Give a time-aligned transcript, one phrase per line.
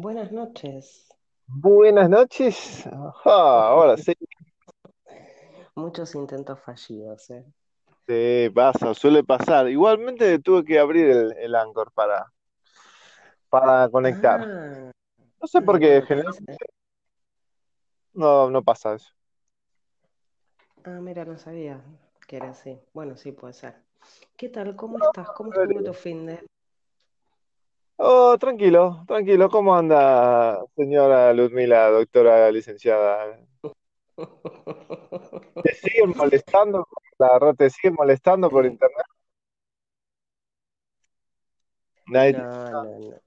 [0.00, 1.08] Buenas noches.
[1.46, 2.86] Buenas noches.
[2.86, 4.14] Ajá, ahora sí.
[5.74, 7.44] Muchos intentos fallidos, ¿eh?
[8.08, 9.68] Sí, pasa, suele pasar.
[9.68, 12.32] Igualmente tuve que abrir el, el Anchor para,
[13.50, 14.40] para conectar.
[14.42, 14.90] Ah,
[15.38, 16.56] No sé por qué, generalmente
[18.14, 19.12] no, no pasa eso.
[20.84, 21.84] Ah, mira, no sabía
[22.26, 22.80] que era así.
[22.94, 23.74] Bueno, sí, puede ser.
[24.38, 24.76] ¿Qué tal?
[24.76, 25.28] ¿Cómo estás?
[25.32, 26.40] ¿Cómo estuvo tu fin de?
[28.02, 29.50] Oh, tranquilo, tranquilo.
[29.50, 33.38] ¿Cómo anda, señora Ludmila, doctora licenciada?
[35.62, 36.88] ¿Te siguen molestando?
[37.18, 39.04] La ¿te siguen molestando por Eh, internet?
[42.06, 43.20] Nadie te- no, no, no.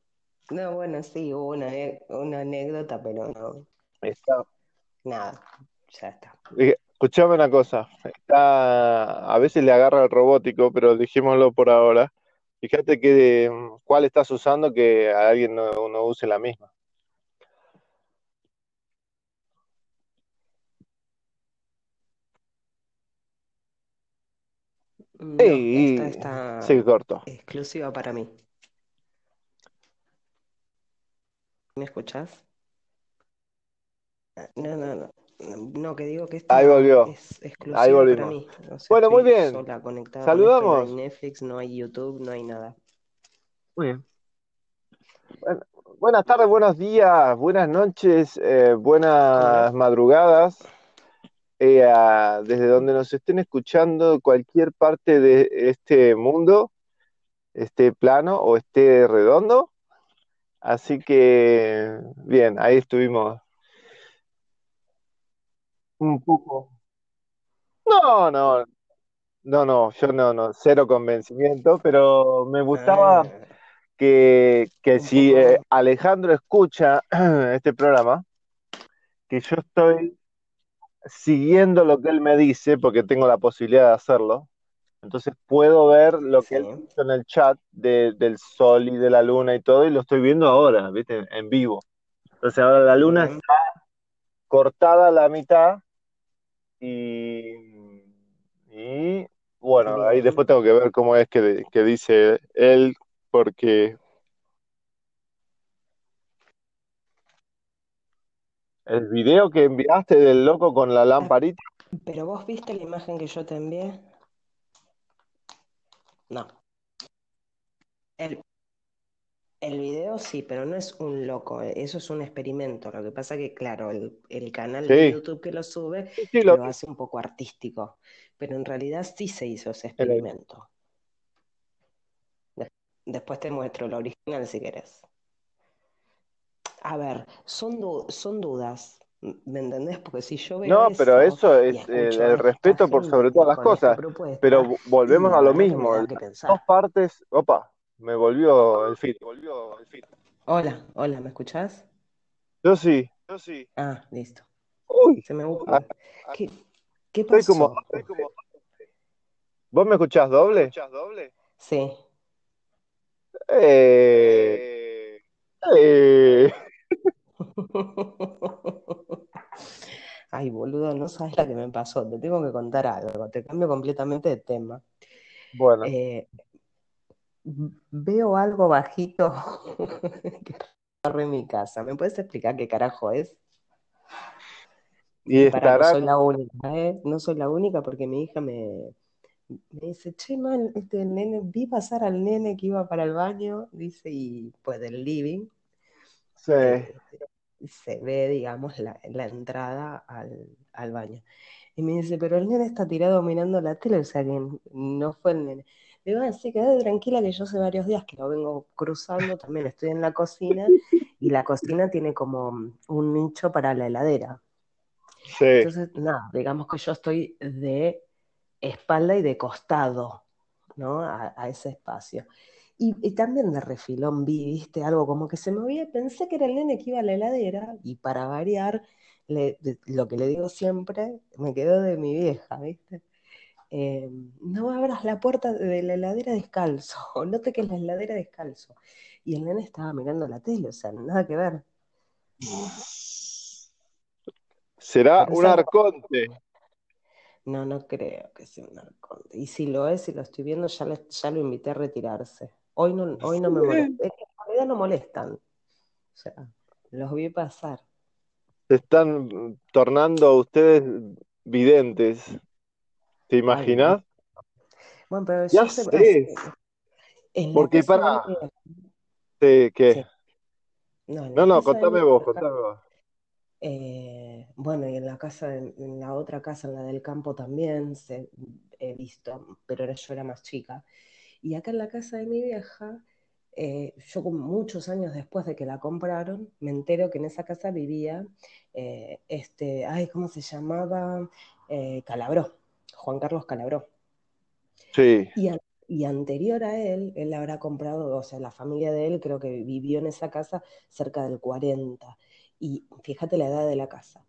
[0.49, 3.63] No, bueno, sí, hubo una, ane- una anécdota, pero no,
[4.01, 4.43] está-
[5.03, 5.39] nada,
[6.01, 6.35] ya está.
[6.49, 12.11] Dije, Escuchame una cosa, está, a veces le agarra el robótico, pero dejémoslo por ahora.
[12.63, 16.71] Fíjate que mm, cuál estás usando que a alguien no, no use la misma.
[25.19, 25.97] No, esta Sí,
[26.61, 27.21] sí, está corto.
[27.25, 28.29] exclusiva para mí.
[31.75, 32.45] ¿Me escuchás?
[34.55, 35.22] No, no, no.
[35.39, 38.29] No, que digo que Ahí esta volvió, es ahí exclusiva para volvimos.
[38.29, 38.47] mí.
[38.71, 39.51] O sea, Bueno, muy bien.
[39.51, 40.65] sola conectada con esto.
[40.65, 40.89] No hay Saludamos.
[40.91, 42.75] Netflix, no hay YouTube, no hay nada.
[43.75, 44.05] Muy bien.
[45.39, 45.61] Bueno,
[45.99, 50.57] buenas tardes, buenos días, buenas noches, eh, buenas madrugadas.
[51.59, 56.71] eh, a- desde donde nos estén escuchando, cualquier parte de este mundo,
[57.53, 59.71] esté plano o esté redondo.
[60.61, 63.39] Así que, bien, ahí estuvimos
[66.05, 66.69] un poco.
[67.85, 68.65] No, no,
[69.43, 73.45] no, no, yo no, no, cero convencimiento, pero me gustaba Ah,
[73.97, 75.65] que, que un si eh, poco.
[75.69, 77.01] Alejandro escucha
[77.53, 78.23] este programa,
[79.27, 80.17] que yo estoy
[81.05, 84.49] siguiendo lo que él me dice, porque tengo la posibilidad de hacerlo,
[85.01, 88.97] entonces puedo ver lo que él Sí, puso en el chat de- del sol y
[88.97, 91.25] de la luna y todo, y lo estoy viendo ahora, ¿viste?
[91.31, 91.81] En vivo.
[92.35, 93.53] Entonces ahora la luna está
[94.47, 95.79] cortada a la mitad
[96.85, 97.55] Y,
[98.69, 99.25] y
[99.61, 102.95] bueno, ahí después tengo que ver cómo es que, que dice él,
[103.31, 103.95] porque
[108.83, 111.63] el video que enviaste del loco con la lamparita,
[112.03, 113.97] ¿Pero vos viste la imagen que yo te envié?
[116.27, 116.47] No.
[118.17, 118.41] El,
[119.67, 122.91] el video sí, pero no es un loco, eh, eso es un experimento.
[122.91, 126.43] Lo que pasa que, claro, el, el canal de YouTube que lo sube sí, sí,
[126.43, 127.97] lo lo hace un poco artístico,
[128.37, 130.69] pero en realidad sí se hizo ese en el- experimento.
[132.55, 132.67] De-
[133.05, 135.01] después te muestro el original si querés.
[136.83, 138.99] A ver, son, du- son dudas,
[139.45, 139.97] ¿me entendés?
[139.99, 143.31] Porque si yo veo No, pero eso es el, a el esta respeto por sobre
[143.31, 143.97] todas las cosas,
[144.41, 147.72] pero volvemos a lo mismo, dos partes, opa,
[148.03, 149.15] me volvió el feed.
[150.45, 151.85] Hola, hola, ¿me escuchás?
[152.61, 153.09] Yo sí,
[153.77, 154.43] Ah, listo.
[154.87, 155.43] uy, Se me...
[155.67, 155.79] ah,
[156.33, 156.49] ¿Qué,
[157.11, 158.03] qué estoy como, pasó?
[159.71, 160.71] ¿vos me escuchás doble?
[161.57, 161.91] Sí.
[163.47, 165.21] Eh,
[165.75, 166.53] eh.
[170.31, 172.09] Ay, boludo, no sabes la que me pasó.
[172.09, 173.29] Te tengo que contar algo.
[173.29, 174.81] Te cambio completamente de tema.
[175.53, 176.27] Bueno, Eh,
[177.91, 179.33] veo algo bajito
[180.45, 180.55] que
[181.03, 181.83] corre en mi casa.
[181.83, 183.35] ¿Me puedes explicar qué carajo es?
[185.25, 186.99] y Y para, no soy la única, ¿eh?
[187.03, 188.69] No soy la única porque mi hija me,
[189.71, 193.13] me dice, che, man, este el nene, vi pasar al nene que iba para el
[193.13, 195.47] baño, dice, y pues del living,
[196.35, 197.01] Sí, eh,
[197.67, 201.23] se ve, digamos, la, la entrada al, al baño.
[201.75, 204.39] Y me dice, pero el nene está tirado mirando la tele, o sea que
[204.73, 205.65] no fue el nene.
[206.05, 209.37] Le digo, ah, sí, quédate tranquila que yo hace varios días que lo vengo cruzando,
[209.37, 210.73] también estoy en la cocina,
[211.19, 212.49] y la cocina tiene como
[212.87, 214.41] un nicho para la heladera.
[215.25, 215.45] sí.
[215.55, 218.03] Entonces, nada, digamos que yo estoy de
[218.61, 220.25] espalda y de costado,
[220.75, 221.01] ¿no?
[221.01, 222.25] A, a ese espacio.
[222.77, 226.45] Y, y también de refilón vi, viste, algo como que se movía, pensé que era
[226.47, 228.83] el nene que iba a la heladera, y para variar,
[229.27, 233.01] le- de- lo que le digo siempre, me quedó de mi vieja, ¿viste?
[233.75, 234.07] Eh,
[234.41, 238.75] no abras la puerta de la heladera descalzo, no te quedes la heladera descalzo.
[239.25, 241.63] Y el nene estaba mirando la tele, o sea, nada que ver.
[244.77, 246.27] Será Pero un arconte.
[247.45, 249.35] No, no creo que sea un arconte.
[249.35, 252.51] Y si lo es, si lo estoy viendo, ya, le- ya lo invité a retirarse.
[252.75, 253.87] Hoy no, hoy no me molesta.
[253.87, 254.07] Sí.
[254.07, 255.31] Es que en realidad no molestan.
[255.31, 255.39] O
[256.13, 256.47] sea,
[256.91, 257.81] los vi pasar.
[258.67, 260.83] Se están tornando ustedes
[261.43, 262.39] videntes.
[263.33, 264.03] ¿Te imaginas?
[265.09, 265.83] Bueno, pero Ya yo sé,
[267.33, 268.23] en la Porque de para.
[269.41, 269.93] Sí, ¿qué?
[269.93, 270.05] sí.
[271.07, 272.79] No, No, de contame vos, contame vos.
[273.61, 277.95] eh, bueno, y en la casa, en la otra casa, en la del campo también
[277.95, 278.29] se,
[278.79, 280.83] he visto, pero era, yo era más chica.
[281.41, 283.03] Y acá en la casa de mi vieja,
[283.55, 287.45] eh, yo como muchos años después de que la compraron, me entero que en esa
[287.45, 288.25] casa vivía
[288.73, 291.29] eh, este, ay, ¿cómo se llamaba?
[291.69, 292.57] Eh, Calabró,
[293.03, 293.89] Juan Carlos Calabró.
[294.93, 295.29] Sí.
[295.35, 295.57] Y, a-
[295.87, 299.49] y anterior a él, él habrá comprado, o sea, la familia de él creo que
[299.63, 302.17] vivió en esa casa cerca del 40.
[302.59, 304.25] Y fíjate la edad de la casa,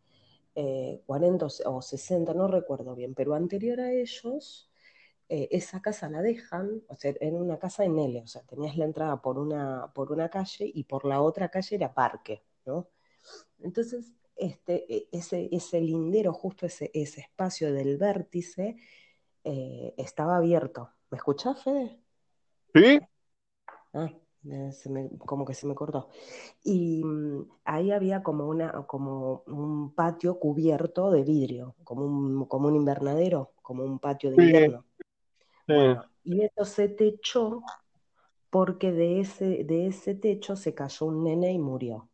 [0.57, 4.71] eh, 40 o se- o 60, no recuerdo bien, pero anterior a ellos,
[5.29, 8.77] eh, esa casa la dejan, o sea, era una casa en L, o sea, tenías
[8.77, 12.89] la entrada por una, por una calle y por la otra calle era parque, ¿no?
[13.61, 18.77] Entonces, este, e- ese, ese lindero, justo ese, ese espacio del vértice,
[19.45, 20.91] eh, estaba abierto.
[21.11, 22.01] ¿Me escuchás, Fede?
[22.75, 23.01] ¿Sí?
[23.93, 24.11] Ah,
[24.51, 26.09] eh, se me- como que se me cortó.
[26.65, 32.69] Y mm, ahí había como, una, como un patio cubierto de vidrio, como un, como
[32.69, 34.85] un invernadero, como un patio de invierno.
[35.67, 35.75] sí.
[35.75, 37.63] Bueno, y eso se techó
[38.51, 42.09] porque de ese, de ese techo se cayó un nene y murió.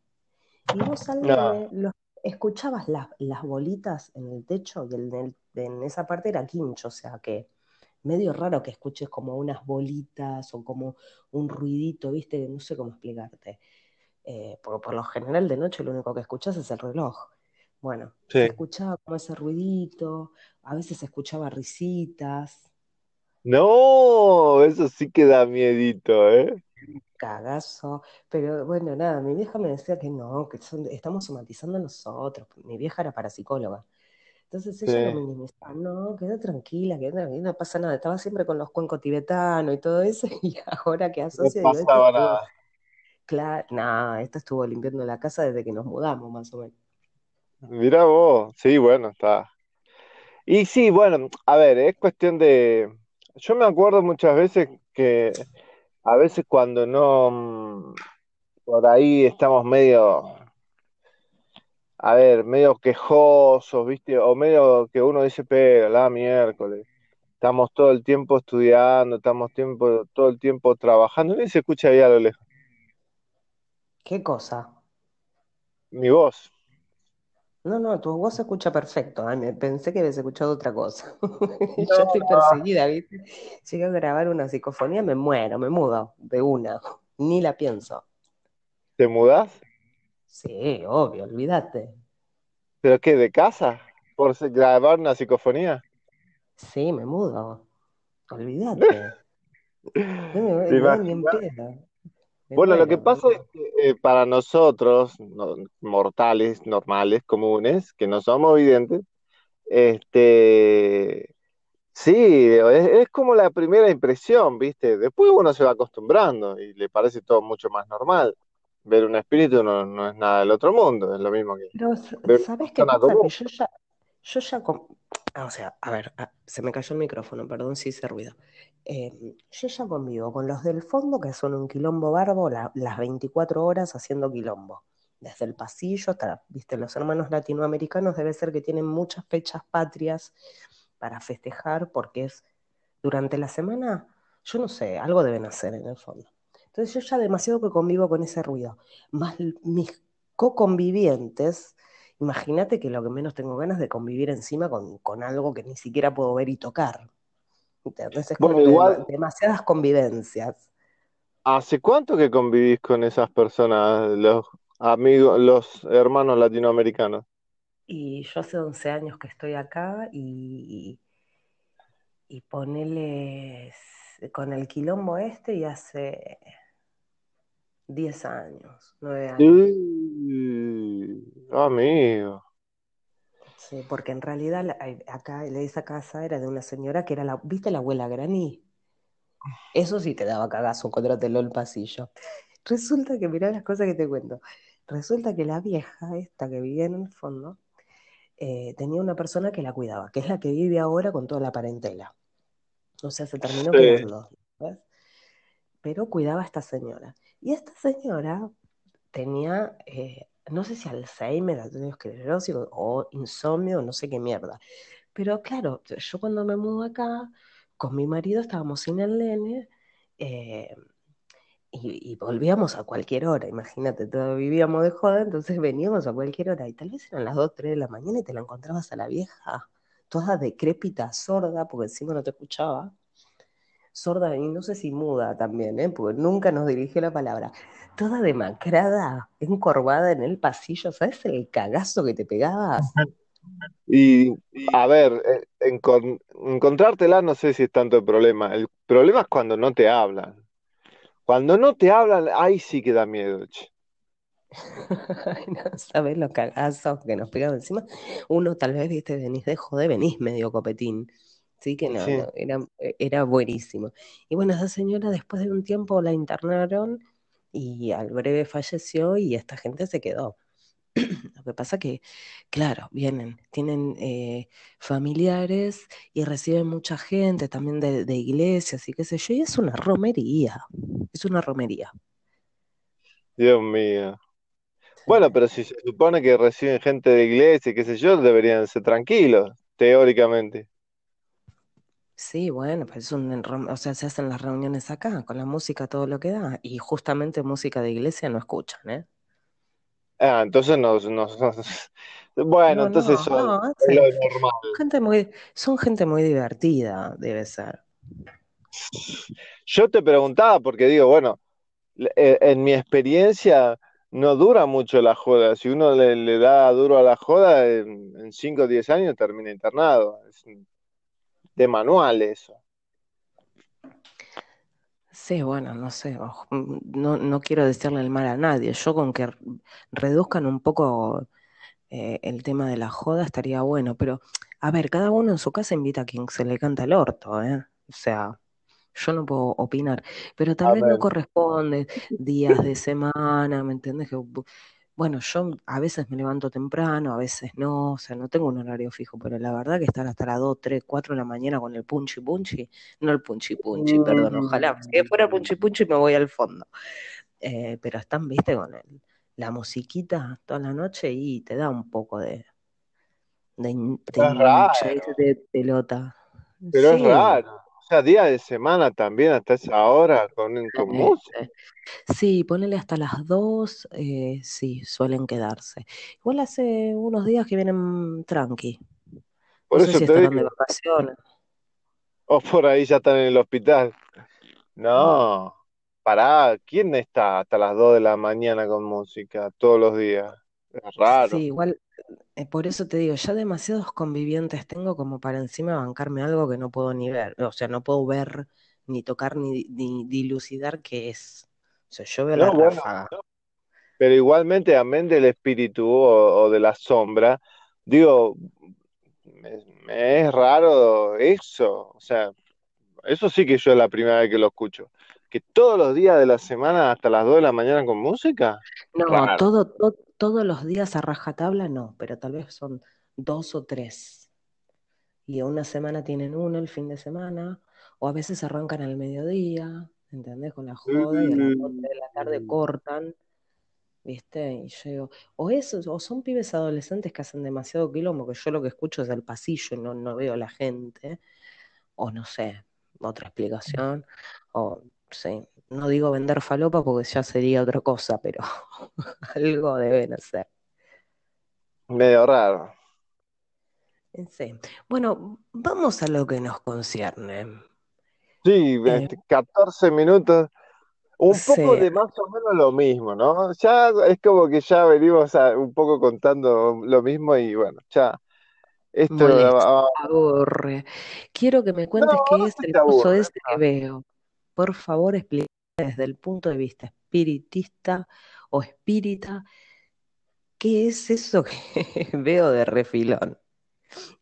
[0.75, 1.91] Y vos al nene lo,
[2.23, 6.87] escuchabas las, las bolitas en el techo y el- el- en esa parte era quincho,
[6.89, 7.49] o sea que
[8.03, 10.95] medio raro que escuches como unas bolitas o como
[11.31, 12.47] un ruidito, ¿viste?
[12.49, 13.59] No sé cómo explicarte.
[14.25, 17.17] Eh, por, por lo general de noche lo único que escuchas es el reloj.
[17.81, 18.49] Bueno, se sí.
[18.49, 20.33] escuchaba como ese ruidito,
[20.63, 22.71] a veces se escuchaba risitas,
[23.43, 26.61] No, eso sí que da miedito, ¿eh?
[27.21, 32.47] Cagazo, pero bueno, nada, mi vieja me decía que no, que son- estamos somatizando nosotros,
[32.65, 33.85] mi vieja era parapsicóloga.
[34.45, 35.21] Entonces ella lo Sí.
[35.21, 39.75] minimizaba, no, queda tranquila, queda tranquila, no pasa nada, estaba siempre con los cuencos tibetanos
[39.75, 42.39] y todo eso, y ahora que No asocia, esto pasaba nada.
[43.25, 46.77] claro, no, esto estuvo limpiando la casa desde que nos mudamos, más o menos.
[47.61, 49.51] Mirá vos, sí, bueno, está.
[50.45, 52.91] Y sí, bueno, a ver, es cuestión de...
[53.35, 55.47] Yo me acuerdo muchas veces que
[56.03, 57.95] a veces cuando no, mm,
[58.65, 60.35] por ahí estamos medio,
[61.97, 64.17] a ver, medio quejosos, ¿viste?
[64.19, 66.87] O medio que uno dice, pero la miércoles,
[67.33, 71.99] estamos todo el tiempo estudiando, estamos tiempo, todo el tiempo trabajando, y se escucha ahí
[72.01, 72.45] a lo lejos,
[74.03, 74.81] ¿Qué cosa?
[75.91, 76.51] mi voz.
[77.63, 81.15] No, no, tu voz se escucha perfecto, ay, me pensé que habías escuchado otra cosa.
[81.21, 83.23] No, Yo estoy perseguida, ¿viste?
[83.69, 86.81] Llegué a grabar una psicofonía, me muero, me mudo de una,
[87.17, 88.03] ni la pienso.
[88.95, 89.51] ¿te mudás?
[90.27, 91.93] Sí, obvio, olvídate.
[92.81, 93.79] ¿Pero qué, de casa?
[94.15, 95.83] ¿Por grabar una psicofonía?
[96.55, 97.67] Sí, me mudo,
[98.31, 99.13] olvídate.
[100.33, 101.90] No me.
[102.53, 108.21] Bueno, lo que pasa es que eh, para nosotros, no- mortales, normales, comunes, que no
[108.21, 109.01] somos videntes,
[109.65, 111.35] este,
[111.93, 114.97] sí, es, es como la primera impresión, ¿viste?
[114.97, 118.35] Después uno se va acostumbrando y le parece todo mucho más normal.
[118.83, 121.93] Ver un espíritu no, no es nada del otro mundo, es lo mismo que Pero,
[121.93, 123.15] s- ver una ¿sabés qué pasa?
[123.21, 123.69] Que yo ya,
[124.23, 124.87] yo ya, con-
[125.35, 128.35] ah, o sea, a ver, ah, se me cayó el micrófono, perdón si hice ruido.
[128.85, 129.11] Eh,
[129.51, 133.63] yo ya convivo con los del fondo, que son un quilombo barbo, la- las 24
[133.65, 134.83] horas haciendo quilombo.
[135.19, 140.33] Desde el pasillo hasta, viste, los hermanos latinoamericanos debe ser que tienen muchas fechas patrias
[140.99, 142.43] para festejar, porque es
[143.03, 144.07] durante la semana,
[144.43, 146.27] yo no sé, algo deben hacer en el fondo.
[146.67, 148.77] Entonces yo ya demasiado que convivo con ese ruido.
[149.11, 150.03] Más mis
[150.35, 151.75] co-convivientes,
[152.19, 155.75] imagínate que lo que menos tengo ganas de convivir encima con, con algo que ni
[155.77, 157.11] siquiera puedo ver y tocar.
[158.39, 160.71] Bueno, igual, demasiadas convivencias.
[161.43, 164.45] ¿hace cuánto que convivís con esas personas, los
[164.79, 167.25] amigos, los hermanos latinoamericanos?
[167.87, 170.99] Y yo hace 11 años que estoy acá y,
[172.27, 173.73] y ponele
[174.31, 176.37] con el quilombo este y hace
[177.87, 179.39] 10 años, 9 años.
[179.39, 182.43] Sí, amigo.
[183.71, 187.39] Sí, porque en realidad ay, acá esa casa era de una señora que era la,
[187.41, 188.61] ¿viste la abuela Granny?
[189.73, 192.11] Eso sí te daba cagazo encontrártelo en el pasillo.
[192.65, 194.41] Resulta que, mirá las cosas que te cuento.
[194.87, 197.59] Resulta que la vieja, esta que vivía en el fondo,
[198.35, 201.39] eh, tenía una persona que la cuidaba, que es la que vive ahora con toda
[201.39, 202.13] la parentela.
[203.03, 203.77] O sea, se terminó Sí.
[203.77, 204.79] quedando, ¿ves?
[205.79, 207.15] Pero cuidaba a esta señora.
[207.39, 208.49] Y esta señora
[209.11, 214.59] tenía, eh, no sé si Alzheimer, aterosclerosis o insomnio, no sé qué mierda.
[215.13, 217.31] Pero claro, yo cuando me mudo acá,
[217.77, 219.69] con mi marido estábamos sin el nene,
[220.17, 220.75] eh,
[221.71, 226.67] y, volvíamos a cualquier hora, imagínate, todos vivíamos de joda, entonces veníamos a cualquier hora,
[226.67, 228.97] y tal vez eran las 2, 3 de la mañana y te la encontrabas a
[228.97, 229.69] la vieja,
[230.09, 232.93] toda decrépita, sorda, porque encima no te escuchaba,
[233.91, 235.89] sorda y no sé si muda también, ¿eh?
[235.89, 237.51] porque nunca nos dirigió la palabra,
[237.95, 242.93] toda demacrada, encorvada en el pasillo, ¿sabes el cagazo que te pegabas?
[243.87, 244.33] Y,
[244.73, 245.77] a ver, eh,
[246.31, 250.45] encontrártela no sé si es tanto el problema, el problema es cuando no te hablan.
[251.25, 253.71] Cuando no te hablan, ahí sí que da miedo, che.
[255.47, 257.85] no sabes los cagazos que nos pegaban encima.
[258.27, 261.11] Uno tal vez, viste, venís de joder, venís medio copetín.
[261.61, 262.03] Sí, que no,
[262.35, 263.93] era, era buenísimo.
[264.27, 266.99] Y bueno, esa señora después de un tiempo la internaron
[267.51, 270.37] y al breve falleció y esta gente se quedó.
[271.35, 272.01] Lo que pasa que,
[272.49, 274.49] claro, vienen, tienen eh,
[274.79, 279.57] familiares y reciben mucha gente también de, de, iglesias y qué sé yo, y es
[279.57, 280.65] una romería,
[281.13, 281.91] es una romería.
[283.37, 284.19] Dios mío.
[285.07, 288.67] Bueno, pero si se supone que reciben gente de iglesia y qué sé yo, deberían
[288.67, 290.67] ser tranquilos, teóricamente.
[292.21, 295.87] Sí, bueno, pues es un, o sea, se hacen las reuniones acá, con la música,
[295.87, 299.05] todo lo que da, y justamente música de iglesia no escuchan, ¿eh?
[300.19, 301.03] Ah, entonces nos,
[302.35, 303.71] bueno, entonces son, normal.
[304.77, 307.79] Gente muy, son gente muy divertida, debe ser.
[309.65, 311.39] Yo te preguntaba porque digo, bueno,
[312.15, 313.79] eh, en mi experiencia
[314.11, 315.55] no dura mucho la joda.
[315.55, 320.19] Si uno le, da duro a la joda, en 5 o 10 años termina internado.
[320.29, 320.45] Es
[321.61, 322.55] de manual eso.
[325.11, 326.17] Sí, bueno, no sé,
[326.49, 328.73] no, no quiero decirle el mal a nadie.
[328.73, 329.29] Yo con que
[329.91, 331.27] reduzcan un poco
[331.89, 334.21] eh, el tema de la joda estaría bueno, pero
[334.59, 337.43] a ver, cada uno en su casa invita a quien se le canta el orto,
[337.43, 337.63] ¿eh?
[337.87, 338.39] O sea,
[338.95, 340.03] yo no puedo opinar,
[340.35, 344.09] pero tal vez no corresponde días de semana, ¿me entiendes?
[344.09, 344.17] Que
[344.95, 348.59] bueno, yo a veces me levanto temprano, a veces no, o sea, no tengo un
[348.59, 351.59] horario fijo, pero la verdad que estar hasta las 2, 3, 4 de la mañana
[351.59, 352.69] con el punchi punchi,
[352.99, 356.67] no el punchi punchi, perdón, ojalá, si fuera punchi punchi me voy al fondo.
[357.39, 359.01] Eh, pero están, viste, con el,
[359.37, 362.45] la musiquita toda la noche y te da un poco de,
[363.57, 363.97] de,
[365.17, 366.15] de, pelota.
[366.71, 367.61] Pero es raro
[367.99, 371.49] día de semana también hasta esa hora con, con música.
[372.15, 375.85] Sí, ponele hasta las dos, eh, sí, suelen quedarse.
[376.19, 378.79] Igual hace unos días que vienen tranqui.
[379.67, 381.17] Por eso si te de vacaciones.
[382.25, 383.93] O por ahí ya están en el hospital.
[384.75, 385.53] No,
[386.01, 390.33] pará, ¿quién está hasta las 2 de la mañana con música todos los días?
[390.71, 391.37] Es raro.
[391.37, 391.90] Sí, igual eh,
[392.49, 396.69] por eso te digo, ya demasiados convivientes tengo como para encima bancarme algo que no
[396.69, 398.47] puedo ni ver, o sea, no puedo ver,
[398.87, 401.49] ni tocar, ni, dilucidar qué es.
[401.89, 403.07] O sea, yo veo la ráfaga.
[403.97, 407.39] pero igualmente, amén del espíritu o, de la sombra,
[407.85, 408.37] digo,
[409.85, 412.31] me, es raro eso, o sea,
[413.03, 414.89] eso sí que yo es la primera vez que lo escucho.
[415.29, 418.59] Que todos los días de la semana hasta las 2 de la mañana con música.
[418.93, 419.05] No,
[419.37, 422.83] todo, todo, todos los días a rajatabla no, pero tal vez son
[423.15, 424.29] dos o tres.
[425.25, 427.59] Y una semana tienen uno el fin de semana,
[427.97, 430.53] o a veces arrancan al mediodía, ¿entendés?
[430.53, 433.15] Con la joda y a las 8 de la tarde cortan,
[434.03, 434.53] ¿viste?
[434.53, 438.51] Y yo digo, o eso, o son pibes adolescentes que hacen demasiado quilombo, que yo
[438.51, 441.19] lo que escucho es el pasillo y no, no veo a la gente,
[441.95, 442.63] o no sé,
[442.99, 444.05] otra explicación,
[444.51, 448.43] o sí, no digo vender falopa porque ya sería otra cosa, pero
[449.35, 450.47] algo deben hacer.
[451.87, 452.73] Medio raro.
[454.29, 454.53] Sí.
[454.89, 457.47] Bueno, vamos a lo que nos concierne.
[458.43, 458.77] Sí,
[459.27, 460.49] 14 eh, minutos.
[461.17, 463.53] Un poco de más o menos lo mismo, ¿no?
[463.53, 468.19] Ya es como que ya venimos un poco contando lo mismo y bueno, ya.
[468.91, 469.25] Esto
[470.03, 470.83] aburre.
[471.31, 474.03] Quiero que me cuentes qué es el uso este que veo.
[474.53, 475.47] Por favor, explica
[475.85, 478.07] desde el punto de vista espiritista
[478.49, 479.43] o espírita,
[480.57, 481.53] ¿qué es eso que
[482.13, 483.37] veo de refilón?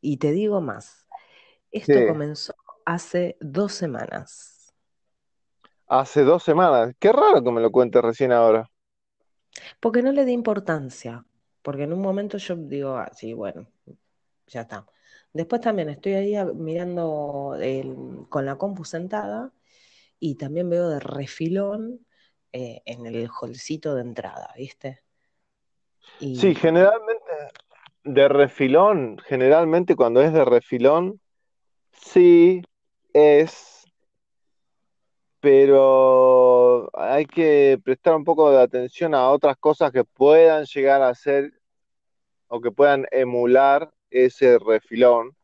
[0.02, 1.06] Y te digo más,
[1.72, 4.74] esto comenzó hace dos semanas.
[5.88, 6.96] Hace dos semanas.
[7.00, 8.70] Qué raro que me lo cuentes recién ahora.
[9.80, 11.26] Porque no le di importancia.
[11.62, 13.68] Porque en un momento yo digo, ah, sí, bueno,
[14.48, 14.86] ya está.
[15.34, 17.56] Después también estoy ahí mirando
[18.30, 19.52] con la compu sentada
[20.20, 22.06] y también veo de refilón
[22.52, 25.02] eh, en el holcito de entrada, ¿viste?
[26.20, 27.24] Sí, generalmente
[28.04, 31.20] de refilón, generalmente cuando es de refilón,
[31.92, 32.62] sí
[33.14, 33.86] es,
[35.40, 41.14] pero hay que prestar un poco de atención a otras cosas que puedan llegar a
[41.14, 41.54] ser
[42.48, 45.36] o que puedan emular ese refilón.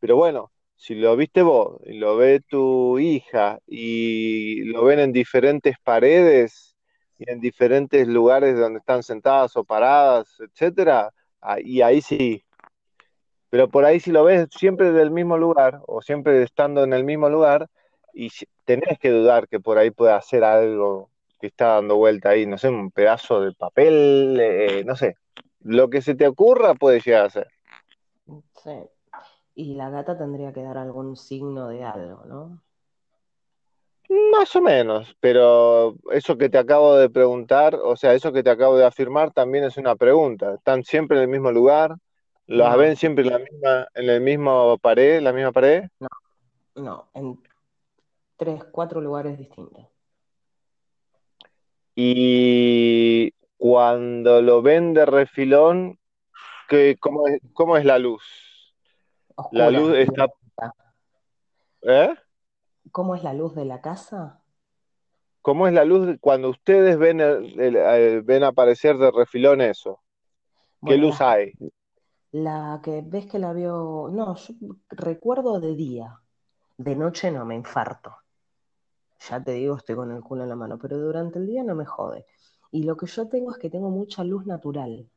[0.00, 5.12] Pero bueno, si lo viste vos y lo ve tu hija y lo ven en
[5.12, 6.76] diferentes paredes
[7.18, 11.12] y en diferentes lugares donde están sentadas o paradas, etcétera,
[11.64, 12.44] y ahí sí.
[13.50, 17.02] Pero por ahí si lo ves siempre del mismo lugar o siempre estando en el
[17.02, 17.68] mismo lugar
[18.14, 18.30] y
[18.64, 22.56] tenés que dudar que por ahí pueda hacer algo que está dando vuelta ahí, no
[22.56, 25.16] sé, un pedazo de papel, eh, no sé,
[25.60, 27.48] lo que se te ocurra puede llegar a ser.
[28.62, 28.70] Sí.
[29.58, 32.62] Y la gata tendría que dar algún signo de algo, ¿no?
[34.30, 38.50] Más o menos, pero eso que te acabo de preguntar, o sea, eso que te
[38.50, 40.54] acabo de afirmar también es una pregunta.
[40.54, 41.96] ¿Están siempre en el mismo lugar?
[42.46, 45.88] ¿Las ven siempre en la misma, en el mismo pared, la misma pared?
[45.98, 46.08] No,
[46.76, 47.42] no, en
[48.36, 49.88] tres, cuatro lugares distintos.
[51.96, 55.98] Y cuando lo ven de refilón,
[56.68, 58.22] ¿qué, cómo, es, ¿cómo es la luz?
[59.52, 60.26] La luz está...
[61.82, 62.14] ¿Eh?
[62.90, 64.40] ¿Cómo es la luz de la casa?
[65.42, 67.18] ¿Cómo es la luz cuando ustedes ven,
[68.24, 70.00] ven aparecer de refilón eso?
[70.84, 71.52] ¿Qué luz hay?
[72.32, 74.54] La que ves que la vio, no, yo
[74.90, 76.20] recuerdo de día,
[76.76, 78.14] de noche no, me infarto.
[79.28, 81.74] Ya te digo, estoy con el culo en la mano, pero durante el día no
[81.74, 82.26] me jode.
[82.70, 85.08] Y lo que yo tengo es que tengo mucha luz natural.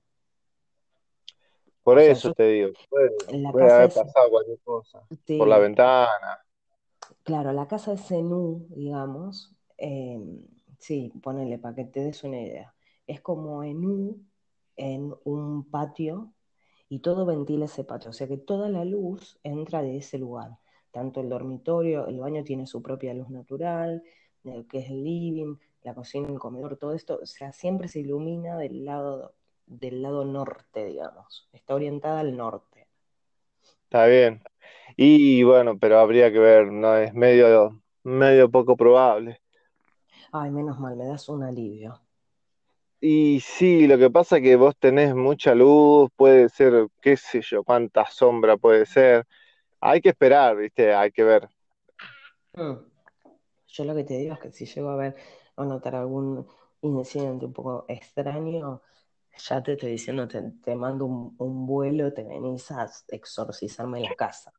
[1.84, 5.02] Por eso te digo, puede, haber pasado cualquier cosa.
[5.38, 6.40] Por la ventana.
[7.24, 9.56] Claro, la casa es Zenú, digamos.
[9.78, 10.46] Em,
[10.80, 12.74] sí, ponele para que te des una idea.
[13.08, 14.22] Es como en U,
[14.76, 16.34] en un patio,
[16.88, 18.12] y todo ventila ese patio.
[18.12, 20.58] O sea que toda la luz entra de ese lugar.
[20.92, 24.04] Tanto el dormitorio, el baño tiene su propia luz natural,
[24.44, 28.02] el que es el living, la cocina, el comedor, todo esto, o sea, siempre se
[28.02, 29.34] ilumina del lado
[29.66, 31.50] del lado norte, digamos.
[31.54, 32.88] Está orientada al norte.
[33.84, 34.42] Está bien.
[34.98, 39.42] Y bueno, pero habría que ver, no es medio, medio poco probable.
[40.32, 42.00] Ay, menos mal, me das un alivio.
[43.00, 47.42] Y sí, lo que pasa es que vos tenés mucha luz, puede ser, qué sé
[47.42, 49.26] yo, cuánta sombra puede ser.
[49.80, 50.94] Hay que esperar, ¿viste?
[50.94, 51.50] Hay que ver.
[52.54, 52.74] Mm.
[53.68, 55.16] Yo lo que te digo es que si llego a ver
[55.56, 56.48] o notar algún
[56.82, 58.82] incidente un poco extraño,
[59.38, 64.52] ya te estoy diciendo, te, mando un, vuelo, te venís a exorcizarme en la casa.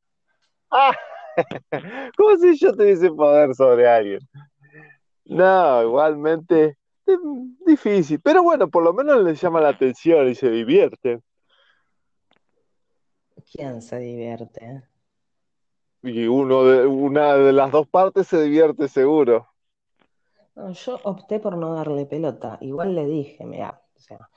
[0.71, 0.97] Ah,
[2.17, 4.21] como si yo tuviese poder sobre alguien.
[5.25, 7.19] No, igualmente es
[7.65, 11.21] difícil, pero bueno, por lo menos le llama la atención y se divierte.
[13.51, 14.83] ¿Quién se divierte?
[16.03, 19.47] Y uno de, una de las dos partes se divierte seguro.
[20.57, 22.59] yo opté por no darle pelota.
[22.61, 24.29] Igual le dije, mira, o sea,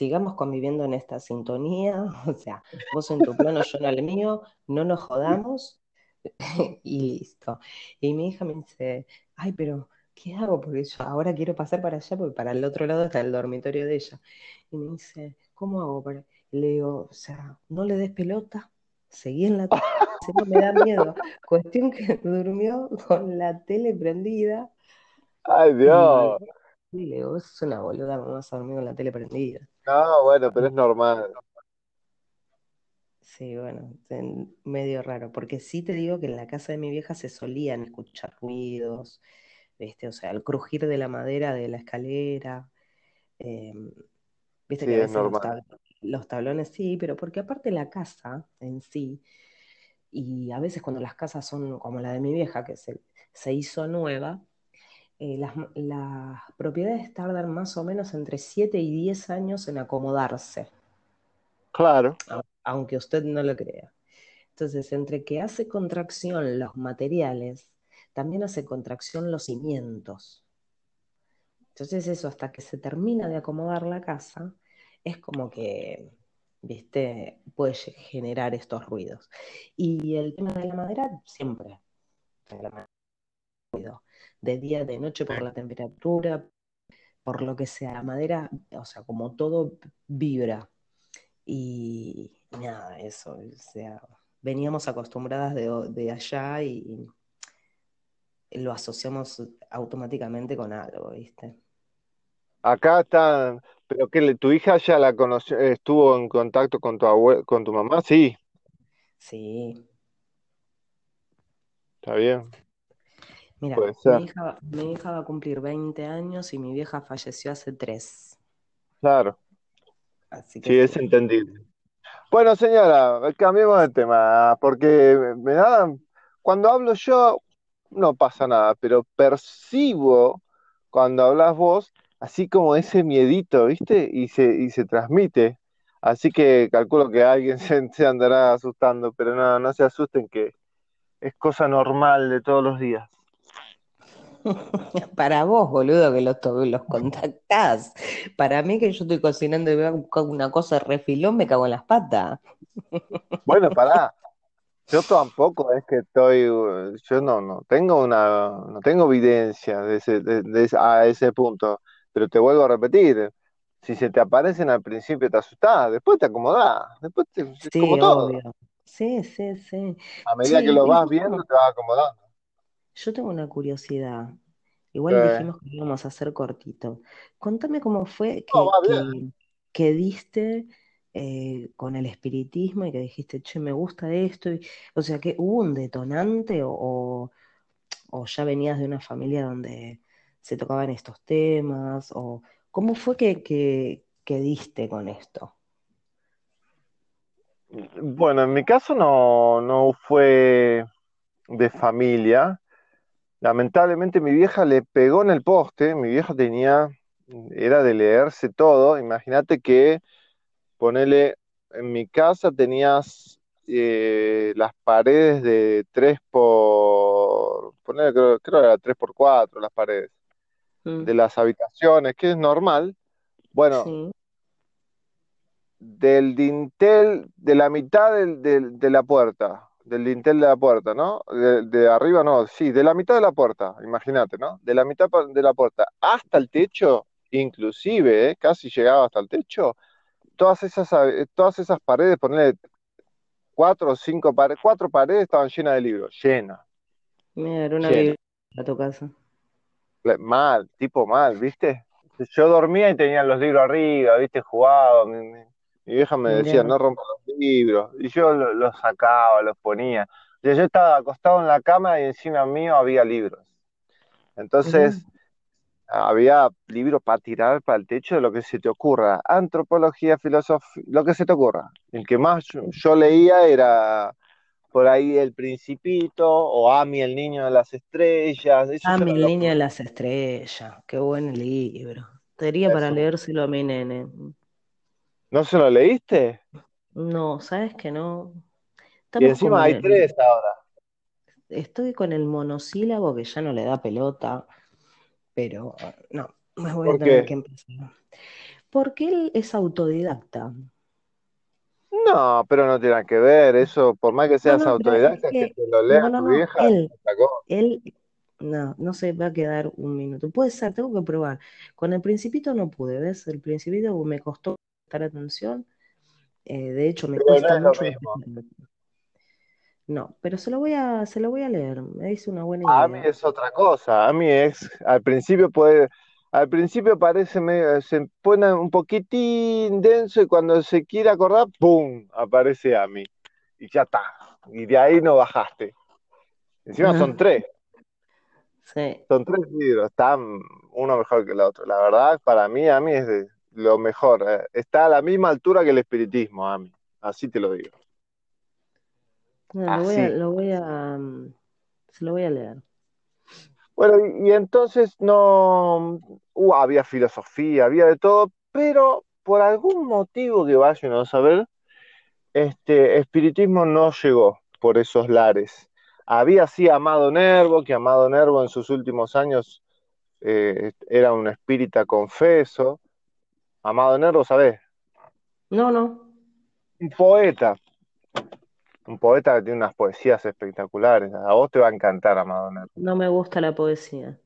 [0.00, 2.62] sigamos conviviendo en esta sintonía, o sea,
[2.94, 5.78] vos en tu plano, yo en el mío, no nos jodamos
[6.82, 7.60] y listo.
[8.00, 10.58] Y mi hija me dice, ay, pero ¿qué hago?
[10.58, 13.84] Porque yo ahora quiero pasar para allá, porque para el otro lado está el dormitorio
[13.84, 14.18] de ella.
[14.70, 16.02] Y me dice, ¿cómo hago?
[16.02, 16.24] Para...
[16.50, 18.70] le digo, o sea, no le des pelota,
[19.10, 19.82] seguí en la tele,
[20.34, 21.14] no me da miedo.
[21.46, 24.70] Cuestión que durmió con la tele prendida.
[25.44, 26.40] Ay, Dios.
[26.92, 29.60] Y le digo, es una boluda, vamos a dormir con la tele prendida.
[29.86, 31.32] No, bueno, pero es normal.
[33.20, 33.94] Sí, bueno,
[34.64, 37.84] medio raro, porque sí te digo que en la casa de mi vieja se solían
[37.84, 39.22] escuchar ruidos,
[39.78, 40.08] ¿viste?
[40.08, 42.68] O sea, el crujir de la madera de la escalera,
[43.38, 43.92] em,
[44.68, 45.22] viste que a veces
[46.02, 49.22] los, tablones sí, pero porque aparte la casa en sí,
[50.10, 53.00] y a veces cuando las casas son como la de mi vieja, que se,
[53.32, 54.42] se hizo nueva,
[55.22, 60.68] eh, las, propiedades tardan más o menos entre 7 y 10 años en acomodarse.
[61.72, 62.16] Claro.
[62.64, 63.92] Aunque usted no lo crea.
[64.48, 67.70] Entonces, entre que hace contracción los materiales,
[68.14, 70.42] también hace contracción los cimientos.
[71.68, 74.54] Entonces, eso hasta que se termina de acomodar la casa,
[75.04, 76.14] es como que,
[76.62, 79.28] viste, puede generar estos ruidos.
[79.76, 81.78] Y el tema de la madera, siempre.
[83.70, 84.02] ruido
[84.40, 86.44] de día, de noche, por la temperatura,
[87.22, 87.94] por lo que sea.
[87.94, 89.72] La madera, o sea, como todo
[90.06, 90.68] vibra.
[91.44, 94.00] Y, nada, eso, o sea,
[94.42, 97.06] veníamos acostumbradas de, allá y
[98.52, 101.56] lo asociamos automáticamente con algo, ¿viste?
[102.62, 107.44] Acá está, pero que tu hija ya la conoció, estuvo en contacto con tu abue-
[107.44, 108.36] con tu mamá, sí,
[109.18, 109.88] Sí,
[112.00, 112.50] está bien,
[113.60, 117.00] mira, puede ser, mi hija, mi hija va a cumplir 20 años y mi vieja
[117.02, 118.38] falleció hace 3.
[119.00, 119.38] claro,
[120.30, 121.60] Así que sí, es entendible.
[122.30, 125.88] Bueno, señora, cambiemos de tema, porque me da,
[126.42, 127.42] cuando hablo yo
[127.90, 130.42] no pasa nada, pero percibo
[130.90, 134.08] cuando hablas vos, así como ese miedito, ¿viste?
[134.12, 135.58] Y se, y se transmite.
[136.00, 140.54] Así que calculo que alguien se, se andará asustando, pero no, no se asusten que
[141.20, 143.08] es cosa normal de todos los días.
[145.16, 147.92] Para vos, boludo, que los, los contactás.
[148.36, 151.72] Para mí que yo estoy cocinando y veo una cosa de refilón, me cago en
[151.72, 152.40] las patas.
[153.44, 154.14] Bueno, pará,
[154.88, 160.20] yo tampoco es que estoy, yo no, no tengo una, no tengo evidencia de ese,
[160.20, 161.80] de- de a ese punto,
[162.12, 163.30] pero te vuelvo a repetir,
[163.82, 167.46] si se te aparecen al principio te asustás, después te acomodás, después te-
[167.78, 168.40] como todo, obvio.
[168.84, 169.96] Sí, sí, sí.
[170.24, 172.22] a medida que lo vas viendo te vas acomodando.
[172.94, 174.30] Yo tengo una curiosidad.
[174.30, 174.40] Sí.
[174.92, 177.00] Igual dijimos que íbamos a hacer cortito.
[177.38, 179.04] Contame cómo fue No, que, bien.
[179.10, 179.32] que,
[179.72, 180.66] que diste
[181.14, 184.52] eh, con el espiritismo y que dijiste, che, me gusta esto.
[184.52, 184.60] y-
[184.94, 187.30] o sea, que hubo un detonante o, o-
[188.12, 190.00] o ya venías de una familia donde
[190.42, 195.56] se tocaban estos temas, o cómo fue que, que, que diste con esto.
[198.02, 200.84] Bueno, en mi caso no, no fue
[201.48, 202.59] de familia.
[203.40, 206.90] Lamentablemente mi vieja le pegó en el poste, mi vieja tenía,
[207.52, 208.98] era de leerse todo.
[208.98, 210.00] Imagínate que
[210.78, 211.36] Ponele,
[211.72, 218.78] en mi casa tenías eh, las paredes de 3 por, ponele, creo, creo que era
[218.78, 220.10] 3 por 4 las paredes
[220.84, 222.96] Mm, de las habitaciones, que es normal.
[223.52, 224.10] Bueno, sí,
[225.78, 230.94] del dintel, de la mitad del- del- de la puerta, del dintel de la puerta,
[230.94, 231.22] ¿no?
[231.30, 234.58] De, de arriba no, sí, de la mitad de la puerta, imagínate, ¿no?
[234.62, 238.36] De la mitad de la puerta hasta el techo, inclusive, ¿eh?
[238.36, 239.76] Casi llegaba hasta el techo.
[240.36, 240.90] Todas esas,
[241.34, 242.54] todas esas paredes, ponele
[243.54, 246.60] cuatro o cinco paredes, cuatro paredes estaban llenas de libros, llenas,
[247.34, 248.14] mira, era una biblia
[248.56, 249.10] a tu casa.
[250.18, 251.84] Mal, tipo mal, ¿viste?
[252.36, 254.40] Yo dormía y tenía los libros arriba, ¿viste?
[254.40, 255.44] Jugaba, mi, mi-
[255.90, 260.04] mi vieja me decía, no rompas los libros, y yo lo- los sacaba, los ponía.
[260.38, 263.44] O sea, yo estaba acostado en la cama y encima mío había libros.
[264.36, 265.06] Entonces,
[265.88, 270.84] había libros para tirar para el techo de lo que se te ocurra, antropología, filosofía,
[270.88, 271.70] lo que se te ocurra.
[271.92, 274.14] El que más yo, yo leía era
[274.72, 279.32] por ahí El Principito o Ami, el niño de las estrellas, esos mi eran los
[279.36, 282.06] niño de las estrellas, qué buen libro.
[282.38, 284.06] Sería para leérselo a mi nene.
[285.30, 286.40] ¿No se lo leíste?
[286.92, 288.32] No, ¿sabes que no?
[288.34, 290.48] Y Estamos encima en hay tres ahora.
[291.48, 294.46] estoy con el monosílabo que ya no le da pelota,
[295.32, 295.76] pero
[296.10, 297.92] no, me voy a ¿Por tener que empezar.
[298.70, 300.52] Porque él es autodidacta.
[302.06, 303.56] No, pero no tiene nada que ver.
[303.56, 306.22] Eso, por más que seas no, pero es autodidacta, que que, te lo lea no,
[306.22, 306.90] tu vieja, él,
[307.46, 307.94] él,
[308.40, 310.30] no, no se va a quedar un minuto.
[310.30, 311.38] Puede ser, tengo que probar.
[311.76, 313.26] Con el Principito no pude, ¿ves?
[313.28, 314.56] El Principito me costó
[314.90, 315.66] prestar atención.
[316.44, 317.82] eh, de hecho, me Pero cuesta mucho.
[319.86, 321.82] No, pero se lo voy a, se lo voy a leer.
[321.82, 323.10] Me dice una buena A mí idea.
[323.10, 324.08] es otra cosa.
[324.08, 325.88] A mí es, al principio puede,
[326.30, 332.06] al principio parece medio, se pone un poquitín denso y cuando se quiere acordar, ¡pum!
[332.12, 333.04] aparece a mí.
[333.58, 334.00] Y ya está.
[334.52, 335.74] Y de ahí no bajaste.
[336.64, 337.44] Encima son tres,
[338.62, 339.02] Sí.
[339.08, 340.38] son tres libros, están
[340.72, 341.66] uno mejor que el otro.
[341.66, 344.24] La verdad, para mí, a mí es de lo mejor.
[344.28, 344.46] eh.
[344.52, 346.72] Está a la misma altura que el espiritismo, a mí.
[347.00, 347.76] Así te lo digo.
[349.52, 351.34] No, lo voy a, lo voy a, mm,
[351.88, 352.56] se lo voy a leer.
[353.74, 356.00] Bueno, y, y entonces no,
[356.34, 361.46] uh, había filosofía, había de todo, pero por algún motivo que vaya uno a saber,
[362.32, 365.68] este espiritismo no llegó por esos lares.
[366.06, 369.62] Había sí Amado Nervo, que Amado Nervo en sus últimos años
[370.20, 372.80] eh, era un espírita confeso.
[373.62, 374.60] Amado Nervo, ¿sabés?
[375.50, 375.84] No, no,
[376.80, 377.54] Un poeta,
[378.86, 381.12] un poeta que tiene unas poesías espectaculares.
[381.14, 382.70] A vos te va a encantar Amado Nervo.
[382.74, 384.18] no me gusta la poesía.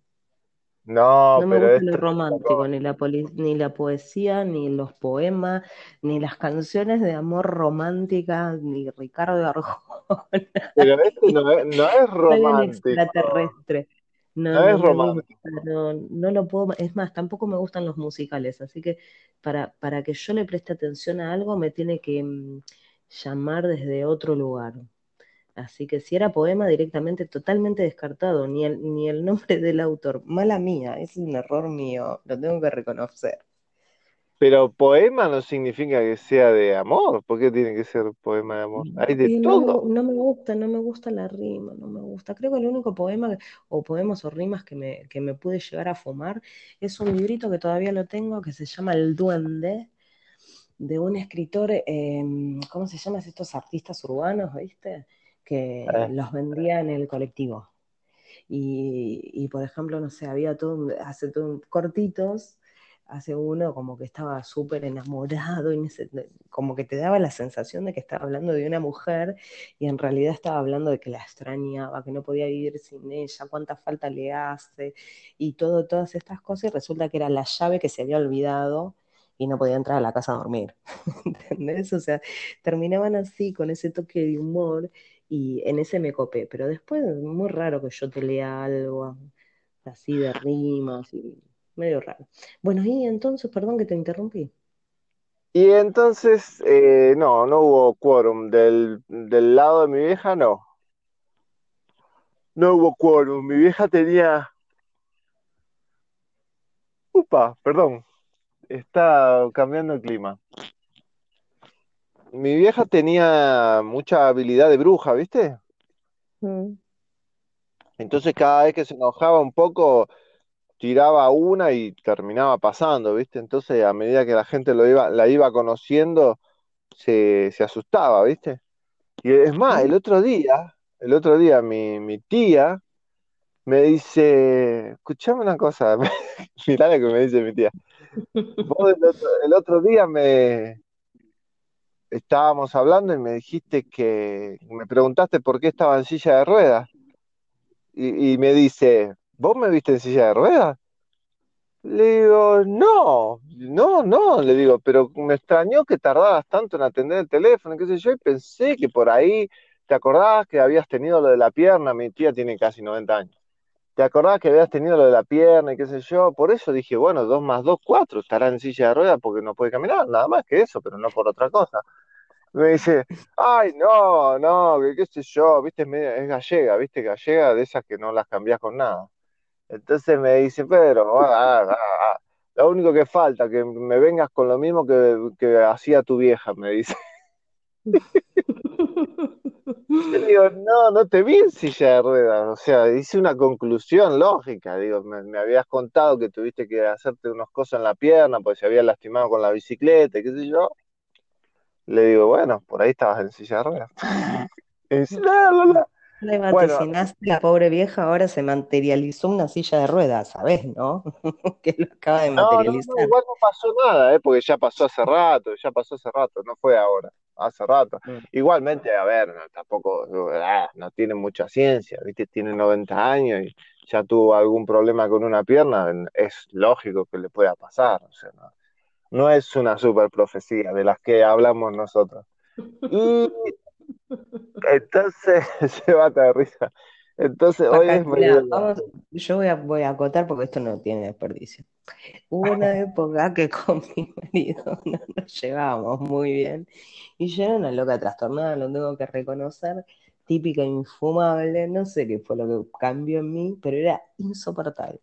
[0.86, 4.68] No, No me pero gusta es lo romántico, ni la, poli- ni la poesía, ni
[4.68, 5.62] los poemas,
[6.02, 10.28] ni las canciones de amor románticas, ni Ricardo Arjona.
[10.74, 12.88] Pero este no es, no es romántico.
[12.90, 13.88] extraterrestre.
[14.34, 15.38] No, es romántico.
[15.62, 18.98] no, no lo puedo, es más, tampoco me gustan los musicales, así que
[19.40, 22.62] para, para que yo le preste atención a algo me tiene que mm,
[23.24, 24.74] llamar desde otro lugar.
[25.56, 30.22] Así que si era poema directamente totalmente descartado, ni el, ni el nombre del autor,
[30.26, 33.38] mala mía, es un error mío, lo tengo que reconocer.
[34.38, 37.22] Pero poema no significa que sea de amor.
[37.24, 38.88] ¿Por qué tiene que ser poema de amor?
[38.96, 39.84] Hay de Y no me, todo.
[39.84, 42.34] no me gusta, no me gusta la rima, no me gusta.
[42.34, 45.60] Creo que el único poema que- o poemas o rimas que me, que me pude
[45.60, 46.42] llegar a fumar
[46.80, 49.90] es un librito que todavía lo tengo que se llama El Duende,
[50.78, 52.24] de un escritor, eh,
[52.70, 55.06] ¿cómo se llaman estos artistas urbanos, viste?
[55.44, 57.70] Que Eh, los vendía en el colectivo.
[58.48, 62.58] Y, y, por ejemplo, no sé, había todo, un- hace todo un- cortitos,
[63.14, 65.88] hace uno como que estaba súper enamorado y
[66.50, 69.36] como que te daba la sensación de que estaba hablando de una mujer
[69.78, 73.46] y en realidad estaba hablando de que la extrañaba, que no podía vivir sin ella,
[73.48, 74.94] cuánta falta le hace
[75.38, 78.96] y todo, todas estas cosas y resulta que era la llave que se había olvidado
[79.38, 80.74] y no podía entrar a la casa a dormir.
[81.24, 81.92] ¿Entendés?
[81.92, 82.20] O sea,
[82.62, 84.90] terminaban así con ese toque de humor
[85.28, 89.16] y en ese me copé, pero después es muy raro que yo te lea algo
[89.84, 91.42] así de rimas y
[91.76, 92.26] medio raro.
[92.62, 94.50] Bueno, y entonces, perdón que te interrumpí.
[95.52, 98.50] Y entonces, eh, no, no hubo quórum.
[98.50, 100.66] Del, del lado de mi vieja, no.
[102.54, 103.46] No hubo quórum.
[103.46, 104.50] Mi vieja tenía...
[107.12, 108.04] Upa, perdón.
[108.68, 110.38] Está cambiando el clima.
[112.32, 115.56] Mi vieja tenía mucha habilidad de bruja, ¿viste?
[116.40, 116.72] Mm.
[117.96, 120.08] Entonces cada vez que se enojaba un poco,
[120.78, 123.38] tiraba una y terminaba pasando, ¿viste?
[123.38, 126.38] Entonces a medida que la gente lo iba, la iba conociendo,
[126.96, 128.60] se, se asustaba, ¿viste?
[129.22, 132.80] Y es más, el otro día, el otro día mi, mi tía
[133.64, 135.96] me dice, escuchame una cosa,
[136.66, 137.70] mirá lo que me dice mi tía.
[138.34, 140.82] Vos el otro, el otro día me
[142.10, 146.90] estábamos hablando y me dijiste que, me preguntaste por qué estaba en silla de ruedas.
[147.92, 150.78] Y, y me dice, ¿vos me viste en silla de ruedas?
[151.82, 157.18] Le digo, no, no, no, le digo, pero me extrañó que tardaras tanto en atender
[157.18, 159.48] el teléfono, qué sé yo, y pensé que por ahí,
[159.86, 161.92] ¿te acordabas que habías tenido lo de la pierna?
[161.92, 163.36] Mi tía tiene casi 90 años.
[163.94, 166.32] ¿Te acordabas que habías tenido lo de la pierna y qué sé yo?
[166.32, 169.54] Por eso dije, bueno, dos más dos, cuatro, estará en silla de ruedas porque no
[169.54, 171.80] puede caminar, nada más que eso, pero no por otra cosa.
[172.54, 173.04] Me dice,
[173.36, 175.88] ay, no, no, que qué sé yo, viste, es,
[176.22, 179.08] es gallega, viste, gallega de esas que no las cambiás con nada.
[179.74, 182.18] Entonces me dice, Pedro, ah, ah, ah,
[182.54, 186.70] lo único que falta, que me vengas con lo mismo que, hacía tu vieja, me
[186.70, 186.94] dice.
[189.88, 193.36] Yo le digo, no, no te vi en silla de ruedas, o sea, hice una
[193.36, 198.40] conclusión lógica, digo, me, habías contado que tuviste que hacerte unas cosas en la pierna,
[198.40, 200.70] porque se había lastimado con la bicicleta, qué sé yo.
[201.86, 203.90] Le digo, bueno, por ahí estabas en silla de ruedas.
[204.90, 205.88] Y dice, "La, la, la".
[206.24, 206.78] Le Bueno,
[207.20, 211.04] la pobre vieja ahora se materializó una silla de ruedas, ¿sabés, no?
[211.62, 212.94] Que lo acaba de No, no, no, materializar.
[213.04, 214.20] igual no pasó nada, ¿eh?
[214.20, 217.98] Porque ya pasó hace rato, ya pasó hace rato, no fue ahora, hace rato.
[218.04, 218.18] Mm.
[218.32, 222.26] Igualmente, a ver, tampoco, ah, no tiene mucha ciencia, ¿viste?
[222.26, 223.54] Tiene 90 años y
[223.86, 228.30] ya tuvo algún problema con una pierna, es lógico que le pueda pasar, o sea,
[228.34, 228.52] no,
[229.10, 232.24] no es una super profecía de las que hablamos nosotros.
[232.90, 233.30] Y
[234.72, 235.44] entonces,
[235.84, 236.72] se va de risa.
[237.16, 238.46] Entonces, hoy es medio...
[238.48, 241.64] vamos, yo voy a, voy a acotar porque esto no tiene desperdicio.
[242.28, 246.66] Hubo una época que con mi marido no nos llevábamos muy bien
[247.18, 249.84] y yo era una loca trastornada, lo tengo que reconocer,
[250.26, 255.00] típica infumable, no sé qué fue lo que cambió en mí, pero era insoportable.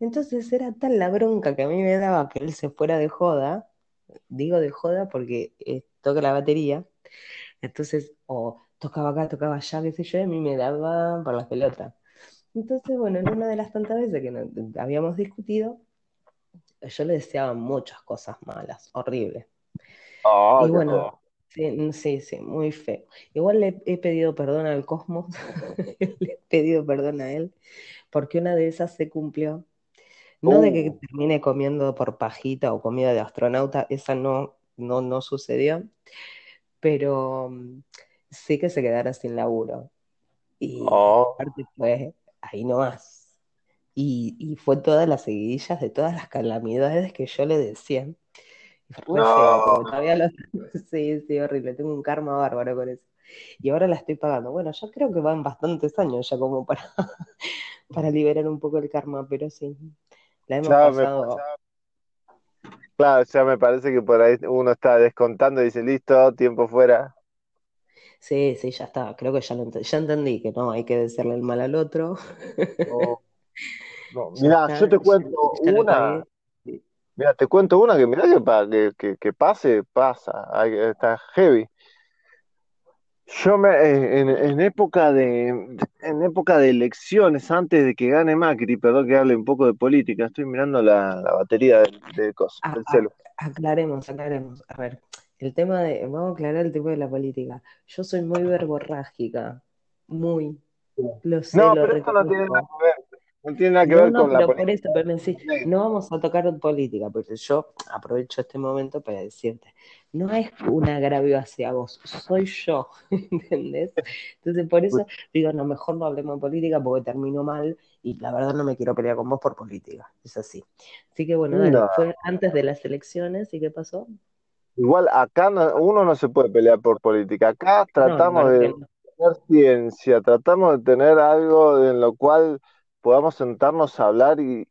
[0.00, 3.08] Entonces era tal la bronca que a mí me daba que él se fuera de
[3.08, 3.68] joda,
[4.28, 6.84] digo de joda porque eh, toca la batería,
[7.66, 11.34] entonces o tocaba acá, tocaba allá, qué sé yo, y a mí me daba por
[11.34, 11.94] las pelotas.
[12.54, 14.50] Entonces, bueno, en una de las tantas veces que no-
[14.82, 15.80] habíamos discutido,
[16.82, 19.46] yo le deseaba muchas cosas malas, horribles.
[20.24, 21.10] Oh, Y bueno,
[21.48, 23.04] sí, sí, sí, muy feo.
[23.34, 25.26] Igual le he pedido perdón al cosmos,
[26.20, 27.52] le he pedido perdón a él,
[28.10, 29.64] porque una de esas se cumplió.
[30.42, 35.02] No de que Uh, termine comiendo por pajita o comida de astronauta, esa no, no,
[35.02, 35.84] no sucedió,
[36.84, 37.82] pero mm,
[38.30, 39.90] sí que se quedara sin laburo.
[40.58, 43.40] Y oh, aparte fue ahí nomás.
[43.94, 48.06] Y, y fue todas las seguidillas de todas las calamidades que yo le decía.
[48.90, 49.62] Feo, no.
[49.64, 50.24] porque todavía lo...
[50.90, 51.72] Sí, sí, horrible.
[51.72, 53.06] Tengo un karma bárbaro con eso.
[53.60, 54.52] Y ahora la estoy pagando.
[54.52, 56.82] Bueno, ya creo que van bastantes años ya como para,
[57.88, 59.74] para liberar un poco el karma, pero sí,
[60.48, 61.38] la hemos pasado.
[62.96, 67.14] Claro, ya me parece que por ahí uno está descontando y dice, listo, tiempo fuera.
[68.20, 69.14] Sí, sí, ya está.
[69.16, 72.16] Creo que ya, lo ya entendí que no hay que decirle el mal al otro.
[74.40, 76.24] Mira, yo te cuento una.
[77.16, 80.48] Mira, te cuento una que mira que, para que, que, pase, pasa.
[80.64, 81.68] está heavy.
[83.26, 85.48] Yo me, eh, en, época de
[86.00, 89.74] en época de elecciones, antes de que gane Macri, perdón que hable un poco de
[89.74, 91.82] política, estoy mirando la, batería
[92.16, 93.10] de, cosas, ah, del celu.
[93.38, 94.62] Ah, aclaremos, aclaremos.
[94.68, 95.00] A ver,
[95.38, 97.62] el tema de, vamos a aclarar el tema de la política.
[97.86, 99.62] Yo soy muy verborrágica,
[100.06, 100.58] muy.
[101.22, 103.03] Lo sé, no, pero esto no tiene nada que ver.
[103.44, 104.90] No tiene nada que ver con la política.
[105.66, 109.74] no vamos a tocar política, porque yo aprovecho este momento para decirte,
[110.12, 113.92] no es un agravio hacia vos, soy yo, ¿entendés?
[114.36, 115.04] Entonces por eso
[115.34, 118.76] digo, no, mejor no hablemos de política porque termino mal y la verdad no me
[118.76, 120.64] quiero pelear con vos por política, es así.
[121.12, 124.06] Así que bueno, fue antes de las elecciones y ¿qué pasó?
[124.76, 128.74] Igual acá uno no se puede pelear por política, acá tratamos de
[129.18, 132.58] tener ciencia, tratamos de tener algo en lo cual
[133.04, 134.66] podamos sentarnos a hablar y,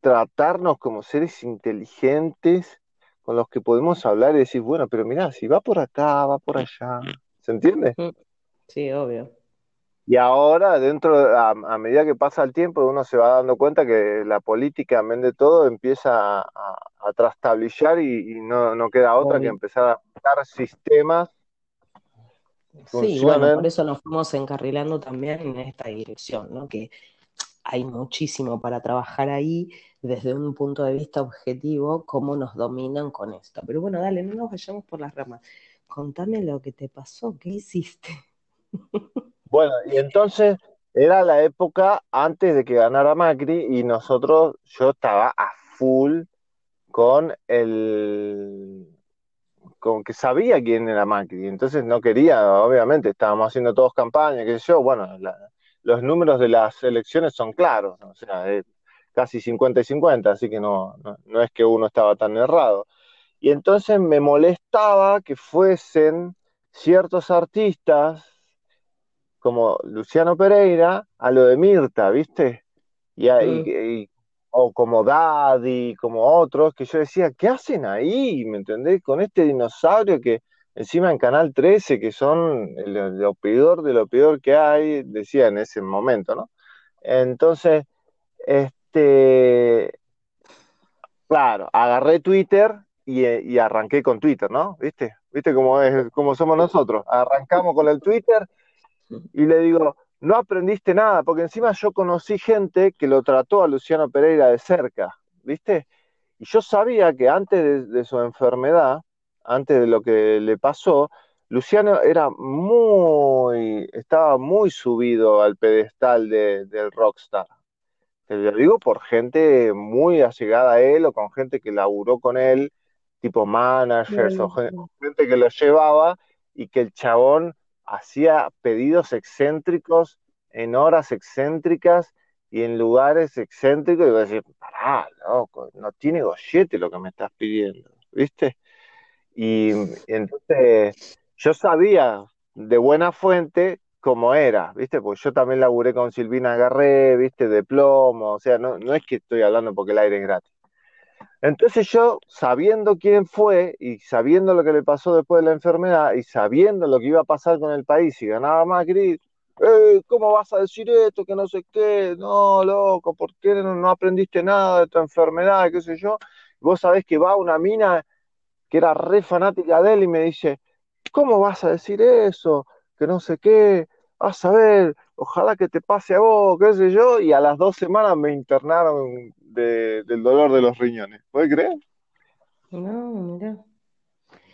[0.00, 2.80] tratarnos como seres inteligentes
[3.22, 6.40] con los que podemos hablar y decir, bueno, pero mira, si va por acá, va
[6.40, 6.98] por allá,
[7.38, 7.94] ¿se entiende?
[8.66, 9.30] Sí, obvio.
[10.04, 14.24] Y ahora, dentro, a, medida que pasa el tiempo, uno se va dando cuenta que
[14.26, 19.46] la política, vez de todo, empieza a, a trastabillar y, no, no, queda otra que
[19.46, 21.30] empezar a dar sistemas.
[22.86, 26.68] Sí, bueno, por eso nos fuimos encarrilando también en esta dirección, ¿no?
[26.68, 26.90] Que
[27.64, 29.70] hay muchísimo para trabajar ahí
[30.00, 33.62] desde un punto de vista objetivo, cómo nos dominan con esto.
[33.66, 35.40] Pero bueno, dale, no nos vayamos por las ramas.
[35.86, 38.10] Contame lo que te pasó, ¿qué hiciste?
[39.52, 40.56] Bueno, y entonces
[40.94, 46.22] era la época antes de que ganara Macri y nosotros, yo estaba a full
[46.90, 48.88] con el
[49.78, 54.58] con que sabía quién era Macri, entonces no quería, obviamente, estábamos haciendo todos campañas, qué
[54.58, 55.36] sé yo, bueno, la,
[55.82, 58.44] los números de las elecciones son claros, o sea,
[59.12, 60.94] casi 50 y 50, así que no,
[61.26, 62.86] no, es que uno estaba tan errado.
[63.40, 66.36] Y entonces me molestaba que fuesen
[66.70, 68.24] ciertos artistas
[69.38, 72.64] como Luciano Pereira a lo de Mirta, ¿viste?
[73.16, 74.06] Y, mm.
[74.50, 78.44] o como Daddy, como otros, que yo decía, ¿qué hacen ahí?
[78.44, 79.02] ¿Me entendés?
[79.02, 80.42] Con este dinosaurio que
[80.74, 85.58] encima en Canal 13, que son lo, peor de lo peor que hay, decía en
[85.58, 86.50] ese momento, ¿no?
[87.02, 87.84] Entonces,
[88.46, 89.92] este,
[91.28, 94.76] claro, agarré Twitter y, arranqué con Twitter, ¿no?
[94.80, 95.16] ¿Viste?
[95.32, 97.04] ¿Viste cómo, es, cómo somos nosotros?
[97.08, 98.46] Arrancamos con el Twitter
[99.32, 103.68] y le digo, no aprendiste nada, porque encima yo conocí gente que lo trató a
[103.68, 105.86] Luciano Pereira de cerca, ¿viste?
[106.38, 109.00] Y yo sabía que antes de su enfermedad,
[109.44, 111.10] antes de lo que le pasó,
[111.48, 117.46] Luciano era muy, estaba muy subido al pedestal del rockstar.
[118.26, 122.38] Te lo digo por gente muy allegada a él o con gente que laburó con
[122.38, 122.72] él,
[123.20, 126.18] tipo managers o gente que lo llevaba
[126.54, 130.18] y que el chabón hacía pedidos excéntricos
[130.50, 132.14] en horas excéntricas
[132.50, 136.98] y en lugares excéntricos y iba a decir, pará, loco, no tiene gollete lo que
[136.98, 138.56] me estás pidiendo, ¿viste?
[139.34, 139.70] Y
[140.06, 145.00] entonces yo sabía de buena fuente cómo era, ¿viste?
[145.00, 147.48] Pues yo también laburé con Silvina Garré, ¿viste?
[147.48, 150.52] De plomo, o sea, no, no es que estoy hablando porque el aire es gratis.
[151.40, 156.12] Entonces yo, sabiendo quién fue y sabiendo lo que le pasó después de la enfermedad
[156.14, 159.20] y sabiendo lo que iba a pasar con el país si ganaba Macri,
[159.60, 161.24] eh, ¿cómo vas a decir esto?
[161.24, 165.70] Que no sé qué, no, loco, ¿por qué no, no aprendiste nada de tu enfermedad?
[165.72, 166.18] ¿Qué sé yo?
[166.60, 168.04] Vos sabés que va una mina
[168.72, 170.58] que era re fanática de él y me dice,
[171.12, 172.66] ¿cómo vas a decir eso?
[172.98, 173.86] Que no sé qué,
[174.18, 177.58] vas a ver, ojalá que te pase a vos, qué sé yo, y a las
[177.58, 181.20] dos semanas me internaron del dolor de los riñones.
[181.30, 181.74] ¿Puedes creer?
[182.70, 183.58] No, mira.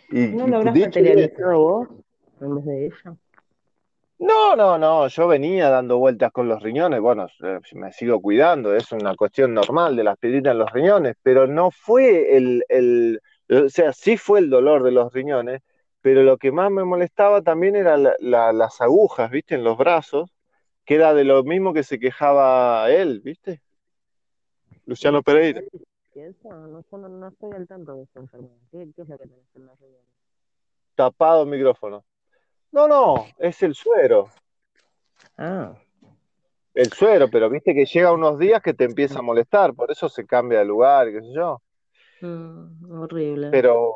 [0.09, 1.87] ¿No lo habrás materializado vos
[2.41, 3.15] en vez de ella?
[4.17, 8.75] No, no, no, yo venía dando vueltas con los riñones, bueno, eh, me sigo cuidando,
[8.75, 13.69] es una cuestión normal de las piedritas en los riñones, pero no fue el, o
[13.69, 15.61] sea, sí fue el dolor de los riñones,
[16.01, 19.55] pero lo que más me molestaba también eran las agujas, ¿viste?
[19.55, 20.31] En los brazos,
[20.85, 23.61] que era de lo mismo que se quejaba él, ¿viste?
[24.85, 25.61] Luciano Pereira.
[26.43, 28.55] No, no, no estoy al tanto de esta enfermedad.
[28.71, 30.05] ¿Qué, es lo que tenés en los riñones?
[30.95, 32.03] Tapado el micrófono.
[32.71, 34.29] No, no, es el suero.
[35.37, 35.73] Ah.
[36.73, 40.09] el suero, pero viste que llega unos días que te empieza a molestar, por eso
[40.09, 41.61] se cambia de lugar, qué sé yo.
[42.21, 43.49] Mm, horrible.
[43.51, 43.93] Pero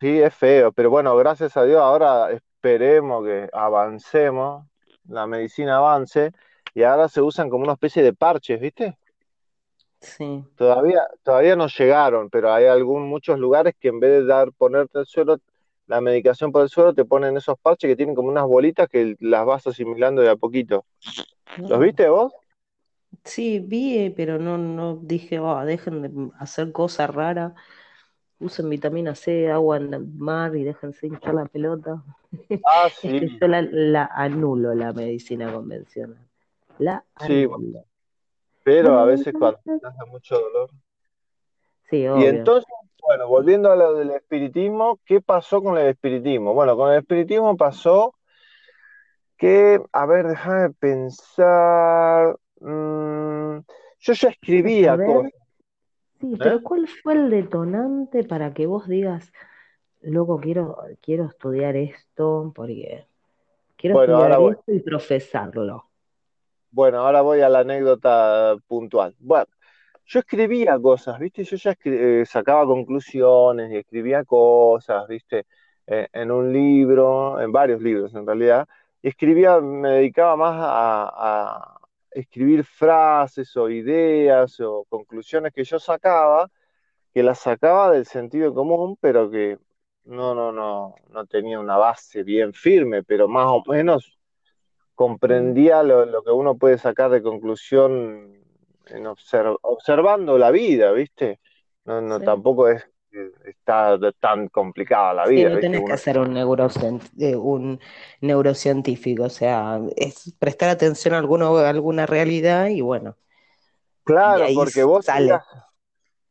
[0.00, 4.66] sí, es feo, pero bueno, gracias a Dios ahora esperemos que avancemos,
[5.08, 6.32] la medicina avance
[6.74, 8.96] y ahora se usan como una especie de parches, ¿viste?
[10.00, 10.44] Sí.
[10.56, 14.98] Todavía, todavía no llegaron, pero hay algún, muchos lugares que en vez de dar, ponerte
[14.98, 15.38] el suelo,
[15.86, 19.16] la medicación por el suelo, te ponen esos parches que tienen como unas bolitas que
[19.20, 20.84] las vas asimilando de a poquito.
[21.56, 22.32] ¿Los viste vos?
[23.24, 27.52] Sí, vi, pero no, no dije, oh, dejen de hacer cosas raras,
[28.40, 32.04] usen vitamina C, agua en el mar y déjense hinchar la pelota.
[32.64, 36.28] Ah, Es que sí, yo la, la anulo la medicina convencional.
[36.78, 37.86] La sí, anulo.
[38.64, 40.70] pero a Bueno, veces cuando te hace mucho dolor.
[41.90, 42.52] sí, Y obvio.
[42.54, 42.66] entonces,
[43.02, 46.54] bueno, volviendo a lo del espiritismo, ¿qué pasó con el espiritismo?
[46.54, 48.14] Bueno, con el espiritismo pasó
[49.38, 53.60] que, a ver, déjame pensar, mm,
[54.00, 55.32] yo ya escribía cosas,
[56.20, 56.38] sí, ¿eh?
[56.38, 59.32] pero ¿cuál fue el detonante para que vos digas,
[60.02, 63.06] loco, quiero, quiero estudiar esto, porque
[63.76, 64.52] quiero Bueno, ahora estudiar voy.
[64.52, 65.90] esto y profesarlo?
[66.70, 69.14] Bueno, ahora voy a la anécdota puntual.
[69.18, 69.46] Bueno,
[70.06, 71.44] yo escribía cosas, ¿viste?
[71.44, 75.46] Yo ya eh, sacaba conclusiones y escribía cosas, ¿viste?
[75.86, 78.66] Eh, en un libro, en varios libros en realidad,
[79.02, 81.81] y escribía, me dedicaba más a, a
[82.14, 86.50] escribir frases o ideas o conclusiones que yo sacaba,
[87.14, 89.58] que las sacaba del sentido común, pero que
[90.04, 94.18] no, no, no, no tenía una base bien firme, pero más o menos
[94.94, 98.42] comprendía lo, lo que uno puede sacar de conclusión
[98.86, 101.40] en obser- observando la vida, ¿viste?
[101.84, 102.24] No, no, sí.
[102.24, 102.88] tampoco es
[103.44, 105.58] está tan complicada la Sí, vida, no ¿viste?
[105.58, 106.36] tenés que Uno, ser un
[107.18, 107.80] eh, un
[108.20, 113.16] neurocientífico, o sea, es prestar atención a alguno, a alguna realidad y bueno,
[114.04, 115.40] claro, porque vos estudias,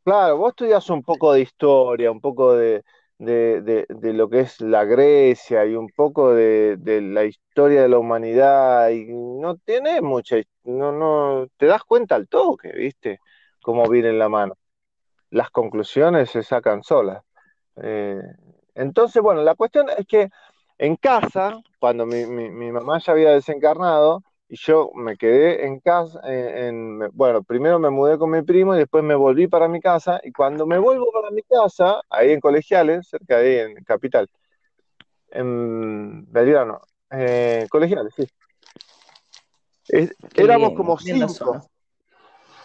[0.04, 2.84] claro, vos estudias un poco de historia, un poco de,
[3.18, 7.82] de, de- de lo que es la Grecia y un poco de, de la historia
[7.82, 13.20] de la humanidad y no tenés mucha, no, no, te das cuenta al toque, ¿viste?
[13.62, 14.56] Cómo viene en la mano.
[15.32, 17.22] Las conclusiones se sacan solas.
[17.76, 18.20] Eh,
[18.74, 20.28] entonces, bueno, la cuestión es que
[20.76, 25.80] en casa, cuando mi, mi- mi mamá ya había desencarnado, y yo me quedé en
[25.80, 29.80] casa, en, bueno, primero me mudé con mi primo y después me volví para mi
[29.80, 33.84] casa, y cuando me vuelvo para mi casa, ahí en Colegiales, cerca de ahí en
[33.84, 34.28] Capital,
[35.30, 38.24] en Belgrano, eh, Colegiales, sí,
[39.88, 41.66] Es- éramos como cinco.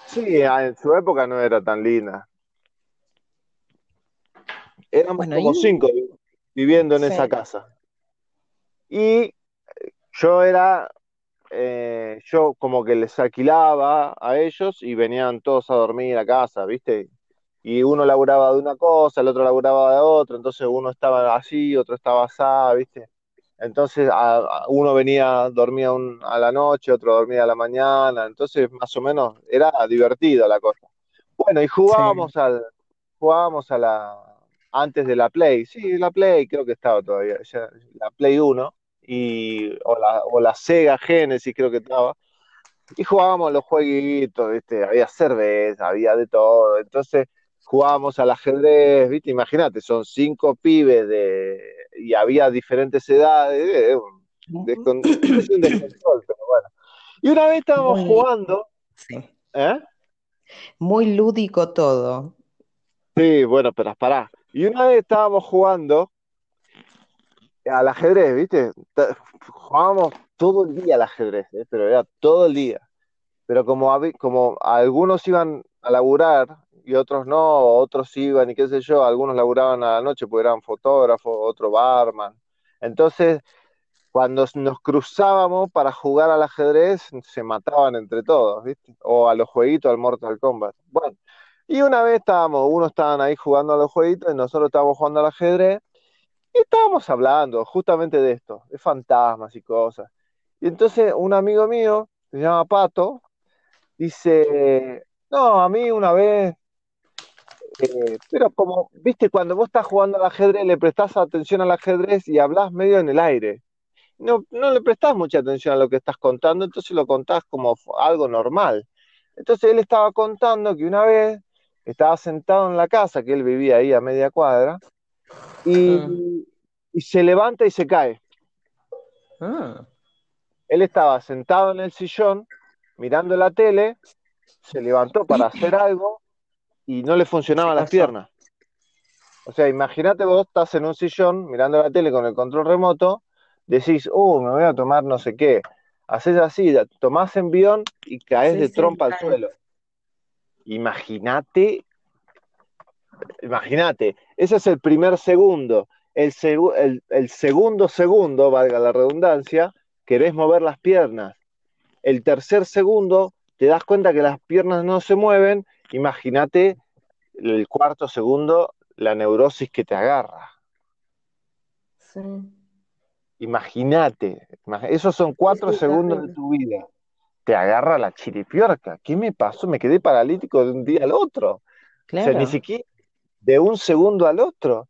[0.07, 2.27] Sí, ah, en su época no era tan linda.
[4.91, 5.89] Éramos Bueno, como y cinco
[6.55, 7.67] viviendo en esa casa.
[8.89, 9.33] Y
[10.13, 10.89] yo era
[11.51, 16.65] eh, yo como que les alquilaba a ellos y venían todos a dormir a casa,
[16.65, 17.09] ¿viste?
[17.63, 21.75] Y uno laburaba de una cosa, el otro laburaba de otra, entonces uno estaba así,
[21.75, 23.09] otro estaba así, ¿viste?
[23.59, 28.25] Entonces a- a- uno venía, dormía un- a la noche, otro dormía a la mañana,
[28.25, 30.87] entonces más o menos era divertido la cosa.
[31.37, 32.63] Bueno, y sí, jugábamos al,
[33.19, 34.26] jugábamos a la,
[34.71, 38.75] antes de la Play, sí, la Play creo que estaba todavía, ya, la Play uno
[39.01, 42.15] y, o la, o la Sega Genesis creo que estaba,
[42.95, 44.83] y jugábamos los jueguitos, ¿viste?
[44.83, 47.27] Había cerveza, había de todo, entonces
[47.65, 49.31] jugábamos al ajedrez, ¿viste?
[49.31, 51.59] Imagínate, son cinco pibes de,
[51.97, 53.97] y había diferentes edades, eh,
[54.47, 55.01] descon-
[55.35, 56.67] casi un descontrol, pero bueno.
[57.21, 59.15] Y una vez estábamos muy, jugando, sí,
[59.53, 59.79] ¿eh?
[60.79, 62.35] muy lúdico todo.
[63.15, 64.29] Sí, bueno, pero pará.
[64.57, 66.11] Y una vez estábamos jugando
[67.63, 68.71] al ajedrez, ¿viste?
[69.51, 71.65] Jugábamos todo el día al ajedrez, ¿eh?
[71.69, 72.81] Pero era todo el día.
[73.45, 77.37] Pero como algunos iban a laburar y otros no,
[77.75, 81.69] otros iban y qué sé yo, algunos laburaban a la noche porque eran fotógrafos, otro
[81.69, 82.33] barman.
[82.81, 83.41] Entonces,
[84.11, 88.97] cuando nos cruzábamos para jugar al ajedrez, se mataban entre todos, ¿viste?
[89.03, 90.75] O a los jueguitos, al Mortal Kombat.
[90.87, 91.15] Bueno,
[91.67, 95.19] y una vez estábamos, unos estaban ahí jugando a los jueguitos y nosotros estábamos jugando
[95.19, 95.81] al ajedrez
[96.53, 100.09] y estábamos hablando justamente de esto, de fantasmas y cosas.
[100.61, 103.21] Y entonces un amigo mío, se llama Pato,
[103.97, 106.55] dice, no, a mí una vez,
[107.79, 112.27] eh, pero como, viste, cuando vos estás jugando al ajedrez, le prestás atención al ajedrez
[112.27, 113.63] y hablas medio en el aire.
[114.19, 117.75] No, no le prestás mucha atención a lo que estás contando, entonces lo contás como
[117.99, 118.87] algo normal.
[119.35, 121.39] Entonces él estaba contando que una vez
[121.91, 124.77] estaba sentado en la casa, que él vivía ahí a media cuadra,
[125.63, 126.45] y,
[126.91, 128.21] y se levanta y se cae.
[129.39, 129.85] Ah,
[130.67, 132.47] Él estaba sentado en el sillón
[132.97, 133.97] mirando la tele,
[134.61, 136.21] se levantó para hacer algo
[136.85, 138.29] y no le funcionaban las piernas.
[139.45, 143.23] O sea, imagínate vos estás en un sillón mirando la tele con el control remoto,
[143.65, 145.61] decís, oh, me voy a tomar no sé qué.
[146.07, 149.49] Haces así, tomás envión y caes de trompa al suelo.
[150.67, 151.85] Imagínate,
[153.41, 155.87] imagínate, ese es el primer segundo.
[156.13, 156.33] El,
[157.09, 159.73] el segundo segundo, valga la redundancia,
[160.05, 161.35] querés mover las piernas.
[162.03, 165.65] El tercer segundo, te das cuenta que las piernas no se mueven.
[165.91, 166.77] Imagínate
[167.35, 170.51] el cuarto segundo, la neurosis que te agarra.
[171.97, 172.19] Sí.
[173.39, 174.47] Imagínate,
[174.89, 176.85] esos son cuatro segundos de tu vida.
[177.47, 178.99] Te agarra la chiripiorca.
[179.01, 179.67] ¿Qué me pasó?
[179.67, 181.61] Me quedé paralítico de un día al otro.
[182.05, 182.27] Claro.
[182.27, 182.83] O sea, ni siquiera
[183.39, 184.89] de un segundo al otro.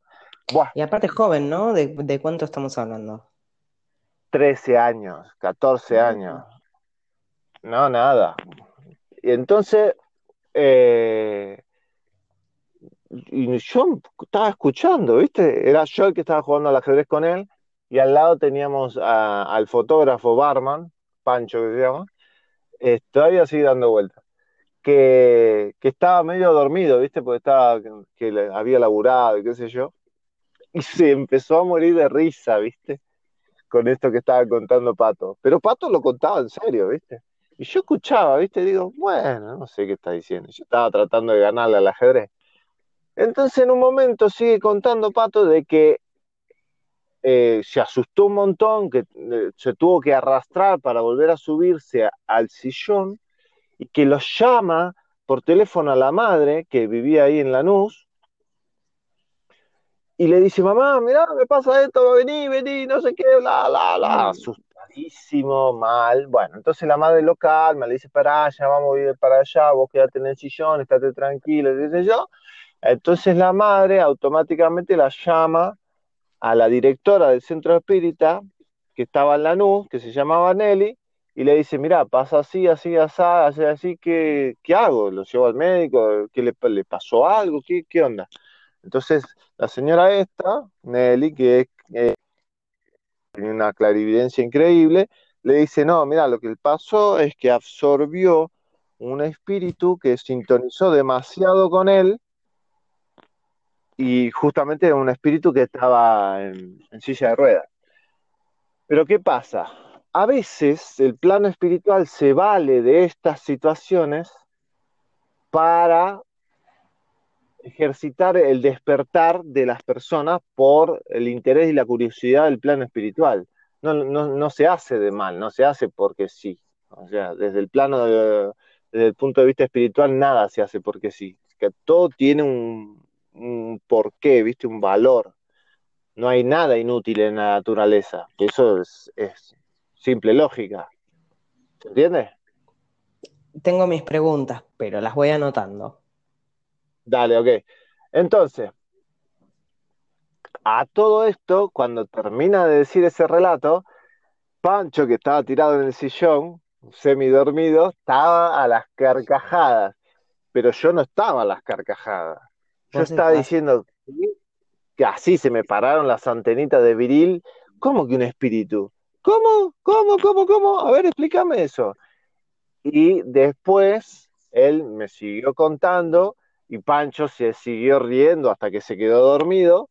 [0.73, 1.71] Y aparte joven, ¿no?
[1.71, 3.29] ¿De, cuánto estamos hablando?
[4.31, 6.43] 13 años, 14 años.
[7.61, 8.35] No, nada.
[9.21, 9.93] Y entonces,
[10.55, 11.61] eh,
[13.09, 15.69] y yo estaba escuchando, ¿viste?
[15.69, 17.47] Era yo el que estaba jugando al ajedrez con él,
[17.87, 20.91] y al lado teníamos al fotógrafo Barman,
[21.21, 22.07] Pancho que se llama,
[23.11, 24.23] todavía sigue dando vueltas,
[24.81, 27.21] que, estaba medio dormido, ¿viste?
[27.21, 27.81] Porque estaba,
[28.15, 29.93] que, había laburado y qué sé yo,
[30.73, 33.01] y se empezó a morir de risa, ¿viste?
[33.67, 35.37] Con esto que estaba contando Pato.
[35.41, 37.21] Pero Pato lo contaba en serio, ¿viste?
[37.57, 38.63] Y yo escuchaba, ¿viste?
[38.63, 40.49] digo, bueno, no sé qué está diciendo.
[40.51, 42.29] Yo estaba tratando de ganarle al ajedrez.
[43.15, 45.99] Entonces en un momento sigue contando Pato de que
[47.23, 52.09] eh, se asustó un montón, que eh, se tuvo que arrastrar para volver a subirse
[52.27, 53.19] al sillón
[53.77, 54.93] y que lo llama
[55.25, 58.07] por teléfono a la madre que vivía ahí en Lanús
[60.19, 63.97] y le dice, mamá, mira, me pasa esto, vení, vení, no sé qué, bla, bla,
[63.97, 64.29] bla, mm.
[64.29, 66.25] asustadísimo, mal.
[66.25, 69.71] Bueno, entonces la madre lo calma, le dice, para allá, vamos a ir para allá,
[69.73, 72.29] vos quédate en el sillón, estate tranquilo, dice yo.
[72.81, 75.77] Entonces la madre automáticamente la llama
[76.39, 78.41] a la directora del centro espírita,
[78.95, 80.97] que estaba en Lanús, que se llamaba Nelly,
[81.35, 85.11] y le dice, mira, pasa así, así, así, así, así, ¿qué, qué hago?
[85.11, 86.27] ¿Lo llevo al médico?
[86.33, 87.61] ¿Qué le, pasó algo?
[87.65, 88.27] ¿Qué, ¿Qué, onda?
[88.83, 89.23] Entonces,
[89.57, 92.15] la señora esta, Nelly, que eh,
[93.31, 95.09] tiene una clarividencia increíble,
[95.43, 98.51] le dice, no, mira, lo que le pasó es que absorbió
[98.97, 102.19] un espíritu que sintonizó demasiado con él
[103.97, 107.65] y justamente un espíritu que estaba en, silla de ruedas.
[108.85, 109.67] Pero ¿qué pasa?
[110.13, 114.31] A veces el plano espiritual se vale de estas situaciones
[115.49, 116.21] para
[117.59, 123.47] ejercitar el despertar de las personas por el interés y la curiosidad del plano espiritual.
[123.81, 126.59] No, no, se hace de mal, no se hace porque sí.
[126.89, 131.11] O sea, desde el plano, desde el punto de vista espiritual, nada se hace porque
[131.11, 131.37] sí.
[131.59, 133.06] Que todo tiene un,
[133.37, 134.67] un porqué, ¿viste?
[134.67, 135.35] Un valor.
[136.15, 138.27] No hay nada inútil en la naturaleza.
[138.37, 139.55] Eso es,
[139.93, 140.89] simple lógica.
[141.79, 142.31] ¿Se entiende?
[143.61, 146.01] Tengo mis preguntas, pero las voy anotando.
[147.05, 147.63] Dale, ok.
[148.11, 148.71] Entonces,
[150.63, 153.85] a todo esto, cuando termina de decir ese relato,
[154.61, 156.61] Pancho, que estaba tirado en el sillón,
[156.91, 159.95] semi dormido, estaba a las carcajadas.
[160.51, 162.46] Pero yo no estaba a las carcajadas.
[162.97, 163.85] Yo estaba diciendo
[164.95, 167.43] que así se me pararon las antenitas de viril.
[167.79, 168.91] ¿Cómo que un espíritu?
[169.21, 169.73] ¿Cómo?
[169.83, 170.17] ¿Cómo?
[170.17, 170.45] ¿Cómo?
[170.45, 170.79] ¿Cómo?
[170.79, 171.95] A ver, explícame eso.
[172.83, 176.35] Y después él me siguió contando
[176.67, 179.89] y Pancho se siguió riendo hasta que se quedó dormido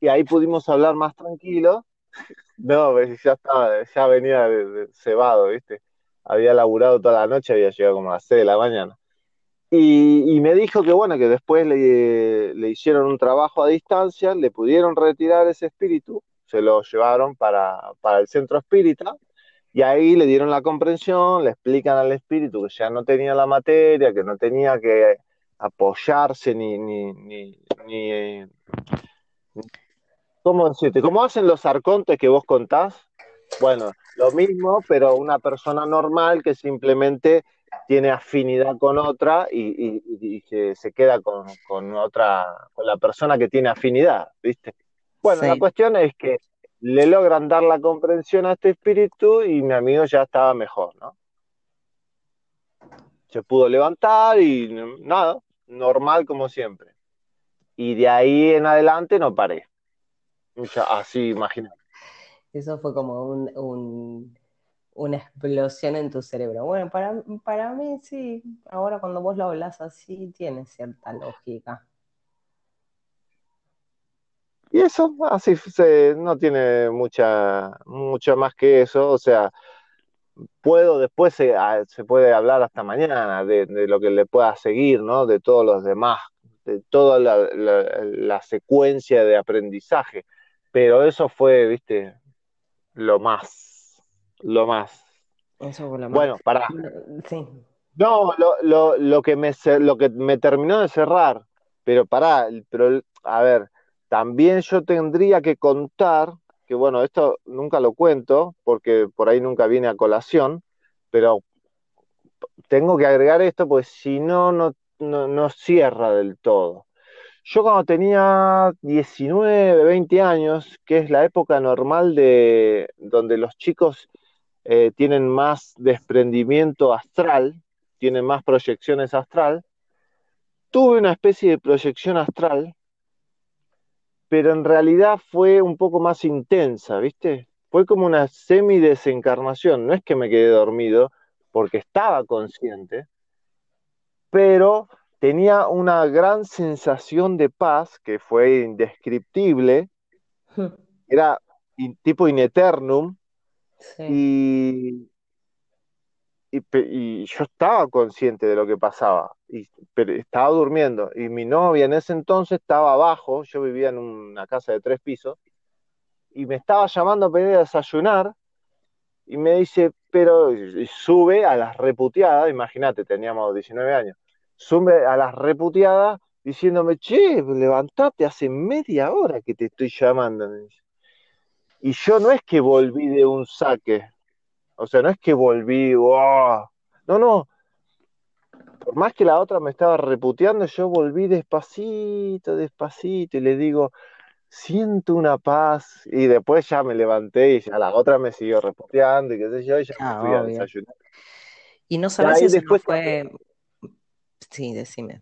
[0.00, 1.86] y ahí pudimos hablar más tranquilo.
[2.56, 5.82] No, pues, ya estaba, ya venía de, cebado, ¿viste?
[6.22, 8.96] Había laburado toda la noche, había llegado como a las 6 de la mañana.
[9.76, 14.94] Y, me dijo que bueno, que después le, hicieron un trabajo a distancia, le pudieron
[14.94, 17.80] retirar ese espíritu, se lo llevaron para,
[18.20, 19.16] el centro espírita,
[19.72, 23.46] y ahí le dieron la comprensión, le explican al espíritu que ya no tenía la
[23.46, 25.16] materia, que no tenía que
[25.58, 28.44] apoyarse ni, ni, ni, ni
[30.42, 31.02] ¿cómo decirte?
[31.02, 32.94] ¿Cómo hacen los arcontes que vos contás?
[33.60, 37.42] Bueno, lo mismo, pero una persona normal que simplemente
[37.86, 41.46] tiene afinidad con otra y, que se queda con,
[41.94, 44.74] otra, con la persona que tiene afinidad, ¿viste?
[45.22, 46.38] Bueno, la cuestión es que
[46.80, 51.16] le logran dar la comprensión a este espíritu y mi amigo ya estaba mejor, ¿no?
[53.28, 54.68] Se pudo levantar y
[55.00, 56.90] nada, normal como siempre.
[57.76, 59.66] Y de ahí en adelante no paré.
[60.88, 61.74] así, imagínate.
[62.52, 64.32] Eso fue como un
[64.94, 66.64] una explosión en tu cerebro.
[66.64, 71.86] Bueno, para, para mí sí, ahora cuando vos lo hablas así, tiene cierta lógica.
[74.70, 79.52] Y eso, así se, no tiene mucha, mucha más que eso, o sea,
[80.60, 81.54] puedo después se,
[81.86, 85.26] se puede hablar hasta mañana de, lo que le pueda seguir, ¿no?
[85.26, 86.20] De todos los demás,
[86.64, 90.24] de toda la, la, secuencia de aprendizaje.
[90.72, 92.14] Pero eso fue, viste,
[92.94, 93.73] lo más,
[94.44, 95.04] lo más.
[95.58, 96.14] Eso fue lo más.
[96.14, 96.66] Bueno, para.
[97.24, 97.46] Sí.
[97.96, 101.46] No, lo, lo, lo, que me, lo que me terminó de cerrar,
[101.84, 103.70] pero pará, pero, a ver,
[104.08, 106.32] también yo tendría que contar,
[106.66, 110.62] que bueno, esto nunca lo cuento, porque por ahí nunca viene a colación,
[111.10, 111.40] pero
[112.68, 116.86] tengo que agregar esto, pues si no, no, no, cierra del todo.
[117.44, 124.08] Yo cuando tenía 19, 20 años, que es la época normal de donde los chicos
[124.64, 127.62] eh, tienen más desprendimiento astral,
[127.98, 129.64] tienen más proyecciones astral,
[130.70, 132.74] tuve una especie de proyección astral
[134.34, 137.46] pero en realidad fue un poco más intensa, ¿viste?
[137.70, 141.12] Fue como una semi-desencarnación, no es que me quedé dormido,
[141.52, 143.06] porque estaba consciente,
[144.30, 144.88] pero
[145.20, 149.88] tenía una gran sensación de paz que fue indescriptible,
[151.06, 151.38] era
[152.02, 153.16] tipo in eternum,
[153.98, 155.08] y,
[156.50, 161.84] y, yo estaba consciente de lo que pasaba, y, pero estaba durmiendo, y mi novia
[161.84, 165.38] en ese entonces estaba abajo, yo vivía en una casa de tres pisos,
[166.30, 168.34] y me estaba llamando a pedir a desayunar,
[169.26, 170.50] y me dice, pero
[170.86, 174.16] sube a las reputeadas, imagínate, teníamos 19 años,
[174.56, 180.46] sube a las reputeadas diciéndome, che, levantate, hace media hora que te estoy llamando.
[181.84, 184.08] Y yo no es que volví de un saque,
[184.74, 186.70] o sea, no es que volví, no,
[187.06, 187.46] no.
[188.82, 193.92] Por más que la otra me estaba reputeando, yo volví despacito, despacito, y le digo,
[194.48, 196.00] siento una paz.
[196.06, 199.64] Y después ya me levanté y ya la otra me siguió reputeando y qué sé
[199.66, 200.96] yo, y ya me ah, fui a desayunar.
[201.88, 203.30] Y no sabes si después fue.
[204.50, 205.20] Sí, decime.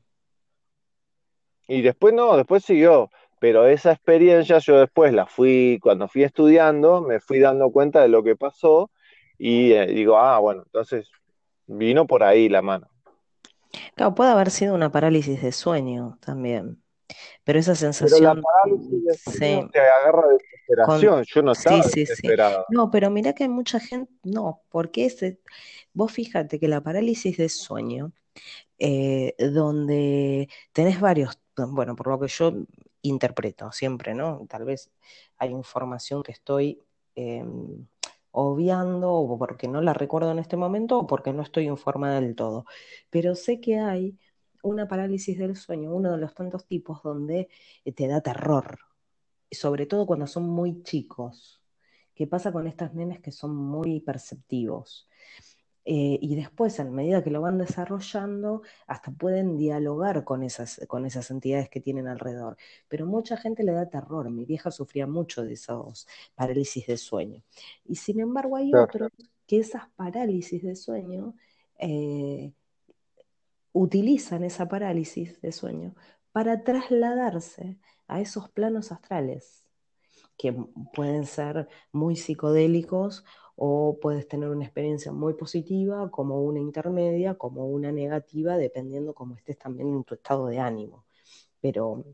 [1.67, 3.11] Y después no, después siguió.
[3.43, 8.07] Pero esa experiencia yo después la fui, cuando fui estudiando, me fui dando cuenta de
[8.07, 8.93] lo que pasó
[9.37, 11.09] y eh, digo, ah, bueno, entonces
[11.67, 12.89] vino por ahí la mano.
[13.97, 16.81] Claro, puede haber sido una parálisis de sueño también.
[17.43, 18.21] Pero esa sensación.
[18.21, 21.25] Pero la parálisis de sueño te agarra de desesperación.
[21.25, 22.29] Yo no estaba sí, sí,
[22.69, 24.13] No, pero mira que hay mucha gente.
[24.23, 25.41] No, porque ese.
[25.93, 28.13] Vos fíjate que la parálisis de sueño,
[28.79, 31.41] eh, donde tenés varios.
[31.57, 32.53] Bueno, por lo que yo
[33.03, 34.47] interpreto siempre, ¿no?
[34.49, 34.91] Tal vez
[35.39, 36.83] hay información que estoy.
[37.15, 37.87] Em,
[38.33, 42.35] obviando o porque no la recuerdo en este momento o porque no estoy informada del
[42.35, 42.65] todo.
[43.11, 44.19] Pero sé que hay
[44.63, 47.49] una parálisis del sueño, uno de los tantos tipos donde
[47.85, 48.79] eh, te da terror,
[49.51, 51.63] sobre todo cuando son muy chicos.
[52.15, 55.09] ¿Qué pasa con estas nenes que son muy perceptivos?
[55.85, 61.07] Eh, y después, a medida que lo van desarrollando, hasta pueden dialogar con esas, con
[61.07, 62.57] esas entidades que tienen alrededor.
[62.89, 64.31] Pero mucha gente le da terror.
[64.31, 67.43] Mi vieja sufría mucho de esos parálisis de sueño.
[67.85, 69.11] Y sin embargo, hay otros
[69.47, 71.35] que esas parálisis de sueño
[71.79, 72.53] eh,
[73.73, 75.95] utilizan esa parálisis de sueño
[76.31, 79.65] para trasladarse a esos planos astrales,
[80.37, 80.53] que
[80.95, 83.25] pueden ser muy psicodélicos
[83.65, 89.37] o puedes tener una experiencia muy positiva, como una intermedia, como una negativa, dependiendo cómo
[89.37, 91.05] estés también en tu estado de ánimo.
[91.61, 92.05] Pero,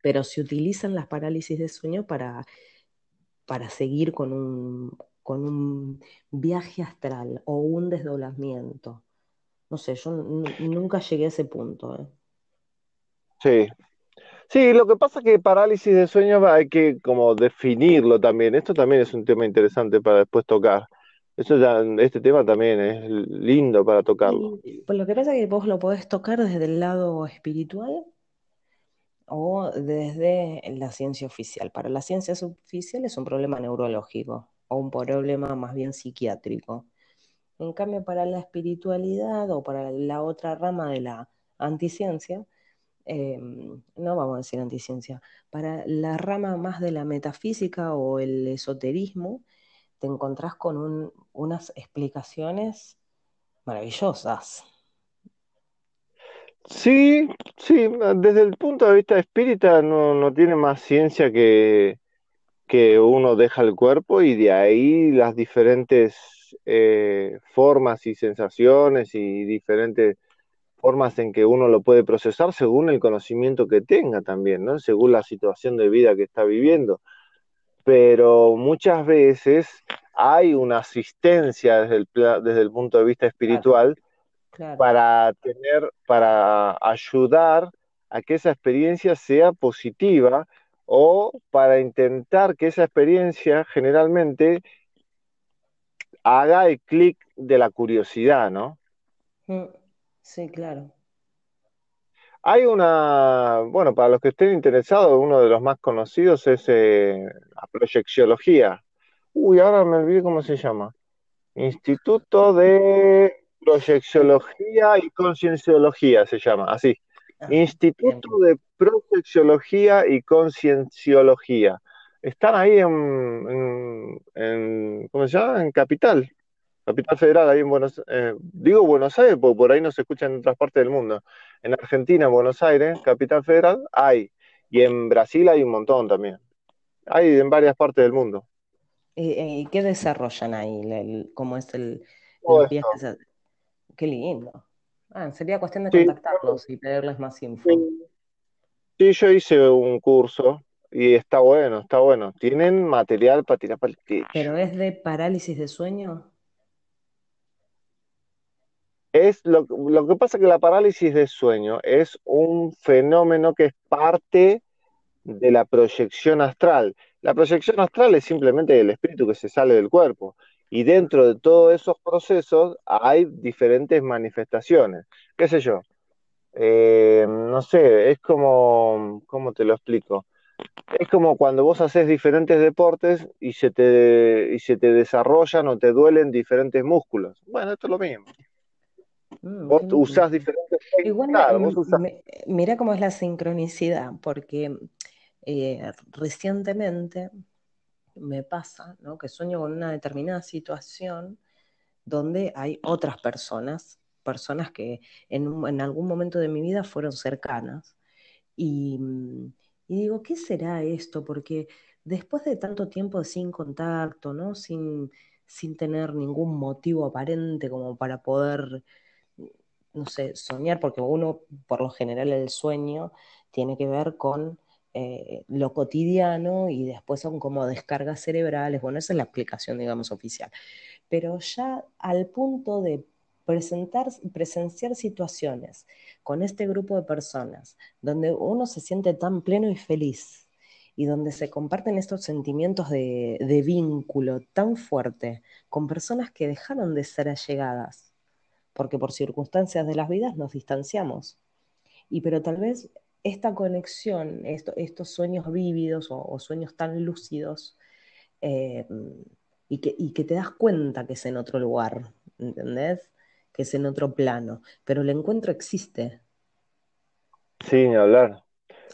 [0.00, 2.46] pero se utilizan las parálisis de sueño para,
[3.46, 6.00] para seguir con un, con un
[6.30, 9.02] viaje astral o un desdoblamiento.
[9.70, 12.00] No sé, yo nunca llegué a ese punto.
[12.00, 12.06] ¿eh?
[13.42, 13.72] Sí,
[14.50, 18.56] Sí, lo que pasa es que parálisis de sueño hay que como definirlo también.
[18.56, 20.88] Esto también es un tema interesante para después tocar.
[21.36, 24.58] Eso ya, este tema también es lindo para tocarlo.
[24.86, 28.04] pues lo que pasa es que vos lo podés tocar desde el lado espiritual
[29.26, 31.70] o desde la ciencia oficial.
[31.70, 36.86] Para la ciencia oficial es un problema neurológico o un problema más bien psiquiátrico.
[37.60, 42.44] En cambio, para la espiritualidad o para la otra rama de la anticiencia,
[43.06, 45.20] Em, no vamos a decir anticiencia,
[45.50, 49.42] para la rama más de la metafísica o el esoterismo,
[49.98, 52.98] te encontrás con unas explicaciones
[53.64, 54.64] maravillosas.
[56.66, 61.98] Sí, sí, desde el punto de vista espírita no, tiene más ciencia que,
[62.66, 66.16] que uno deja el cuerpo y de ahí las diferentes
[66.66, 70.16] eh, formas y sensaciones y diferentes
[70.80, 74.78] formas en que uno lo puede procesar según el conocimiento que tenga también, ¿no?
[74.78, 77.00] Según la situación de vida que está viviendo.
[77.84, 79.68] Pero muchas veces
[80.14, 82.08] hay una asistencia desde el,
[82.42, 83.96] desde el punto de vista espiritual
[84.76, 87.70] para tener, para ayudar
[88.10, 90.46] a que esa experiencia sea positiva
[90.84, 94.62] o para intentar que esa experiencia generalmente
[96.22, 98.78] haga el clic de la curiosidad, ¿no?
[99.46, 99.64] Mm,
[100.30, 100.92] sí, claro.
[102.42, 107.22] Hay una, bueno, para los que estén interesados, uno de los más conocidos es eh,
[107.54, 108.82] la proyecciología.
[109.34, 110.94] Uy, ahora me olvidé cómo se llama.
[111.54, 116.96] Instituto de Proyecciología y Concienciología se llama, así.
[117.50, 121.78] Instituto de Proyecciología y Concienciología.
[122.22, 124.18] Están ahí en,
[125.10, 125.62] ¿cómo se llama?
[125.62, 126.30] En Capital,
[126.84, 130.26] Capital Federal, ahí en Buenos eh, digo Buenos Aires, porque por ahí no se escucha
[130.26, 131.22] en otras partes del mundo.
[131.62, 134.30] En Argentina, en Buenos Aires, Capital Federal, hay.
[134.70, 136.38] Y en Brasil hay un montón también.
[137.06, 138.46] Hay en varias partes del mundo.
[139.14, 141.30] ¿Y, qué desarrollan ahí?
[141.34, 142.04] ¿Cómo es el,
[142.70, 143.18] viaje?
[143.96, 144.64] Qué lindo.
[145.10, 147.68] Ah, sería cuestión de contactarlos y pedirles más info.
[148.98, 152.32] Sí, yo hice un curso y está bueno, está bueno.
[152.38, 154.28] Tienen material para tirar para el techo.
[154.32, 156.29] ¿Pero es de parálisis de sueño?
[159.12, 163.72] Es lo, lo que pasa que la parálisis de sueño es un fenómeno que es
[163.88, 164.62] parte
[165.24, 166.94] de la proyección astral.
[167.20, 170.36] La proyección astral es simplemente el espíritu que se sale del cuerpo.
[170.70, 175.06] Y dentro de todos esos procesos hay diferentes manifestaciones.
[175.36, 175.80] ¿Qué sé yo?
[176.52, 180.26] Eh, no sé, es como, ¿cómo te lo explico?
[180.98, 185.78] Es como cuando vos haces diferentes deportes y se te, y se te desarrollan o
[185.78, 187.40] te duelen diferentes músculos.
[187.46, 188.26] Bueno, esto es lo mismo.
[189.42, 191.30] Mm, vos usás diferentes Igual,
[192.46, 194.76] mira cómo es la sincronicidad, porque
[195.42, 197.30] eh, recientemente
[198.14, 199.18] me pasa, ¿no?
[199.18, 201.38] Que sueño con una determinada situación
[202.04, 207.96] donde hay otras personas, personas que en, algún momento de mi vida fueron cercanas.
[208.56, 208.98] Y,
[209.88, 211.24] digo, ¿qué será esto?
[211.24, 211.68] Porque
[212.04, 214.54] después de tanto tiempo sin contacto, ¿no?
[214.54, 215.10] Sin,
[215.46, 218.84] sin tener ningún motivo aparente como para poder,
[219.92, 223.12] no sé, soñar, porque uno, por lo general, el sueño
[223.50, 224.58] tiene que ver con
[224.94, 228.80] eh, lo cotidiano y después son como descargas cerebrales.
[228.82, 230.50] Bueno, esa es la explicación, digamos, oficial.
[231.08, 233.04] Pero ya al punto de
[233.44, 235.86] presentar, presenciar situaciones
[236.22, 240.48] con este grupo de personas donde uno se siente tan pleno y feliz
[240.96, 246.94] y donde se comparten estos sentimientos de, de vínculo tan fuerte con personas que dejaron
[246.94, 248.09] de ser allegadas,
[248.72, 251.38] porque por circunstancias de las vidas nos distanciamos.
[252.08, 252.90] Y pero tal vez
[253.22, 257.76] esta conexión, estos sueños vívidos o, sueños tan lúcidos,
[258.40, 258.86] eh,
[259.68, 263.10] y, que, te das cuenta que es en otro lugar, ¿entendés?
[263.52, 266.20] Que es en otro plano, pero el encuentro existe.
[267.60, 268.42] Sí, hablar.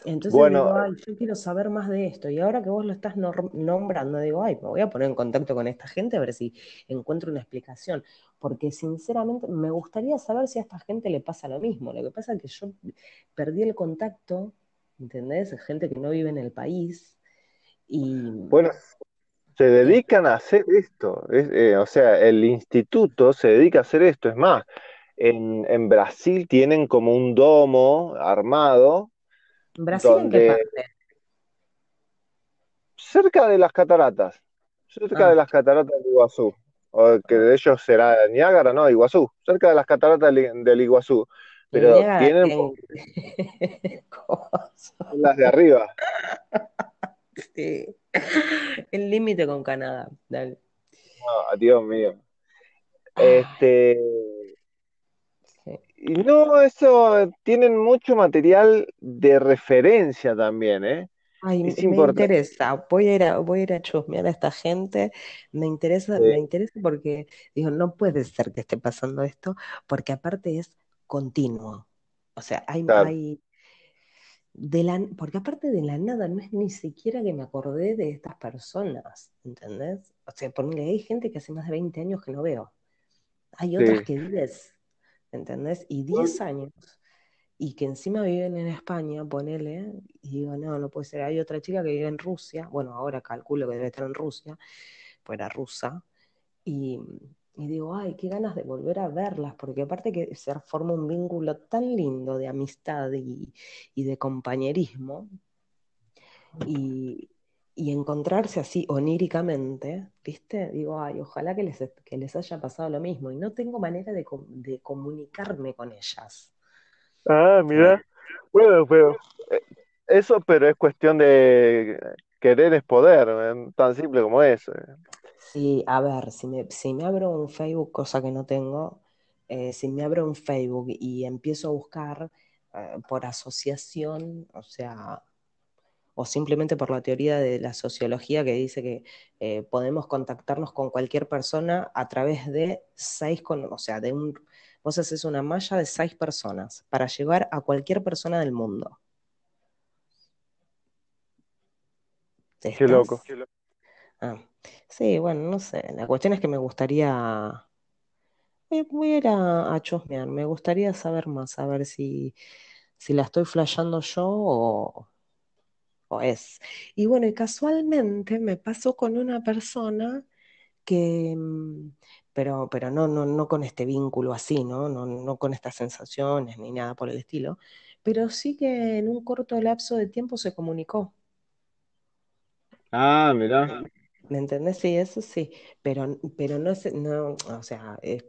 [0.05, 2.29] Entonces bueno, digo, ay, yo quiero saber más de esto.
[2.29, 5.53] Y ahora que vos lo estás nombrando, digo, ay, me voy a poner en contacto
[5.53, 6.53] con esta gente a ver si
[6.87, 8.03] encuentro una explicación.
[8.39, 11.91] Porque sinceramente me gustaría saber si a esta gente le pasa lo mismo.
[11.91, 12.71] Lo que pasa es que yo
[13.35, 14.53] perdí el contacto,
[14.99, 15.55] ¿entendés?
[15.65, 17.17] Gente que no vive en el país.
[17.87, 18.31] Y...
[18.31, 18.69] Bueno,
[19.57, 21.27] se dedican a hacer esto.
[21.33, 24.29] Eh, o sea, el instituto se dedica a hacer esto.
[24.29, 24.63] Es más,
[25.17, 29.09] en, en Brasil tienen como un domo armado
[29.77, 30.91] ¿Brasil en qué parte?
[32.95, 34.41] Cerca de las cataratas,
[34.87, 35.35] cerca de ah.
[35.35, 36.53] las cataratas de Iguazú,
[36.91, 41.27] o que de ellos será Niágara, no, Iguazú, cerca de las cataratas del Iguazú.
[41.69, 42.73] Pero tienen
[45.15, 45.93] las de arriba.
[47.53, 47.85] Sí.
[48.91, 50.09] El límite con Canadá.
[50.29, 50.59] Dale.
[50.91, 52.15] No, Dios mío.
[53.15, 53.99] Este,
[55.97, 61.09] y no, eso tienen mucho material de referencia también, ¿eh?
[61.41, 65.11] Ay, me interesa, voy a ir a, voy a ir a chusmear a esta gente,
[65.51, 70.57] me interesa, me interesa porque digo, no puede ser que esté pasando esto, porque aparte
[70.57, 70.71] es
[71.05, 71.87] continuo.
[72.33, 73.41] O sea, hay, hay
[74.53, 78.09] de la, porque aparte de la nada, no es ni siquiera que me acordé de
[78.09, 80.13] estas personas, ¿entendés?
[80.25, 82.73] O sea, porque hay gente que hace más de 20 años que no veo.
[83.53, 84.76] Hay otras que 10.
[85.31, 85.85] ¿Entendés?
[85.89, 86.73] Y 10 años.
[87.59, 91.23] y que encima viven en España, ponele, y digo, no, no puede ser.
[91.23, 94.57] Hay otra chica que vive en Rusia, bueno, ahora calculo que debe estar en Rusia,
[95.23, 96.03] pues era rusa,
[96.63, 96.99] y,
[97.55, 101.57] digo, ay, qué ganas de volver a verlas, porque aparte que se forma un vínculo
[101.57, 103.53] tan lindo de amistad y,
[103.95, 105.29] de compañerismo,
[106.67, 107.29] y,
[107.77, 110.71] encontrarse así oníricamente, ¿viste?
[110.71, 114.11] Digo, ay, ojalá que les, que les haya pasado lo mismo, y no tengo manera
[114.11, 116.51] de, de comunicarme con ellas.
[117.25, 118.03] Ah, mira.
[118.51, 119.15] Bueno, pero
[119.51, 119.61] eh,
[120.07, 121.99] eso, pero es cuestión de
[122.39, 124.71] querer es poder, eh, tan simple como eso.
[124.73, 124.95] Eh.
[125.37, 128.99] Sí, a ver, si me, si me abro un Facebook, cosa que no tengo,
[129.71, 132.29] si me abro un Facebook y empiezo a buscar
[133.07, 135.23] por asociación, o sea,
[136.17, 138.81] o simplemente por la teoría de la sociología que dice
[139.39, 144.33] que podemos contactarnos con cualquier persona a través de seis, o sea, de un
[144.87, 149.01] Vos haces una malla de seis personas para llevar a cualquier persona del mundo.
[152.61, 153.21] Qué loco.
[154.21, 154.37] Ah,
[154.87, 155.93] sí, bueno, no sé.
[155.93, 157.67] La cuestión es que me gustaría.
[158.69, 160.25] Voy, a ir a, chusmear.
[160.25, 162.33] Me gustaría saber más, a ver si,
[162.97, 165.09] si la estoy flasheando yo o,
[166.09, 166.59] o es.
[166.95, 170.23] Y bueno, y casualmente me pasó con una persona
[170.85, 171.91] que, mm,
[172.33, 174.89] pero, pero no, no, no con este vínculo así, ¿no?
[174.89, 175.05] ¿no?
[175.05, 177.59] No con estas sensaciones ni nada por el estilo,
[178.03, 181.13] pero sí que en un corto lapso de tiempo se comunicó.
[182.91, 183.83] Ah, mira.
[184.29, 184.77] ¿Me entendés?
[184.79, 185.51] Sí, eso sí,
[185.81, 188.25] pero, pero no es, no, o sea, es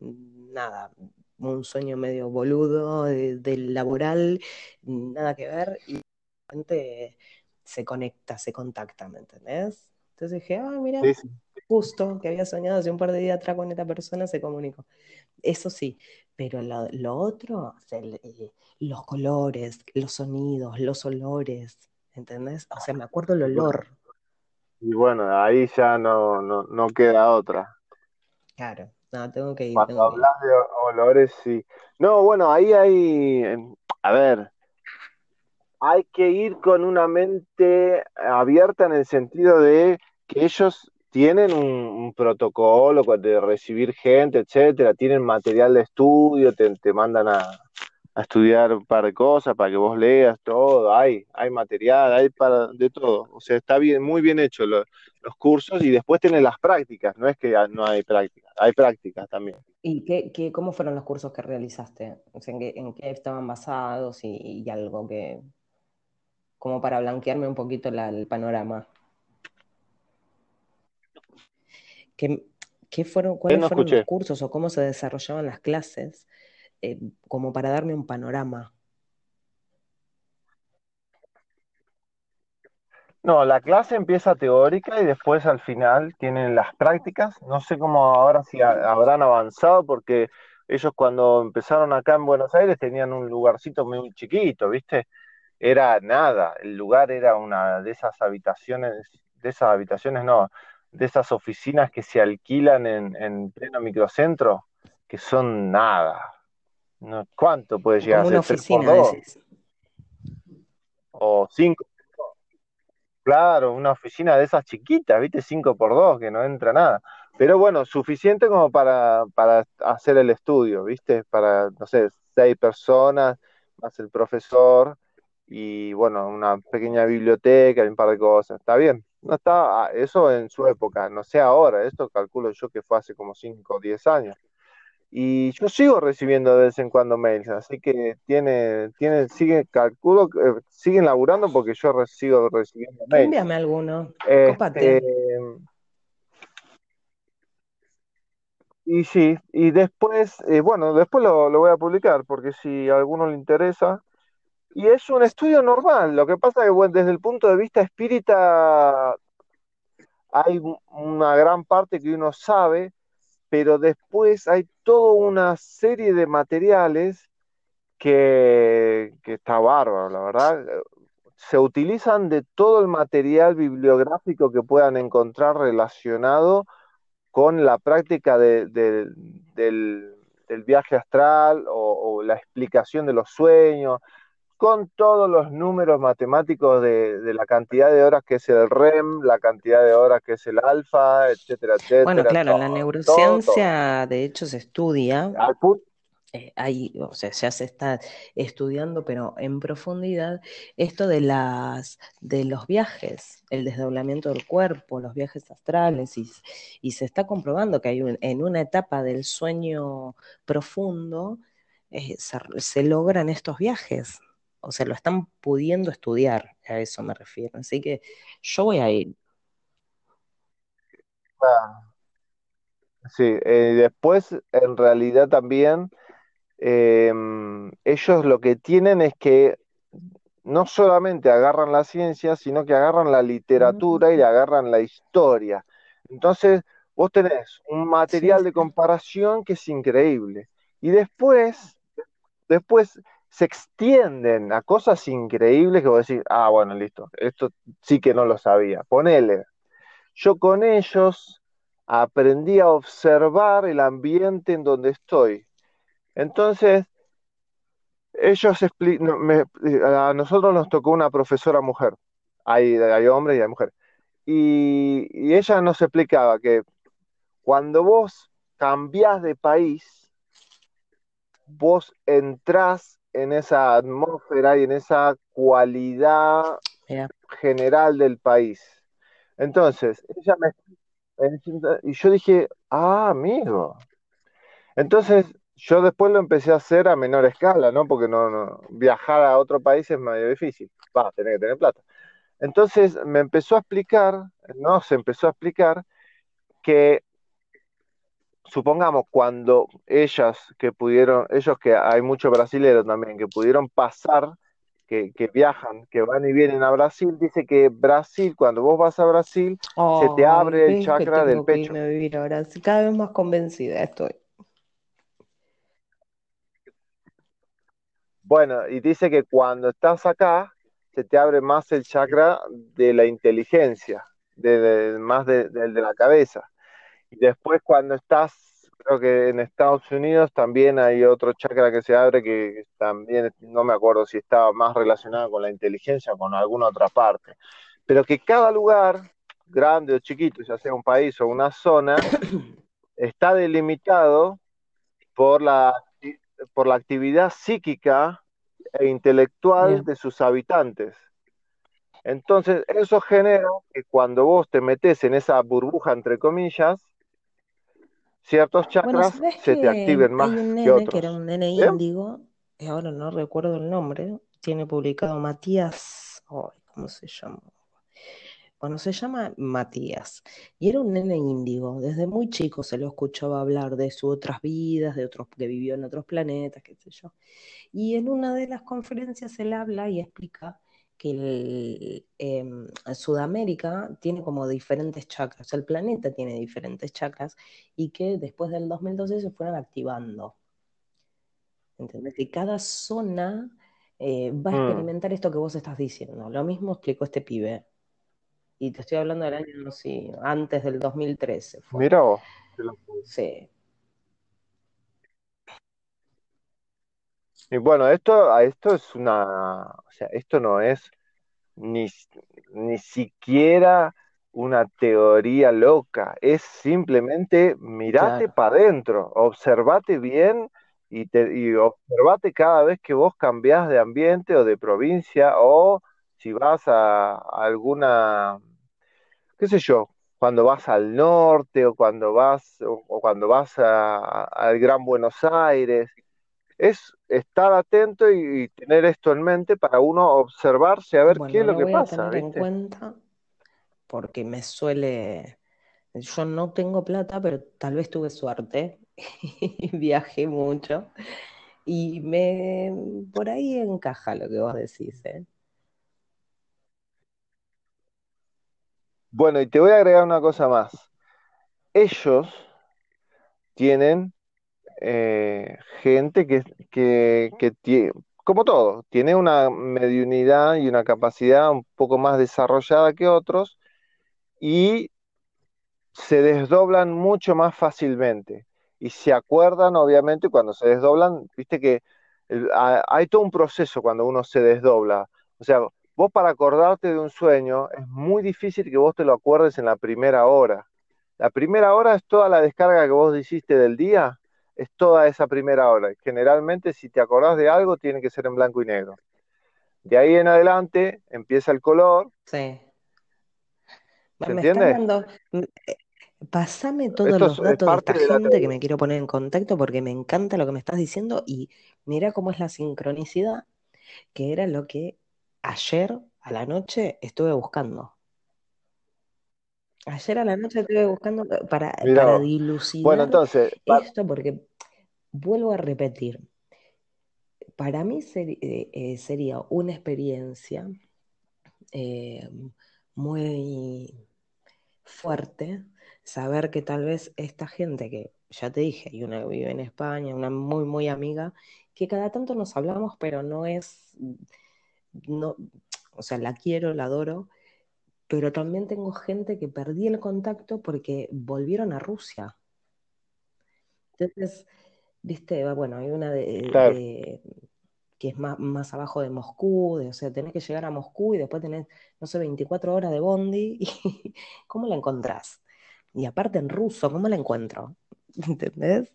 [0.00, 0.90] nada,
[1.38, 4.40] un sueño medio boludo del laboral,
[4.82, 6.00] nada que ver, y
[6.50, 7.16] gente
[7.64, 9.90] se conecta, se contacta, ¿me entendés?
[10.12, 11.00] Entonces dije, ah, mira,
[11.68, 14.84] justo que había soñado hace un par de días atrás con esta persona se comunicó.
[15.42, 15.98] Eso sí,
[16.34, 21.78] pero lo, otro, eh, los colores, los sonidos, los olores,
[22.14, 22.66] ¿entendés?
[22.76, 23.86] O sea, me acuerdo el olor.
[24.80, 27.76] Y bueno, ahí ya no, no, queda otra.
[28.56, 29.74] Claro, no, tengo que ir.
[29.74, 30.48] Cuando hablas de
[30.90, 31.64] olores, sí.
[31.98, 33.44] No, bueno, ahí hay,
[34.02, 34.52] a ver,
[35.80, 42.12] hay que ir con una mente abierta en el sentido de que ellos tienen un,
[42.14, 47.42] protocolo de recibir gente, etcétera, tienen material de estudio, te, mandan a,
[48.16, 52.66] estudiar un par de cosas para que vos leas todo, hay, hay material, hay para
[52.68, 54.84] de todo, o sea, está bien, muy bien hecho los
[55.38, 59.56] cursos y después tienen las prácticas, no es que no hay prácticas, hay prácticas también.
[59.82, 62.16] ¿Y qué, qué, cómo fueron los cursos que realizaste?
[62.46, 65.40] ¿en, qué, estaban basados y, algo que,
[66.58, 68.86] como para blanquearme un poquito el panorama?
[72.16, 76.26] ¿Qué, fueron, ¿Cuáles fueron los cursos o cómo se desarrollaban las clases?
[76.82, 76.98] Eh,
[77.28, 78.72] como para darme un panorama.
[83.22, 87.40] No, la clase empieza teórica y después al final tienen las prácticas.
[87.42, 90.28] No sé cómo ahora si habrán avanzado porque
[90.66, 95.08] ellos cuando empezaron acá en Buenos Aires tenían un lugarcito muy chiquito, ¿viste?
[95.60, 98.92] Era nada, el lugar era una de esas habitaciones,
[99.34, 100.50] de esas habitaciones no,
[100.90, 104.66] de esas oficinas que se alquilan en, pleno microcentro,
[105.06, 106.34] que son nada.
[107.00, 108.32] No, ¿Cuánto puede llegar a ser?
[108.32, 108.92] Una oficina,
[111.12, 111.86] O cinco.
[113.22, 115.42] Claro, una oficina de esas chiquitas, ¿viste?
[115.42, 117.02] Cinco por dos, que no entra nada.
[117.36, 121.24] Pero bueno, suficiente como para, para hacer el estudio, ¿viste?
[121.24, 123.38] Para, no sé, seis personas,
[123.76, 124.96] más el profesor,
[125.48, 128.60] y bueno, una pequeña biblioteca y un par de cosas.
[128.60, 129.04] Está bien.
[129.22, 132.98] No estaba, ah, eso en su época, no sé ahora, esto calculo yo que fue
[132.98, 134.36] hace como 5 o 10 años.
[135.10, 140.28] Y yo sigo recibiendo de vez en cuando mails, así que tiene, tiene, sigue, calculo,
[140.28, 140.38] que
[140.68, 143.24] siguen laburando porque yo sigo recibiendo mails.
[143.24, 145.02] Envíame alguno, este,
[148.84, 152.98] y sí, y después, eh, bueno, después lo, lo, voy a publicar porque si a
[152.98, 154.02] alguno le interesa,
[154.74, 156.16] y es un estudio normal.
[156.16, 159.16] Lo que pasa que bueno, desde el punto de vista espírita
[160.32, 160.60] hay
[160.90, 162.92] una gran parte que uno sabe,
[163.48, 167.28] pero después hay toda una serie de materiales
[167.98, 170.66] que, que está bárbaro, la verdad.
[171.36, 176.66] Se utilizan de todo el material bibliográfico que puedan encontrar relacionado
[177.30, 179.14] con la práctica del,
[180.66, 184.00] viaje astral o, la explicación de los sueños
[184.58, 189.38] con todos los números matemáticos de, la cantidad de horas que es el REM, la
[189.38, 192.04] cantidad de horas que es el alfa, etcétera, etcétera.
[192.04, 195.32] Bueno, claro, la neurociencia de hecho se estudia
[196.32, 198.00] eh, ahí, o sea, ya se está
[198.34, 200.40] estudiando, pero en profundidad,
[200.76, 206.30] esto de las de los viajes, el desdoblamiento del cuerpo, los viajes astrales, y,
[206.82, 211.38] y se está comprobando que hay un, en una etapa del sueño profundo
[211.90, 214.20] eh, se, se, logran estos viajes.
[214.60, 217.58] O sea, lo están pudiendo estudiar, a eso me refiero.
[217.58, 218.00] Así que
[218.42, 219.14] yo voy a ir.
[221.40, 221.82] Ah,
[223.16, 225.90] sí, eh, después en realidad también
[226.58, 227.12] eh,
[227.84, 229.58] ellos lo que tienen es que
[230.42, 235.64] no solamente agarran la ciencia, sino que agarran la literatura y agarran la historia.
[236.08, 236.62] Entonces,
[236.96, 240.48] vos tenés un material de comparación que es increíble.
[240.80, 241.76] Y después,
[242.48, 242.98] después
[243.30, 247.50] se extienden a cosas increíbles que vos decís, ah, bueno, listo, esto
[247.82, 248.82] sí que no lo sabía.
[248.84, 249.44] Ponele.
[250.14, 251.40] Yo con ellos
[251.86, 255.46] aprendí a observar el ambiente en donde estoy.
[256.14, 256.86] Entonces,
[258.14, 259.44] ellos me,
[259.84, 261.94] a nosotros nos tocó una profesora mujer,
[262.44, 263.74] hay, hay hombres y hay mujeres,
[264.26, 266.62] y, y ella nos explicaba que
[267.42, 270.10] cuando vos cambiás de país,
[271.46, 277.08] vos entrás en esa atmósfera y en esa cualidad Yeah.
[277.40, 278.62] general del país.
[279.36, 280.52] Entonces, ella me...
[281.82, 283.76] Y yo dije, ah, amigo.
[284.76, 287.86] Entonces, yo después lo empecé a hacer a menor escala, ¿no?
[287.86, 290.70] Porque no, no viajar a otro país es medio difícil.
[290.96, 291.80] Va, tener que tener plata.
[292.40, 294.24] Entonces, me empezó a explicar,
[294.56, 295.84] no, se empezó a explicar
[296.62, 297.02] que
[298.50, 304.32] supongamos cuando ellas que pudieron, ellos que hay muchos brasileños también, que pudieron pasar,
[304.86, 308.98] que, que, viajan, que van y vienen a Brasil, dice que Brasil, cuando vos vas
[308.98, 311.72] a Brasil, oh, se te abre el chakra del pecho.
[311.72, 312.62] Que vivir a Brasil.
[312.62, 314.14] Cada vez más convencida estoy.
[318.22, 320.52] Bueno, y dice que cuando estás acá,
[320.94, 324.04] se te abre más el chakra de la inteligencia,
[324.36, 326.42] de, de más de, de, de la cabeza.
[327.10, 331.96] Y después cuando estás, creo que en Estados Unidos también hay otro chakra que se
[331.96, 336.34] abre que también, no me acuerdo si estaba más relacionado con la inteligencia o con
[336.34, 337.34] alguna otra parte.
[337.86, 339.00] Pero que cada lugar,
[339.46, 341.96] grande o chiquito, ya sea un país o una zona,
[342.96, 344.38] está delimitado
[345.14, 345.74] por la,
[346.52, 348.22] por la actividad psíquica
[348.72, 349.84] e intelectual Bien.
[349.84, 350.94] de sus habitantes.
[352.04, 356.87] Entonces, eso genera que cuando vos te metes en esa burbuja, entre comillas,
[358.28, 360.92] ciertos chakras ¿sabés se te activen más hay un que otros.
[360.92, 361.70] que era un nene ¿Bien?
[361.70, 362.20] índigo,
[362.68, 367.40] ahora no recuerdo el nombre, tiene publicado Matías, ¿cómo se llama?
[368.60, 370.22] Bueno, se llama Matías,
[370.58, 374.42] y era un nene índigo, desde muy chico se lo escuchaba hablar de sus otras
[374.42, 377.14] vidas, de otros que vivió en otros planetas, qué sé yo.
[377.72, 380.60] Y en una de las conferencias él habla y explica
[380.98, 382.44] que el, eh,
[382.94, 387.36] Sudamérica tiene como diferentes chakras, el planeta tiene diferentes chakras
[387.76, 390.34] y que después del 2012 se fueron activando.
[391.78, 392.18] ¿Entendés?
[392.18, 393.48] Y cada zona
[394.00, 394.56] eh, va a Mm.
[394.56, 396.28] experimentar esto que vos estás diciendo.
[396.28, 397.64] Lo mismo explicó este pibe.
[398.58, 401.84] Y te estoy hablando del año, no sé, antes del 2013 fue.
[401.84, 402.02] Mira.
[403.04, 403.48] Sí.
[407.50, 410.90] Y bueno, esto, esto es una, o sea, esto no es
[411.56, 411.86] ni,
[412.52, 413.94] ni siquiera
[414.32, 418.30] una teoría loca, es simplemente mirate Claro.
[418.30, 420.50] para adentro, observate bien
[420.90, 425.82] y, te, y observate cada vez que vos cambiás de ambiente o de provincia o
[426.18, 428.40] si vas a, a alguna,
[429.38, 429.88] qué sé yo,
[430.18, 435.22] cuando vas al norte o cuando vas, o, o cuando vas a- al Gran Buenos
[435.24, 435.90] Aires,
[436.58, 441.40] es estar atento y, y tener esto en mente para uno observarse a ver qué
[441.40, 442.94] es lo lo que voy a pasa, en cuenta
[443.86, 445.38] porque me suele,
[445.94, 450.92] yo no tengo plata, pero tal vez tuve suerte y viajé mucho
[451.64, 452.72] y me,
[453.12, 455.24] por ahí encaja lo que vos decís, ¿eh?
[459.10, 460.70] Bueno, y te voy a agregar una cosa más.
[461.74, 462.28] Ellos
[463.54, 464.12] tienen
[464.80, 467.92] eh, gente que, que, que tie-
[468.24, 473.58] como todo, tiene una mediunidad y una capacidad un poco más desarrollada que otros
[474.40, 474.90] y
[475.92, 478.46] se desdoblan mucho más fácilmente.
[478.78, 481.82] Y se acuerdan, obviamente, cuando se desdoblan, viste que
[482.86, 485.08] hay todo un proceso cuando uno se desdobla.
[485.38, 485.60] O sea,
[485.96, 489.64] vos para acordarte de un sueño es muy difícil que vos te lo acuerdes en
[489.66, 490.66] la primera hora.
[491.18, 494.20] La primera hora es toda la descarga que vos hiciste del día,
[494.58, 495.90] es toda esa primera hora.
[496.04, 498.96] Generalmente, si te acordás de algo, tiene que ser en blanco y negro.
[499.84, 502.10] De ahí en adelante empieza el color.
[502.26, 502.60] Sí.
[504.20, 504.68] ¿Se Me está entiende?
[504.68, 505.04] dando.
[505.66, 505.76] eh,
[506.30, 509.06] Pasame todos Esto los datos de esta de la gente que me quiero poner en
[509.06, 511.50] contacto porque me encanta lo que me estás diciendo y
[511.84, 513.44] mira cómo es la sincronicidad,
[514.14, 514.98] que era lo que
[515.42, 517.96] ayer a la noche estuve buscando.
[519.86, 522.28] Ayer a la noche estuve buscando para, Mirá para vos.
[522.80, 524.40] Bueno, dilucidar entonces, esto porque
[525.12, 526.20] vuelvo a repetir,
[527.56, 530.70] para mí eh, eh, sería una experiencia
[531.72, 532.28] eh,
[532.94, 534.06] muy
[534.84, 535.64] fuerte
[536.04, 539.60] saber que tal vez esta gente que, ya te dije, hay una que vive en
[539.60, 541.34] España, una muy, muy amiga,
[541.74, 543.96] que cada tanto nos hablamos, pero no es,
[544.92, 545.36] no,
[545.96, 547.28] o sea, la quiero, la adoro,
[548.06, 552.36] pero también tengo gente que perdí el contacto porque volvieron a Rusia.
[553.98, 554.46] Entonces,
[555.02, 556.82] viste, bueno, hay una de, claro,
[557.22, 557.22] de-
[557.98, 561.14] que es más, más abajo de Moscú, de- o sea, tenés que llegar a Moscú
[561.14, 561.66] y después tenés,
[562.00, 563.58] no sé, 24 horas de bondi,
[564.04, 564.14] y
[564.46, 565.42] ¿cómo la encontrás?
[565.94, 567.76] Y aparte en ruso, ¿cómo la encuentro?
[568.28, 568.92] ¿Entendés?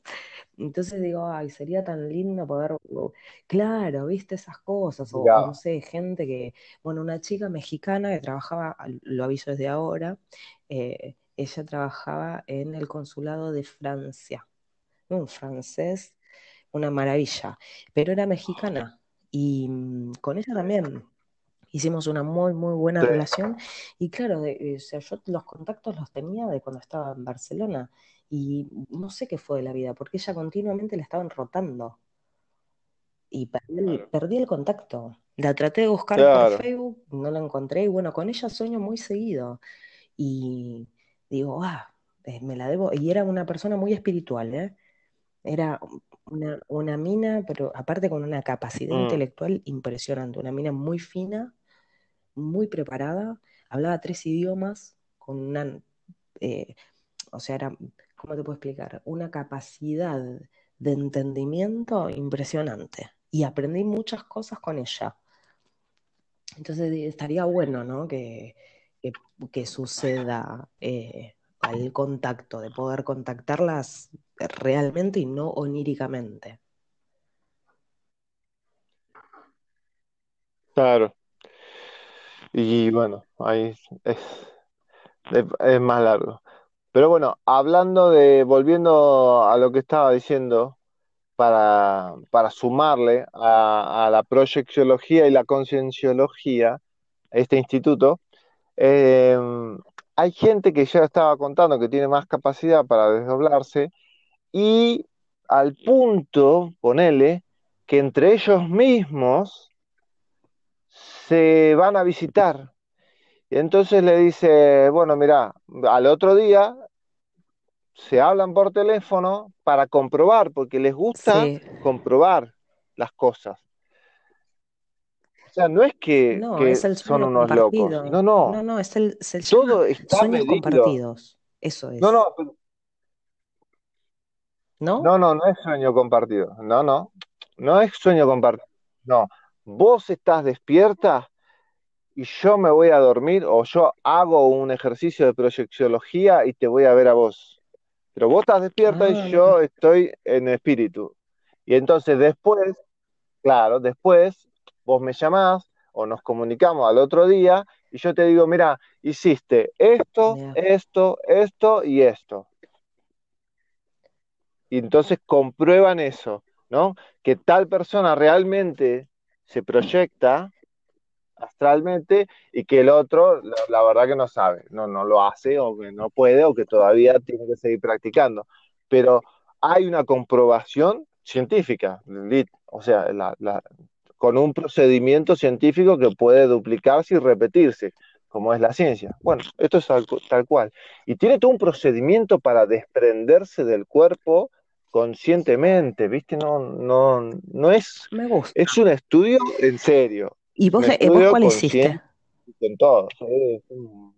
[0.57, 3.13] Entonces digo, ay, sería tan lindo poder, o-
[3.47, 8.75] claro, viste esas cosas, o, no sé, gente que, bueno, una chica mexicana que trabajaba,
[9.03, 10.17] lo aviso desde ahora,
[10.69, 14.47] eh, ella trabajaba en el consulado de Francia,
[15.15, 16.15] un francés,
[16.71, 17.57] una maravilla,
[17.93, 18.99] pero era mexicana.
[19.31, 21.03] Y mm, con ella también
[21.71, 23.57] hicimos una muy, muy buena sí, relación.
[23.99, 27.25] Y claro, de- eh, o sea, yo los contactos los tenía de cuando estaba en
[27.25, 27.89] Barcelona.
[28.29, 31.99] Y no sé qué fue de la vida, porque ella continuamente la estaban rotando.
[33.29, 35.17] Y perdí el, claro, perdí el contacto.
[35.37, 37.83] La traté de buscar por claro, Facebook, no la encontré.
[37.83, 39.59] Y bueno, con ella sueño muy seguido.
[40.17, 40.87] Y
[41.29, 41.93] digo, ah,
[42.25, 44.77] eh, me la debo, y era una persona muy espiritual, ¿eh?
[45.43, 45.79] Era
[46.25, 51.53] una, una mina, pero aparte con una capacidad mm, intelectual impresionante, una mina muy fina,
[52.35, 53.39] muy preparada,
[53.69, 55.81] hablaba tres idiomas, con una,
[56.39, 56.75] eh,
[57.31, 57.77] o sea, era,
[58.15, 59.01] ¿cómo te puedo explicar?
[59.05, 60.21] Una capacidad
[60.79, 63.11] de entendimiento impresionante.
[63.31, 65.17] Y aprendí muchas cosas con ella.
[66.57, 68.07] Entonces di- estaría bueno, ¿no?
[68.07, 68.55] Que,
[69.01, 69.13] que,
[69.51, 71.35] que suceda eh,
[71.73, 76.59] el contacto, de poder contactarlas realmente y no oníricamente.
[80.73, 81.15] claro.
[82.51, 84.19] Y bueno, ahí es,
[85.31, 86.41] es, más largo.
[86.91, 90.77] Pero bueno, hablando de, volviendo a lo que estaba diciendo,
[91.35, 96.79] para, para sumarle a, la proyecciología y la concienciología,
[97.31, 98.19] este instituto,
[98.77, 99.37] eh,
[100.15, 103.91] hay gente que ya estaba contando que tiene más capacidad para desdoblarse
[104.53, 105.05] y
[105.49, 107.43] al punto, ponele,
[107.85, 109.69] que entre ellos mismos
[110.87, 112.71] se van a visitar.
[113.49, 115.53] Y entonces le dice, bueno, mira,
[115.89, 116.75] al otro día
[117.93, 121.61] se hablan por teléfono para comprobar, porque les gusta Sí.
[121.81, 122.53] comprobar
[122.95, 123.59] las cosas.
[125.45, 128.63] O sea, no es que, No, que es el son unos locos, no, no, No,
[128.63, 130.61] no, es el, se llama todo está sueños medido.
[130.61, 131.37] compartidos.
[131.61, 132.01] Eso es.
[132.01, 132.55] No, no, pero-
[134.83, 135.01] ¿No?
[135.01, 137.11] no, no, no es sueño compartido, no, no,
[137.57, 138.67] no es sueño compartido,
[139.05, 139.27] no,
[139.63, 141.29] vos estás despierta
[142.15, 146.67] y yo me voy a dormir o yo hago un ejercicio de proyecciología y te
[146.67, 147.61] voy a ver a vos.
[148.13, 149.27] Pero vos estás despierta Ah, y mira.
[149.29, 151.15] yo estoy en espíritu.
[151.65, 152.75] Y entonces después,
[153.41, 154.47] claro, después
[154.83, 159.71] vos me llamás o nos comunicamos al otro día y yo te digo, mira, hiciste
[159.77, 162.47] esto, esto, esto y esto.
[164.73, 166.95] Y entonces comprueban eso, ¿no?
[167.21, 169.07] Que tal persona realmente
[169.45, 170.49] se proyecta
[171.35, 175.59] astralmente y que el otro, la, la verdad que no sabe, no, no lo hace
[175.59, 178.47] o que no puede o que todavía tiene que seguir practicando.
[178.87, 179.21] Pero
[179.61, 182.01] hay una comprobación científica,
[182.65, 183.61] o sea, la- la-
[184.17, 187.93] con un procedimiento científico que puede duplicarse y repetirse,
[188.27, 189.15] como es la ciencia.
[189.21, 190.71] Bueno, esto es tal, tal cual.
[191.05, 194.49] Y tiene todo un procedimiento para desprenderse del cuerpo
[194.93, 196.37] conscientemente, ¿viste?
[196.37, 198.51] No, no, no es, Me gusta.
[198.61, 200.37] es un estudio en serio.
[200.53, 201.99] ¿Y vos, eh, vos cuál hiciste?
[202.59, 203.07] con todo.
[203.17, 203.25] sí,
[203.55, 204.13] es un-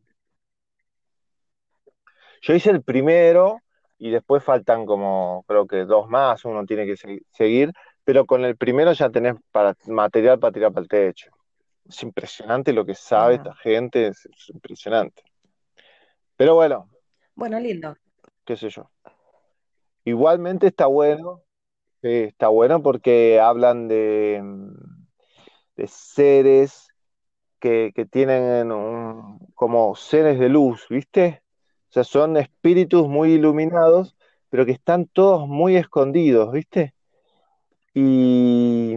[2.42, 3.62] Yo hice el primero
[3.98, 7.72] y después faltan como, creo que dos más, uno tiene que se- seguir,
[8.04, 11.32] pero con el primero ya tenés para, material para tirar para el techo.
[11.88, 15.24] Es impresionante lo que sabe esta gente, es, es impresionante.
[16.36, 16.90] Pero bueno,
[17.34, 17.96] Bueno, lindo.
[18.44, 18.92] qué sé yo.
[20.06, 21.44] Igualmente está bueno,
[22.02, 24.42] está bueno porque hablan de,
[25.76, 26.88] de seres
[27.60, 31.44] que, que tienen un- como seres de luz, ¿viste?
[31.92, 34.16] O sea, son espíritus muy iluminados,
[34.50, 36.96] pero que están todos muy escondidos, ¿viste?
[37.94, 38.96] Y,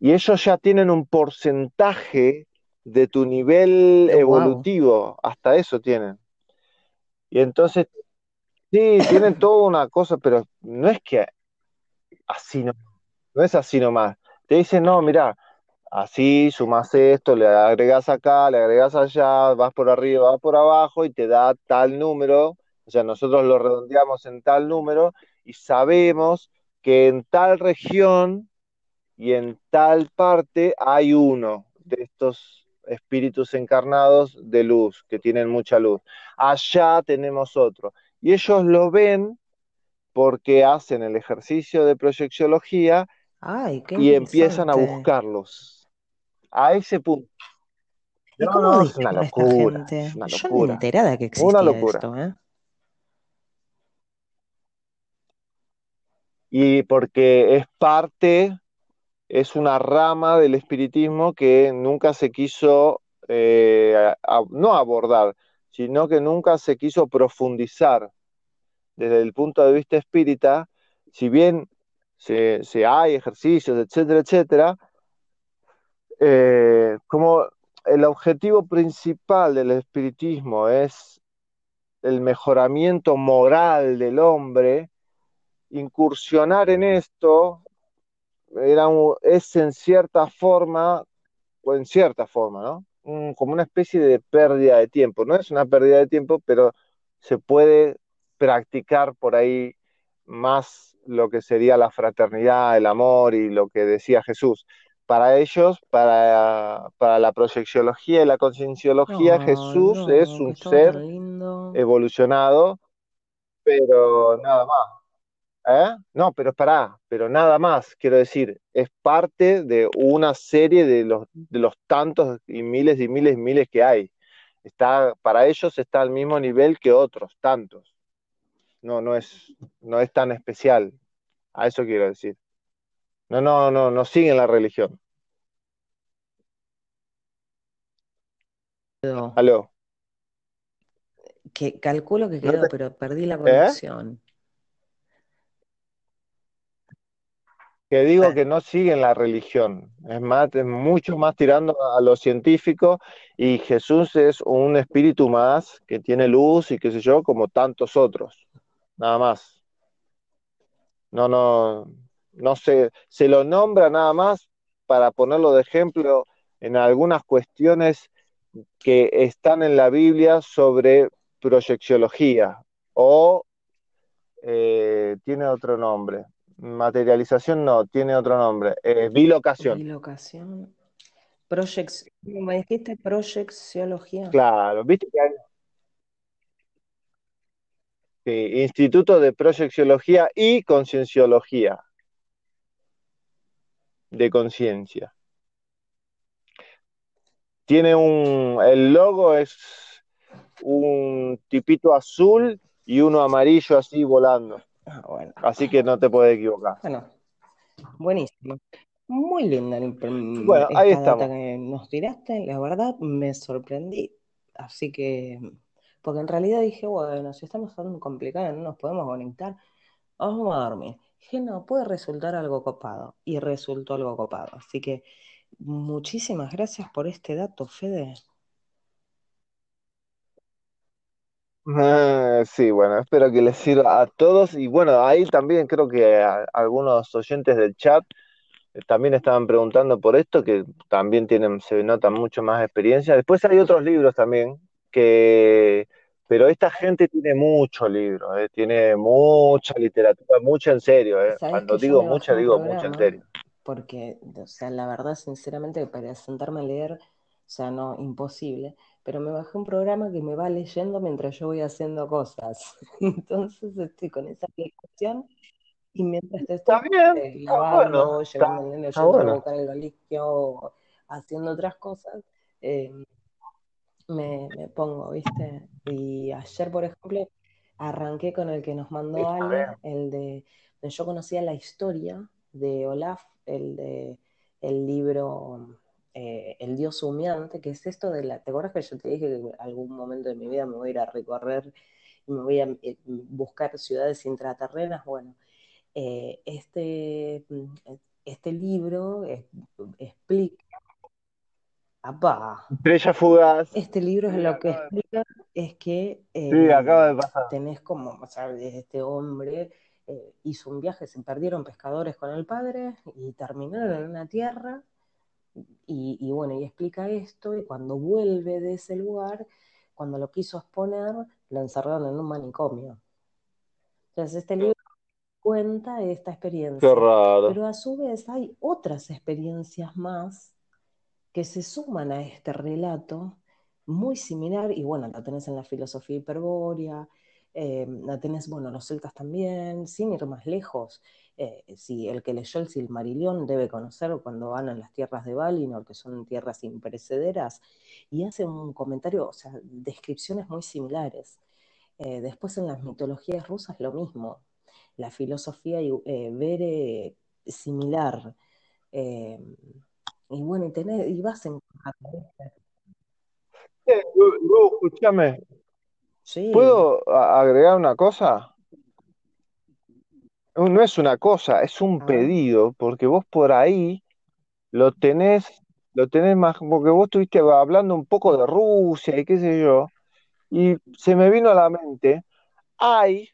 [0.00, 2.46] y ellos ya tienen un porcentaje
[2.84, 4.68] de tu nivel Wow.
[4.68, 6.18] evolutivo, hasta eso tienen.
[7.30, 7.86] Y entonces,
[8.70, 11.26] sí, tienen toda una cosa, pero no es que
[12.26, 12.72] así no,
[13.34, 14.16] no es así nomás.
[14.46, 15.36] Te dicen, no, mira,
[15.90, 21.04] así sumas esto, le agregas acá, le agregas allá, vas por arriba, vas por abajo
[21.04, 22.56] y te da tal número.
[22.84, 25.12] O sea, nosotros lo redondeamos en tal número
[25.44, 26.50] y sabemos
[26.82, 28.48] que en tal región
[29.16, 35.78] y en tal parte hay uno de estos espíritus encarnados de luz, que tienen mucha
[35.78, 36.00] luz.
[36.36, 37.92] Allá tenemos otro.
[38.20, 39.38] Y ellos lo ven
[40.12, 43.06] porque hacen el ejercicio de proyecciología
[43.40, 45.88] Ay, qué y empiezan a buscarlos.
[46.50, 47.28] A ese punto.
[48.38, 50.12] ¿Y No, cómo no, es una locura, gente?
[50.16, 51.98] una Yo ni locura, enterada que una existía locura.
[51.98, 52.34] esto, ¿eh?
[56.50, 58.58] Y porque es parte,
[59.28, 65.34] es una rama del espiritismo que nunca se quiso, eh, a- no abordar,
[65.70, 68.10] sino que nunca se quiso profundizar
[68.96, 70.68] desde el punto de vista espírita,
[71.12, 71.68] si bien
[72.16, 74.76] se, hay ejercicios, etcétera, etcétera,
[76.20, 77.46] eh, como
[77.84, 81.20] el objetivo principal del espiritismo es
[82.02, 84.90] el mejoramiento moral del hombre,
[85.70, 87.62] incursionar en esto
[88.56, 88.86] era
[89.22, 91.04] es en cierta forma,
[91.62, 92.84] o en cierta forma, ¿no?
[93.08, 95.24] Un- como una especie de pérdida de tiempo.
[95.24, 96.72] No es una pérdida de tiempo, pero
[97.20, 97.96] se puede
[98.36, 99.74] practicar por ahí
[100.26, 104.66] más lo que sería la fraternidad, el amor y lo que decía Jesús.
[105.06, 111.72] Para ellos, para, para la proyecciología y la concienciología, Jesús es no, un ser lindo.
[111.74, 112.78] evolucionado,
[113.64, 114.97] pero nada más.
[115.70, 115.96] ¿Eh?
[116.14, 121.28] No, pero pará, pero nada más, quiero decir, es parte de una serie de los,
[121.34, 124.10] de los tantos y miles y miles y miles que hay.
[124.64, 127.94] Está, para ellos está al mismo nivel que otros, tantos.
[128.80, 130.90] No, no es, no es tan especial.
[131.52, 132.34] A eso quiero decir.
[133.28, 134.98] No, no, no, no siguen la religión.
[139.36, 139.70] Aló.
[141.52, 143.68] Que calculo que No quedó, te- pero perdí la ¿eh?
[147.90, 149.90] Que digo que no siguen la religión.
[150.08, 152.98] Es más, es mucho más tirando a lo científico
[153.36, 157.96] y Jesús es un espíritu más que tiene luz y qué sé yo, como tantos
[157.96, 158.46] otros.
[158.98, 159.62] Nada más.
[161.10, 161.86] No, no,
[162.32, 164.48] no se, se lo nombra nada más
[164.86, 166.26] para ponerlo de ejemplo
[166.60, 168.10] en algunas cuestiones
[168.78, 171.08] que están en la Biblia sobre
[171.40, 172.58] proyecciología
[172.94, 173.44] o
[174.42, 176.24] eh, tiene otro nombre.
[176.58, 178.74] Materialización no, tiene otro nombre.
[178.82, 179.78] Eh, bilocación.
[179.78, 180.74] bilocación.
[181.48, 184.28] Proyec- ¿Me dijiste proyecciología?
[184.30, 185.30] Claro, viste que hay
[188.24, 191.78] sí, Instituto de Proyecciología y Concienciología
[194.10, 195.14] de Conciencia.
[197.64, 199.56] Tiene un, el logo es
[200.62, 204.62] un tipito azul y uno amarillo así volando.
[204.90, 205.32] Ah, bueno.
[205.36, 206.78] Así que no te puedes equivocar.
[206.82, 207.04] Bueno,
[207.98, 208.58] buenísimo.
[209.08, 211.28] Muy linda el- Bueno, ahí data estamos.
[211.28, 214.12] que nos tiraste, la verdad me sorprendí.
[214.54, 215.40] Así que,
[216.02, 219.56] porque en realidad dije, bueno, si estamos tan complicados, no nos podemos conectar,
[220.18, 220.96] vamos a dormir.
[221.20, 223.16] Dije, no, puede resultar algo copado.
[223.24, 224.48] Y resultó algo copado.
[224.56, 225.04] Así que
[225.58, 228.14] muchísimas gracias por este dato, Fede.
[231.70, 234.54] Ah, sí, bueno, espero que les sirva a todos.
[234.54, 238.04] Y bueno, ahí también creo que a- algunos oyentes del chat
[238.74, 243.16] eh, también estaban preguntando por esto, que también tienen, se nota mucho más experiencia.
[243.16, 244.56] Después hay otros libros también,
[244.90, 245.88] que,
[246.28, 251.38] pero esta gente tiene muchos libros, eh, tiene mucha literatura, mucha en serio, eh.
[251.46, 253.24] Cuando que yo digo me bajé mucha, digo mucha en programa serio.
[253.62, 256.98] porque, o sea, la verdad, sinceramente, para sentarme a leer,
[257.48, 261.46] o sea, no, imposible, pero me bajé un programa que me va leyendo mientras yo
[261.46, 262.76] voy haciendo cosas.
[263.00, 265.26] Entonces estoy con esa aplicación
[265.94, 269.34] y mientras te estoy eh, bueno, lavando, está, llevando al nene, a bueno.
[269.36, 269.94] buscar el
[271.08, 272.22] haciendo otras cosas,
[272.60, 272.92] eh,
[274.08, 275.66] me, me pongo, ¿viste?
[275.86, 277.30] Y ayer, por ejemplo,
[277.78, 280.44] arranqué con el que nos mandó Ale, el de,
[280.82, 284.18] yo conocía la historia de Olaf, el de
[284.60, 285.78] el libro
[286.20, 288.42] eh, El Dios humeante, que es esto de la.
[288.42, 290.88] ¿Te acuerdas que yo te dije que en algún momento de mi vida me voy
[290.88, 291.72] a ir a recorrer
[292.26, 295.04] y me voy a eh, buscar ciudades intraterrenas?
[295.04, 295.36] Bueno,
[295.94, 297.44] eh, este,
[298.24, 299.26] este libro
[299.96, 300.64] explica.
[302.68, 303.70] Estrella fugaz.
[303.76, 305.22] Este libro es lo que explica
[305.54, 306.24] es que
[307.48, 309.70] tenés como, o sea, este hombre
[310.42, 314.82] hizo un viaje, se perdieron pescadores con el padre y terminaron en una tierra
[315.86, 319.46] y, bueno, y explica esto, y cuando vuelve de ese lugar,
[319.94, 321.14] cuando lo quiso exponer,
[321.50, 322.98] lo encerraron en un manicomio.
[324.10, 324.74] Entonces, este libro
[325.40, 326.88] cuenta esta experiencia.
[327.48, 330.54] Pero a su vez hay otras experiencias más
[331.32, 333.38] que se suman a este relato,
[333.86, 337.08] muy similar, y bueno, la tenés en la filosofía hiperbórea,
[337.60, 337.88] eh,
[338.22, 341.02] tenés, bueno, los celtas también, sin ir más lejos.
[341.36, 345.34] Eh, si el que leyó el Silmarillion debe conocer cuando van a las tierras de
[345.34, 347.60] Valinor, que son tierras imperecederas,
[348.10, 351.40] y hace un comentario, o sea, descripciones muy similares.
[351.98, 354.38] Eh, después en las mitologías rusas lo mismo,
[354.96, 358.36] la filosofía eh, vere similar.
[358.92, 360.80] y bueno, y,
[361.10, 361.58] y vas en...
[363.84, 365.40] escúchame,
[366.52, 368.54] ¿puedo agregar una cosa?
[370.66, 374.02] no es una cosa, es un pedido, porque vos por ahí
[374.72, 375.62] lo tenés,
[375.94, 379.88] lo tenés más, porque vos estuviste hablando un poco de Rusia y qué sé yo,
[380.50, 382.24] y se me vino a la mente,
[382.76, 383.28] hay,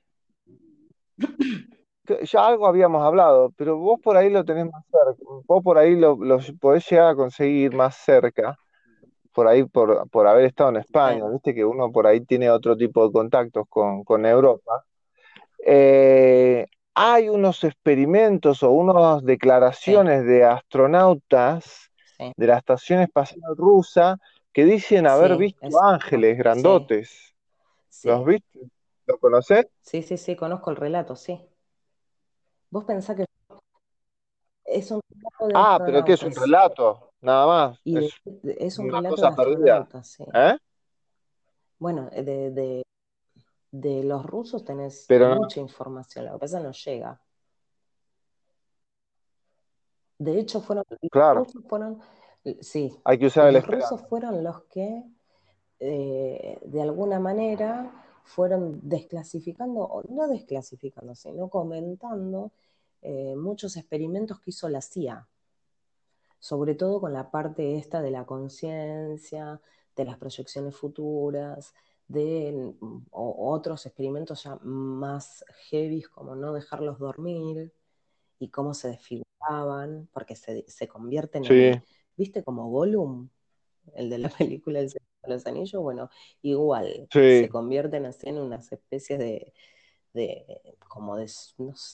[2.22, 5.96] ya algo habíamos hablado, pero vos por ahí lo tenés más cerca, vos por ahí
[5.96, 6.18] lo,
[6.60, 8.58] podés llegar a conseguir más cerca,
[9.34, 12.76] por ahí por, por haber estado en España, viste que uno por ahí tiene otro
[12.76, 14.84] tipo de contactos con, con Europa.
[15.66, 21.90] Eh, hay unos experimentos o unas declaraciones de astronautas
[22.36, 24.18] de la Estación Espacial Rusa
[24.52, 27.34] que dicen haber visto ángeles grandotes.
[28.04, 28.60] ¿Los viste?
[29.06, 29.66] ¿Lo conocés?
[29.80, 31.44] Sí, sí, sí, conozco el relato, sí.
[32.70, 33.24] Vos pensás que
[34.64, 37.13] es un relato de Ah, pero ¿qué es un relato?
[37.24, 37.80] Nada más.
[37.84, 40.24] es, un relato de astronautas, sí.
[40.32, 40.56] ¿Eh?
[41.78, 42.84] Bueno, de
[43.74, 47.20] de los rusos tenés mucha información, lo que pasa no llega.
[50.16, 51.40] De hecho, fueron, claro.
[51.40, 52.00] los rusos fueron,
[52.60, 55.02] sí, Hay que usar los rusos fueron los que
[55.80, 62.52] eh, de alguna manera fueron desclasificando, o no desclasificando, sino comentando
[63.02, 65.26] eh, muchos experimentos que hizo la CIA,
[66.44, 69.62] sobre todo con la parte esta de la conciencia,
[69.96, 71.72] de las proyecciones futuras,
[72.06, 72.74] de
[73.10, 77.72] otros experimentos ya más heavy, como no dejarlos dormir
[78.38, 81.82] y cómo se desfiguraban, porque se, se convierten en,
[82.14, 82.44] ¿viste?
[82.44, 83.30] Como Gollum,
[83.94, 84.28] el de la
[84.60, 84.92] película de
[85.26, 86.10] los Anillos, bueno,
[86.42, 89.54] igual, se convierten así en unas especies de,
[90.12, 91.26] de como de,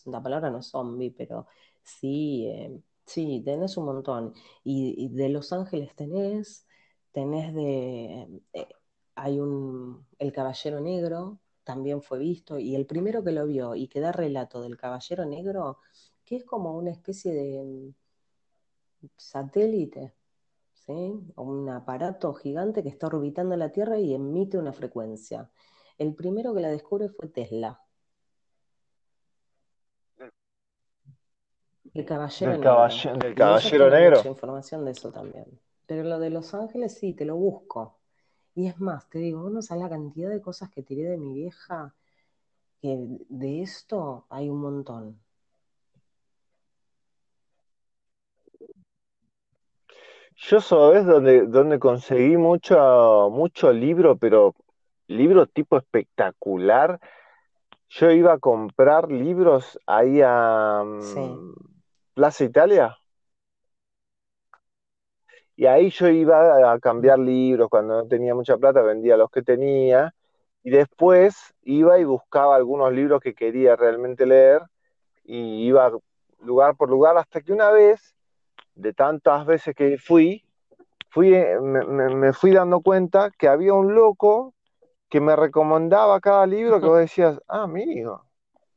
[0.07, 1.47] la palabra no es zombie, pero
[1.85, 2.81] sí, eh,
[3.11, 4.35] sí, tenés un montón.
[4.65, 6.67] Y, de Los Ángeles tenés,
[7.13, 8.43] tenés de...
[8.53, 8.69] Eh,
[9.17, 13.89] hay un, el Caballero Negro, también fue visto, y el primero que lo vio y
[13.89, 15.79] que da relato del Caballero Negro,
[16.25, 20.15] que es como una especie de mm, satélite,
[20.73, 20.93] ¿sí?
[21.37, 25.51] un aparato gigante que está orbitando la Tierra y emite una frecuencia.
[25.99, 27.81] El primero que la descubre fue Tesla.
[31.95, 33.19] El Caballero Negro.
[33.19, 34.17] del Caballero Negro.
[34.19, 35.47] Mucha información de eso también.
[35.87, 37.99] Pero lo de Los Ángeles sí, te lo busco.
[38.55, 41.35] Y es más, te digo, no sabes la cantidad de cosas que tiré de mi
[41.35, 41.95] vieja,
[42.81, 42.97] que
[43.29, 45.21] de esto hay un montón.
[50.37, 54.55] Yo sabes donde, donde conseguí mucho, mucho libro, pero
[55.07, 56.99] libro tipo espectacular.
[57.89, 61.70] Yo iba a comprar libros ahí a mm,
[62.21, 62.99] Plaza Italia.
[65.57, 69.41] Y ahí yo iba a cambiar libros, cuando no tenía mucha plata vendía los que
[69.41, 70.15] tenía,
[70.63, 74.61] y después iba y buscaba algunos libros que quería realmente leer,
[75.25, 75.91] y iba
[76.41, 78.15] lugar por lugar, hasta que una vez,
[78.75, 80.45] de tantas veces que fui,
[81.09, 84.53] fui eh, me, fui dando cuenta que había un loco
[85.09, 88.27] que me recomendaba cada libro que vos decías, ah, amigo.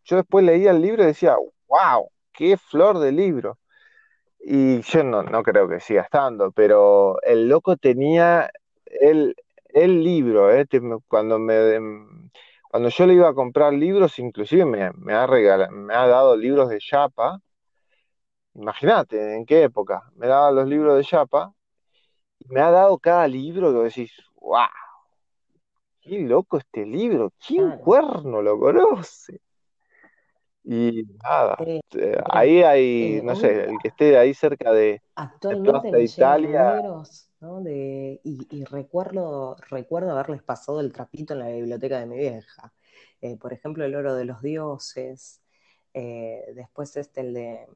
[0.06, 1.36] Yo después leía el libro y decía,
[1.68, 3.60] wow, qué flor de libro.
[4.40, 8.50] Y yo no, no creo que siga estando, pero el loco tenía
[8.86, 9.36] el,
[9.70, 10.68] el libro, ¿eh?
[11.08, 11.56] cuando me,
[12.70, 16.36] cuando yo le iba a comprar libros, inclusive me, me ha regalado, me ha dado
[16.36, 17.40] libros de Yapa.
[18.56, 20.02] Imagínate, ¿en qué época?
[20.16, 21.54] Me daba los libros de Yapa
[22.40, 24.12] y me ha dado cada libro que decís,
[24.42, 24.68] wow,
[26.02, 29.40] qué loco este libro, ¿quién cuerno lo conoce?
[30.64, 35.02] Y nada, Eh, eh, ahí hay, eh, no sé, el que esté ahí cerca de,
[35.48, 37.61] de actualmente Plaza llegan Italia, libros, ¿no?
[37.61, 42.73] De, y, y recuerdo, recuerdo haberles pasado el trapito en la biblioteca de mi vieja.
[43.22, 45.41] Eh, por ejemplo, El oro de los dioses.
[45.94, 47.68] después este, el de...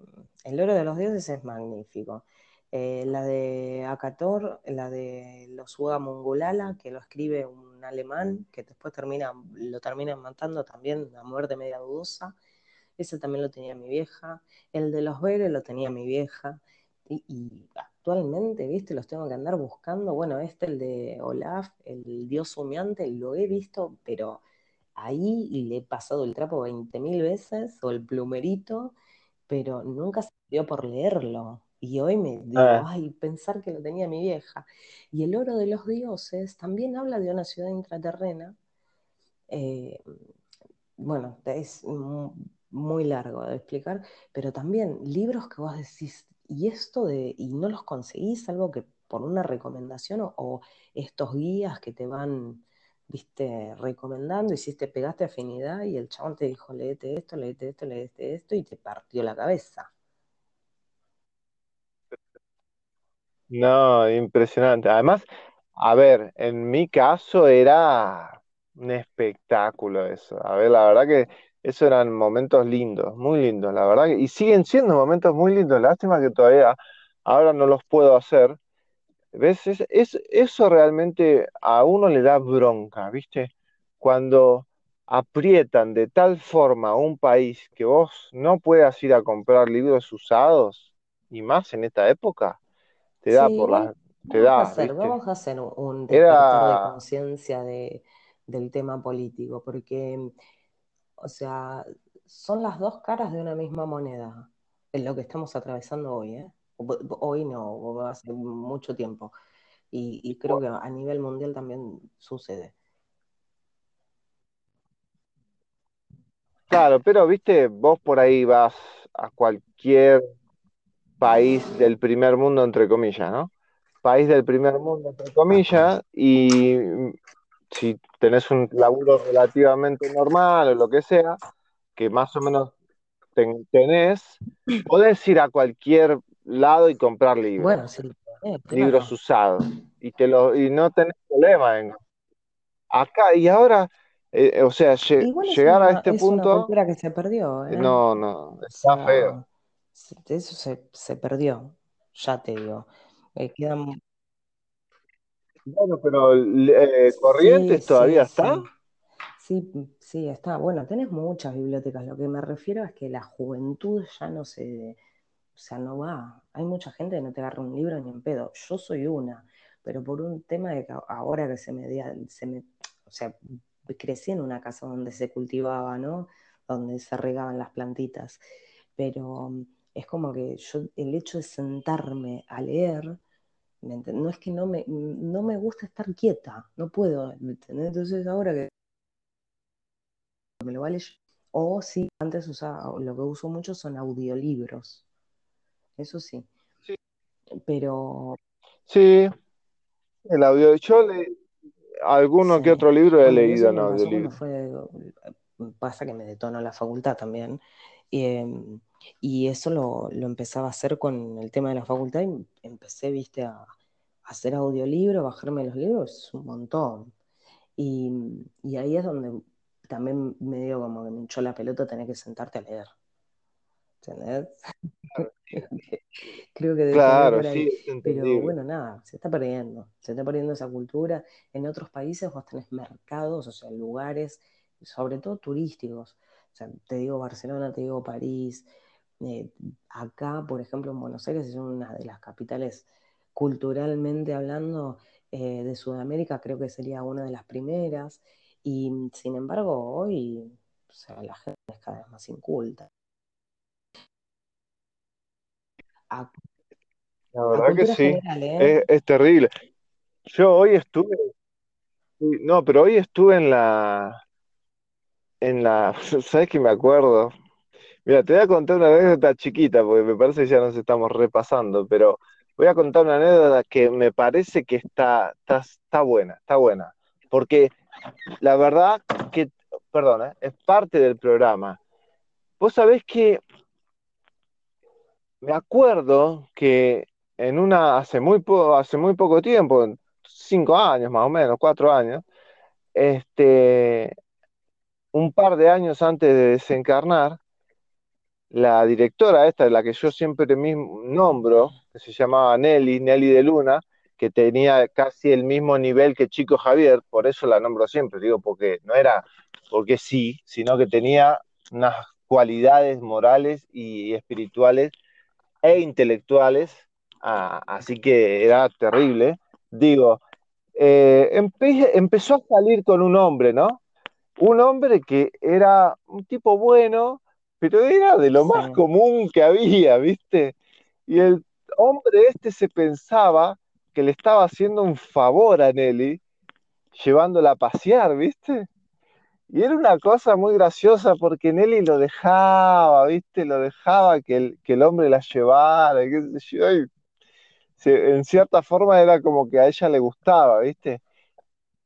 [0.44, 2.26] El oro de los dioses es magnífico.
[2.72, 8.94] La de Akator, la de los Uga Mongolala, que lo escribe un alemán, que después
[8.94, 12.36] termina, lo terminan matando también a muerte media dudosa.
[12.98, 14.44] Ese también lo tenía mi vieja.
[14.74, 16.60] El de los Vélez lo tenía mi vieja.
[17.06, 20.14] Y, y actualmente, viste, los tengo que andar buscando.
[20.14, 24.42] Bueno, este, el de Olaf, el dios humeante, lo he visto, pero
[24.96, 28.94] ahí le he pasado el trapo 20.000 veces, o el plumerito,
[29.48, 31.64] pero nunca se dio por leerlo.
[31.80, 34.66] Y hoy me digo, ay, pensar que lo tenía mi vieja.
[35.12, 38.56] Y el oro de los dioses también habla de una ciudad intraterrena.
[39.48, 40.00] eh,
[40.98, 41.84] bueno, es
[42.72, 47.70] muy largo de explicar, pero también libros que vos decís, y esto de, y no
[47.70, 50.62] los conseguís, algo que por una recomendación o,
[50.94, 52.66] estos guías que te van,
[53.08, 57.70] viste, recomendando, y si te pegaste afinidad y el chabón te dijo, léete esto, léete
[57.70, 59.94] esto, léete esto, y te partió la cabeza.
[63.50, 64.90] no, impresionante.
[64.90, 65.24] Además,
[65.76, 68.42] a ver, en mi caso era
[68.76, 70.46] un espectáculo eso.
[70.46, 71.28] A ver, la verdad que
[71.64, 75.82] eso eran momentos lindos, muy lindos, la verdad y siguen siendo momentos muy lindos.
[75.82, 76.76] Lástima que todavía
[77.24, 78.58] ahora no los puedo hacer.
[79.32, 79.68] ¿Ves?
[79.68, 83.50] Es, es- eso realmente a uno le da bronca, ¿viste?
[83.98, 84.68] Cuando
[85.06, 90.12] aprietan de tal forma a un país que vos no puedas ir a comprar libros
[90.14, 90.94] usados,
[91.30, 92.60] y más en esta época,
[93.22, 93.96] te da Sí, por
[94.30, 95.16] te vamos a hacer, ¿viste?
[95.16, 98.04] vamos a hacer un, despertar de conciencia de,
[98.46, 100.18] del tema político, porque
[101.18, 101.86] O sea,
[102.26, 104.50] son las dos caras de una misma moneda,
[104.92, 106.52] en lo que estamos atravesando hoy, ¿eh?
[106.78, 109.32] Hoy no, hace mucho tiempo.
[109.90, 112.76] Y, y creo que a nivel mundial también sucede.
[116.68, 117.68] claro, pero, ¿viste?
[117.68, 118.76] Vos por ahí vas
[119.14, 120.22] a cualquier
[121.18, 123.52] país del primer mundo, entre comillas, ¿no?
[124.02, 126.78] País del primer mundo, entre comillas, y
[127.80, 131.38] si tenés un laburo relativamente normal o lo que sea,
[131.96, 132.72] que más o menos
[133.34, 134.38] ten- tenés,
[134.88, 138.12] podés ir a cualquier lado y comprar libros, Bueno, sí,
[138.44, 139.66] eh, libros usados,
[140.00, 141.94] y, te lo, y no tenés problema en,
[142.90, 143.36] acá.
[143.36, 143.88] Y ahora,
[144.32, 147.78] eh, o sea, llegar a una, este es una punto, cultura que se perdió, eh,
[147.78, 149.46] no, no, está feo.
[149.92, 151.76] sea, eso se, se perdió,
[152.14, 152.88] ya te digo.
[153.36, 154.02] Eh, quedan...
[155.76, 158.60] Bueno, pero eh, Corrientes sí, todavía está.
[158.60, 158.70] sí.
[159.40, 160.58] Sí, sí, está.
[160.58, 162.06] Bueno, tenés muchas bibliotecas.
[162.06, 164.98] Lo que me refiero es que la juventud ya no se,
[165.56, 166.44] o sea, no va.
[166.54, 168.52] Hay mucha gente que no te agarra un libro ni en pedo.
[168.70, 169.46] Yo soy una,
[169.84, 171.88] pero por un tema de que ahora que se me,
[172.30, 172.60] se me,
[173.06, 173.36] o sea,
[173.98, 176.28] crecí en una casa donde se cultivaba, ¿no?
[176.68, 178.40] Donde se regaban las plantitas.
[178.96, 183.20] Pero mm, es como que yo, el hecho de sentarme a leer, ¿me ent-
[183.82, 187.34] no es que no me, no me gusta estar quieta, no puedo.
[187.34, 188.70] Entonces ahora que
[190.66, 191.00] me lo vale.
[191.52, 195.06] O sí, antes usaba, lo que uso mucho son audiolibros,
[195.98, 196.44] eso sí.
[196.82, 196.96] Sí,
[197.66, 198.36] Pero
[198.86, 199.28] sí,
[200.26, 200.76] el audio.
[200.76, 201.38] Yo le,
[202.04, 204.32] alguno que otro libro he leído en audiolibro.
[204.32, 204.72] fue,
[205.80, 207.60] pasa que me detonó la facultad también.
[208.12, 208.46] Eh,
[209.22, 213.12] y eso lo, lo, empezaba a hacer con el tema de la facultad y empecé,
[213.12, 213.68] viste, a, a
[214.24, 217.14] hacer audiolibro, bajarme los libros, un montón.
[217.76, 218.12] Y,
[218.64, 219.42] y, ahí es donde
[219.88, 222.88] también me dio como que me hinchó la pelota tener que sentarte a leer.
[224.02, 224.48] ¿Entendés?
[226.54, 227.70] Creo que Claro, sí,
[228.04, 229.88] Pero bueno, nada, se está perdiendo.
[230.00, 231.24] Se está perdiendo esa cultura.
[231.54, 234.40] En otros países vos tenés mercados, o sea, lugares,
[234.82, 236.18] sobre todo turísticos.
[236.58, 238.66] O sea, te digo Barcelona, te digo París.
[239.20, 239.48] Eh,
[239.90, 242.88] acá, por ejemplo, en Buenos Aires es una de las capitales
[243.32, 244.98] culturalmente hablando
[245.32, 248.24] eh, de Sudamérica, creo que sería una de las primeras.
[248.64, 250.52] Y sin embargo, hoy,
[250.90, 252.90] o sea, la gente es cada vez más inculta.
[256.10, 256.32] A,
[257.34, 258.78] La verdad que sí, general, ¿eh?
[258.78, 259.50] es, es terrible.
[260.26, 261.16] Yo hoy estuve,
[262.20, 264.27] no, pero hoy estuve en la,
[265.40, 267.32] en la, ¿sabes que me acuerdo?
[268.06, 271.12] Mira, te voy a contar una anécdota chiquita, porque me parece que ya nos estamos
[271.12, 272.20] repasando, pero
[272.58, 276.94] voy a contar una anécdota que me parece que está, está, está buena, está buena.
[277.30, 277.70] Porque
[278.40, 279.02] la verdad
[279.32, 279.50] que,
[279.92, 281.80] perdona, es parte del programa.
[282.60, 283.40] Vos sabés que
[285.42, 287.08] me acuerdo que
[287.38, 288.44] en una, hace muy,
[288.76, 289.86] hace muy poco tiempo,
[290.24, 292.24] cinco años más o menos, cuatro años,
[292.94, 294.16] este,
[295.18, 297.40] un par de años antes de desencarnar,
[298.50, 303.44] la directora esta, la que yo siempre mismo nombro, que se llamaba Nelly, Nelly de
[303.44, 303.80] Luna,
[304.18, 308.40] que tenía casi el mismo nivel que Chico Javier, por eso la nombro siempre, digo,
[308.40, 309.24] porque no era
[309.70, 311.40] porque sí, sino que tenía
[311.72, 311.96] unas
[312.28, 314.92] cualidades morales y espirituales
[315.62, 316.76] e intelectuales,
[317.22, 319.40] así que era terrible.
[319.70, 320.22] Digo,
[320.74, 321.30] eh,
[321.94, 323.82] empezó a salir con un hombre, ¿no?
[324.40, 327.22] Un hombre que era un tipo bueno,
[327.60, 330.56] pero era de lo más común que había, ¿viste?
[331.06, 331.44] Y el
[331.78, 333.58] hombre este se pensaba
[333.94, 336.22] que le estaba haciendo un favor a Nelly,
[337.04, 338.68] llevándola a pasear, ¿viste?
[339.50, 343.46] Y era una cosa muy graciosa porque Nelly lo dejaba, ¿viste?
[343.46, 346.66] Lo dejaba que el, que el hombre la llevara, qué sé yo.
[347.86, 351.02] en cierta forma era como que a ella le gustaba, ¿viste?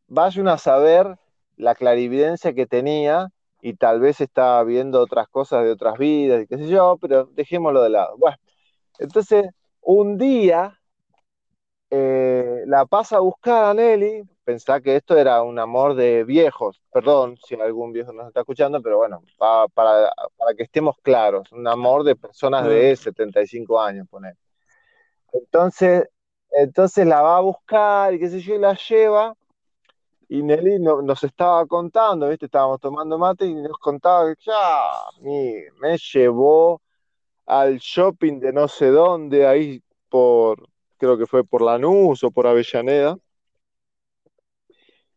[0.07, 1.15] Vaya a saber
[1.61, 3.29] la clarividencia que tenía
[3.61, 7.25] y tal vez estaba viendo otras cosas de otras vidas y qué sé yo, pero
[7.25, 8.17] dejémoslo de lado.
[8.17, 8.37] Bueno,
[8.99, 9.49] entonces
[9.81, 10.79] un día
[11.91, 16.81] eh, la pasa a buscar a Nelly, pensá que esto era un amor de viejos,
[16.91, 21.67] perdón si algún viejo nos está escuchando, pero bueno, para, para, que estemos claros, un
[21.67, 23.77] amor de personas de 75 mm.
[23.77, 24.35] años, poner.
[25.33, 26.09] Entonces,
[26.51, 29.35] entonces la va a buscar y qué sé yo, y la lleva,
[30.31, 32.45] y Nelly nos estaba contando, ¿viste?
[32.45, 34.93] Estábamos tomando mate y nos contaba que ya,
[35.81, 36.81] me llevó
[37.45, 42.47] al shopping de no sé dónde, ahí por, creo que fue por Lanús o por
[42.47, 43.17] Avellaneda.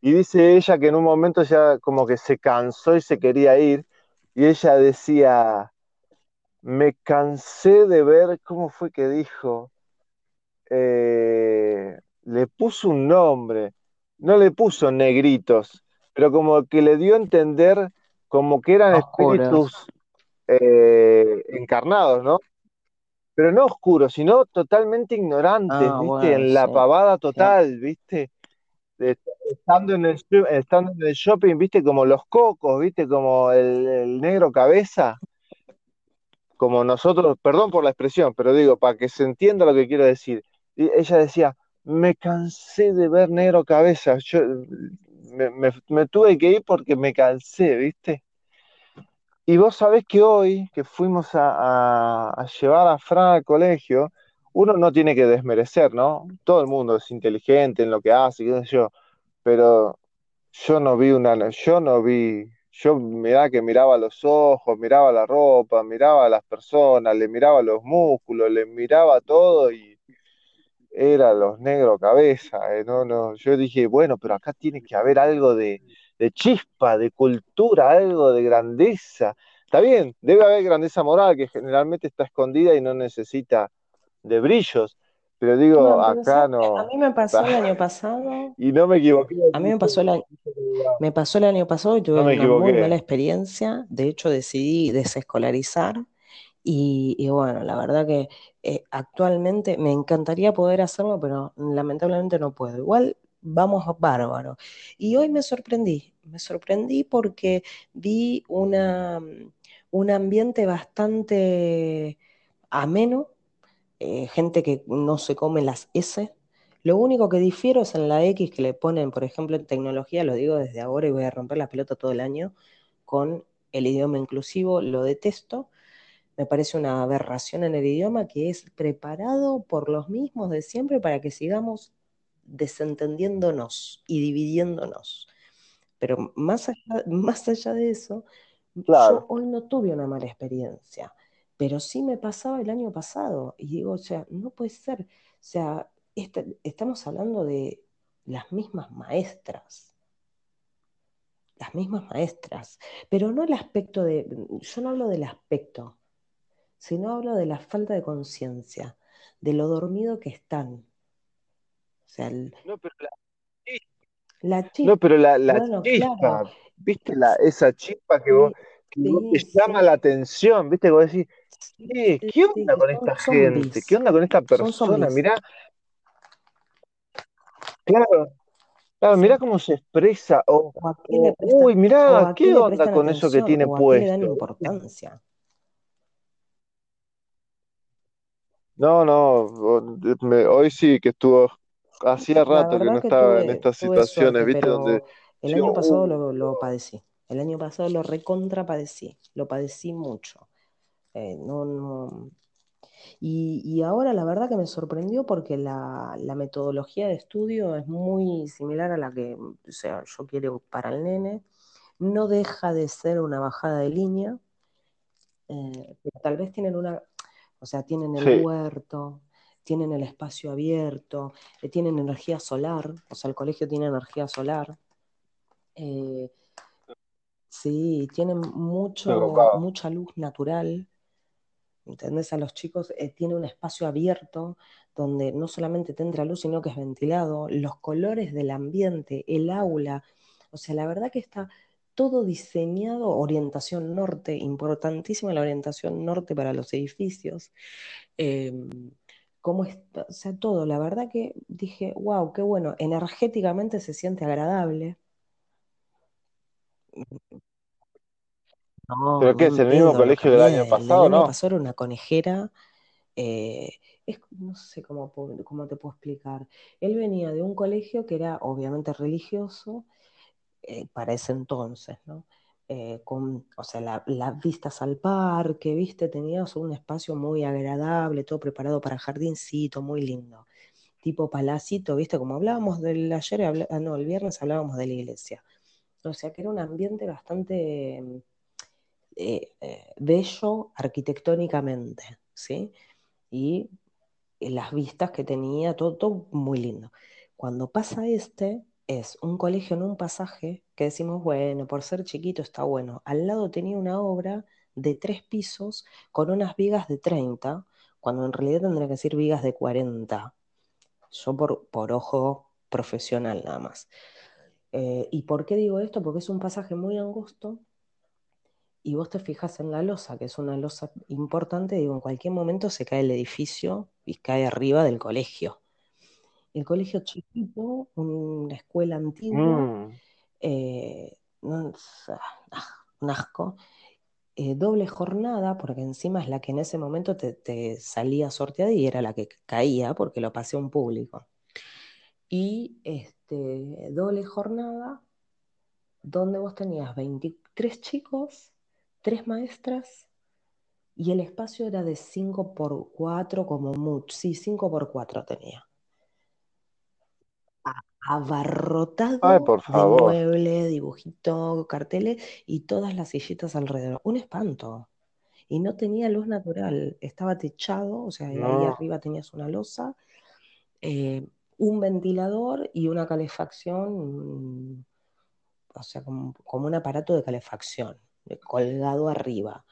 [0.00, 3.56] Y dice ella que en un momento ya como que se cansó y se quería
[3.58, 3.86] ir.
[4.34, 5.72] Y ella decía,
[6.62, 9.70] me cansé de ver, ¿cómo fue que dijo?
[10.70, 13.74] Eh, le puso un nombre,
[14.24, 17.90] no le puso negritos, pero como que le dio a entender
[18.28, 19.86] como que eran espíritus
[20.48, 22.38] eh, encarnados, ¿no?
[23.34, 26.34] pero no oscuros, sino totalmente ignorantes, ah, ¿viste?
[26.34, 28.30] en la pavada total, ¿viste?
[28.98, 31.82] estando, en el, estando en el shopping, ¿viste?
[31.82, 33.08] Como los cocos, ¿viste?
[33.08, 35.18] Como el, negro cabeza.
[36.56, 40.04] Como nosotros, perdón por la expresión, pero digo, para que se entienda lo que quiero
[40.04, 40.44] decir.
[40.76, 44.16] Y ella decía, me cansé de ver negro cabeza.
[44.18, 44.40] Yo
[45.88, 48.24] me tuve que ir porque me cansé, ¿viste?
[49.46, 54.10] Y vos sabés que hoy, que fuimos a, llevar a Fran al colegio,
[54.54, 56.26] uno no tiene que desmerecer, ¿no?
[56.44, 58.90] Todo el mundo es inteligente en lo que hace, yo,
[59.42, 59.98] pero
[60.52, 65.26] yo no vi una, yo no vi, yo mirá que miraba los ojos, miraba la
[65.26, 69.93] ropa, miraba a las personas, le miraba los músculos, le miraba todo y
[70.94, 72.84] era los negros cabeza, ¿eh?
[72.84, 75.82] no, no, yo dije, bueno, pero acá tiene que haber algo de,
[76.18, 79.34] de chispa, de cultura, algo de grandeza.
[79.64, 83.70] Está bien, debe haber grandeza moral que generalmente está escondida y no necesita
[84.22, 84.96] de brillos,
[85.38, 86.78] pero digo, acá no.
[86.78, 88.54] A mí me pasó el año pasado.
[88.56, 89.34] Y no me equivoqué.
[89.52, 90.22] A mí me pasó el año,
[91.00, 93.84] me pasó el año pasado y tuve una muy mala experiencia.
[93.88, 95.96] De hecho, decidí desescolarizar.
[96.66, 98.28] Y, bueno, la verdad que
[98.62, 102.78] eh, actualmente me encantaría poder hacerlo, pero lamentablemente no puedo.
[102.78, 104.56] Igual vamos bárbaro.
[104.96, 107.62] Y hoy me sorprendí, me sorprendí porque
[107.92, 109.20] vi una,
[109.90, 112.18] un ambiente bastante
[112.70, 113.28] ameno,
[114.00, 116.34] eh, gente que no se come las S.
[116.82, 120.24] Lo único que difiero es en la X que le ponen, por ejemplo, en tecnología,
[120.24, 122.54] lo digo desde ahora y voy a romper la pelota todo el año,
[123.04, 125.70] con el idioma inclusivo, lo detesto.
[126.36, 131.00] Me parece una aberración en el idioma que es preparado por los mismos de siempre
[131.00, 131.92] para que sigamos
[132.44, 135.28] desentendiéndonos y dividiéndonos.
[135.98, 138.24] Pero más allá, más allá de eso,
[138.74, 141.14] yo hoy no tuve una mala experiencia,
[141.56, 143.54] pero sí me pasaba el año pasado.
[143.58, 145.02] Y digo, o sea, no puede ser.
[145.02, 145.06] O
[145.40, 145.88] sea,
[146.62, 147.84] estamos hablando de
[148.24, 149.94] las mismas maestras.
[151.56, 152.78] Las mismas maestras.
[153.08, 154.26] Pero no el aspecto de.
[154.60, 155.98] Yo no hablo del aspecto,
[156.84, 158.96] sino hablo de la falta de conciencia,
[159.40, 160.84] de lo dormido que están,
[162.64, 162.94] no, pero
[164.42, 164.92] La chispa.
[164.92, 166.50] No, pero la, la Bueno, chispa, claro.
[166.76, 168.52] ¿viste la, esa chispa que vos,
[168.90, 170.68] que vos te Sí, llama la atención?
[170.70, 170.88] ¿Viste?
[170.88, 171.26] Que vos decís,
[171.78, 173.82] "Eh, ¿qué onda con esta gente?
[173.82, 175.08] ¿Qué onda con esta Son persona?
[175.10, 175.40] Mirá,
[177.84, 178.32] claro,
[179.00, 180.42] claro, mirá cómo se expresa.
[180.46, 180.72] O,
[181.20, 183.84] O o, uy, o mirá, qué ¿qué le onda con eso que tiene o a
[183.86, 184.26] qué le dan puesto?
[184.32, 185.10] importancia.
[188.76, 191.48] No, no, me- hoy sí que estuvo,
[192.00, 194.66] hacía rato que no que estaba en estas situaciones, suerte, ¿viste?
[194.66, 195.02] Donde
[195.42, 197.02] el año pasado lo, lo padecí.
[197.28, 200.48] El año pasado lo recontra padecí, lo padecí mucho.
[201.14, 202.30] Eh, no, no.
[203.20, 207.86] Y, y ahora la verdad que me sorprendió porque la, la metodología de estudio es
[207.88, 211.42] muy similar a la que, o sea, yo quiero para el nene.
[212.00, 214.38] No deja de ser una bajada de línea,
[215.48, 217.02] eh, tal vez tienen una,
[217.64, 219.22] o sea, tienen el sí, huerto,
[219.62, 221.32] tienen el espacio abierto,
[221.62, 224.76] eh, tienen energía solar, o sea, el colegio tiene energía solar.
[225.74, 226.30] Eh,
[227.48, 230.86] sí, tienen mucho, mucha luz natural.
[231.86, 232.34] ¿Entendés?
[232.34, 234.58] A los chicos eh, tiene un espacio abierto
[234.94, 239.48] donde no solamente te entra luz, sino que es ventilado, los colores del ambiente, el
[239.48, 240.04] aula.
[240.50, 241.48] O sea, la verdad que está
[241.94, 247.52] todo diseñado, orientación norte, importantísima la orientación norte para los edificios.
[248.18, 248.52] Eh,
[249.40, 250.66] cómo está, o sea, todo.
[250.66, 254.96] La verdad que dije, wow, qué bueno, energéticamente se siente agradable.
[258.88, 260.62] No, ¿Pero qué es el mismo colegio del año.
[260.62, 261.26] El pasado, año no?
[261.26, 262.52] pasado era una conejera
[263.16, 263.70] eh,
[264.06, 266.46] es, no sé cómo, cómo, te puedo explicar.
[266.80, 269.84] Él venía de un colegio que era obviamente religioso
[270.66, 272.24] eh, para ese entonces, ¿no?
[272.66, 276.08] Eh, con, o sea, las la vistas al parque, ¿viste?
[276.08, 280.46] Tenías un espacio muy agradable, todo preparado para jardincito, muy lindo.
[281.00, 282.18] Tipo palacito, ¿viste?
[282.18, 285.44] Como hablábamos del ayer, ah, no, el viernes hablábamos de la iglesia.
[286.04, 288.22] O sea, que era un ambiente bastante
[289.16, 292.72] eh, eh, bello arquitectónicamente, ¿sí?
[293.30, 293.70] y
[294.40, 296.92] las vistas que tenía, todo, todo, muy lindo.
[297.36, 302.42] Cuando pasa este, es un colegio en un pasaje que decimos, bueno, por ser chiquito
[302.42, 303.02] está bueno.
[303.04, 304.44] Al lado tenía una obra
[304.74, 307.66] de tres pisos con unas vigas de 30,
[308.00, 310.34] cuando en realidad tendría que ser vigas de 40.
[311.10, 313.88] Yo por, por ojo profesional nada más.
[314.72, 316.02] Eh, ¿Y por qué digo esto?
[316.02, 317.60] Porque es un pasaje muy angosto
[318.82, 322.34] y vos te fijas en la losa, que es una losa importante, digo, en cualquier
[322.34, 325.63] momento se cae el edificio y cae arriba del colegio.
[326.54, 329.92] El colegio chiquito, una escuela antigua, Mm.
[330.40, 331.72] eh, ah,
[333.00, 333.56] un asco,
[334.36, 338.72] eh, doble jornada, porque encima es la que en ese momento te, te, salía sorteada
[338.72, 341.26] y era la que caía porque lo pasé a un público.
[342.28, 345.02] Y este, doble jornada,
[346.02, 348.54] donde vos tenías 23 chicos
[349.04, 350.08] tres maestras
[350.96, 354.16] y el espacio era de 5 por 4 como mucho.
[354.16, 355.68] Sí, 5 por 4 tenía.
[358.06, 360.02] Ay, Abarrotado por de favor.
[360.02, 364.00] muebles, dibujitos, carteles y todas las sillitas alrededor.
[364.04, 364.88] Un espanto.
[365.48, 366.96] Y no tenía luz natural.
[367.00, 369.94] Estaba techado, o sea, ahí arriba tenías una losa,
[370.80, 371.26] eh,
[371.58, 374.86] un ventilador y una calefacción,
[375.74, 377.98] o sea, como, como un aparato de calefacción
[378.46, 379.64] colgado arriba.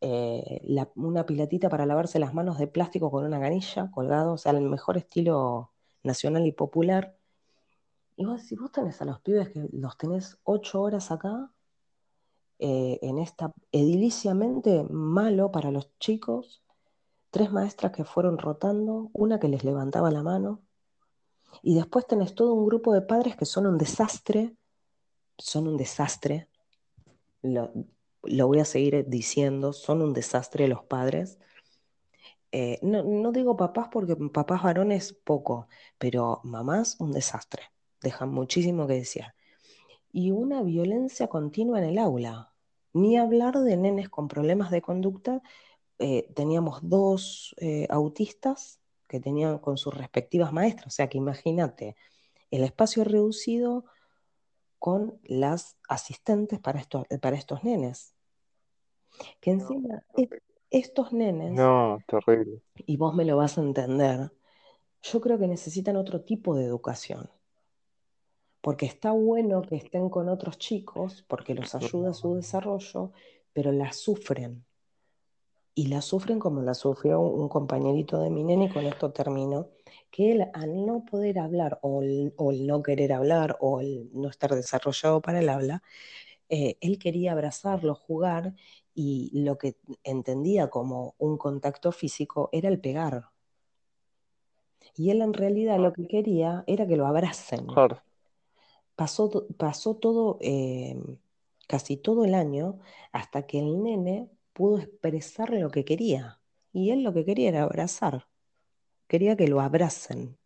[0.00, 4.38] Eh, la, una pilatita para lavarse las manos de plástico con una canilla colgado, o
[4.38, 5.72] sea, el mejor estilo
[6.02, 7.17] nacional y popular.
[8.18, 11.52] Y vos, si vos tenés a los pibes que los tenés ocho horas acá,
[12.58, 16.64] eh, en esta ediliciamente malo para los chicos,
[17.30, 20.60] tres maestras que fueron rotando, una que les levantaba la mano,
[21.62, 24.56] y después tenés todo un grupo de padres que son un desastre,
[25.38, 26.48] son un desastre,
[27.42, 27.70] lo,
[28.22, 31.38] voy a seguir diciendo, son un desastre los padres.
[32.50, 35.68] Eh, no, digo papás porque papás varones poco,
[35.98, 37.62] pero mamás un desastre,
[38.00, 39.24] dejan muchísimo que decir.
[40.12, 42.52] Y una violencia continua en el aula.
[42.92, 45.42] Ni hablar de nenes con problemas de conducta.
[45.98, 51.96] Eh, teníamos dos eh, autistas que tenían con sus respectivas maestras, o sea que imagínate
[52.50, 53.84] el espacio reducido
[54.78, 58.14] con las asistentes para, esto, para estos nenes.
[59.40, 60.04] Que encima
[60.70, 62.60] estos nenes, no, terrible.
[62.76, 64.30] y vos me lo vas a entender,
[65.02, 67.30] yo creo que necesitan otro tipo de educación.
[68.60, 73.12] Porque está bueno que estén con otros chicos, porque los ayuda a su desarrollo,
[73.52, 74.64] pero las sufren.
[75.74, 79.68] y la sufren como la sufrió un compañerito de mi nene, y con esto termino,
[80.10, 82.34] que él al no poder hablar o el,
[82.66, 85.82] no querer hablar o el no estar desarrollado para el habla,
[86.48, 88.54] eh, él quería abrazarlo, jugar
[88.94, 93.28] y lo que entendía como un contacto físico era el pegar.
[94.96, 97.68] Y él en realidad lo que quería era que lo abracen.
[98.98, 101.00] Pasó, pasó todo, eh,
[101.68, 102.80] casi todo el año,
[103.12, 106.40] hasta que el nene pudo expresar lo que quería.
[106.72, 108.26] Y él lo que quería era abrazar.
[109.06, 110.36] Quería que lo abracen.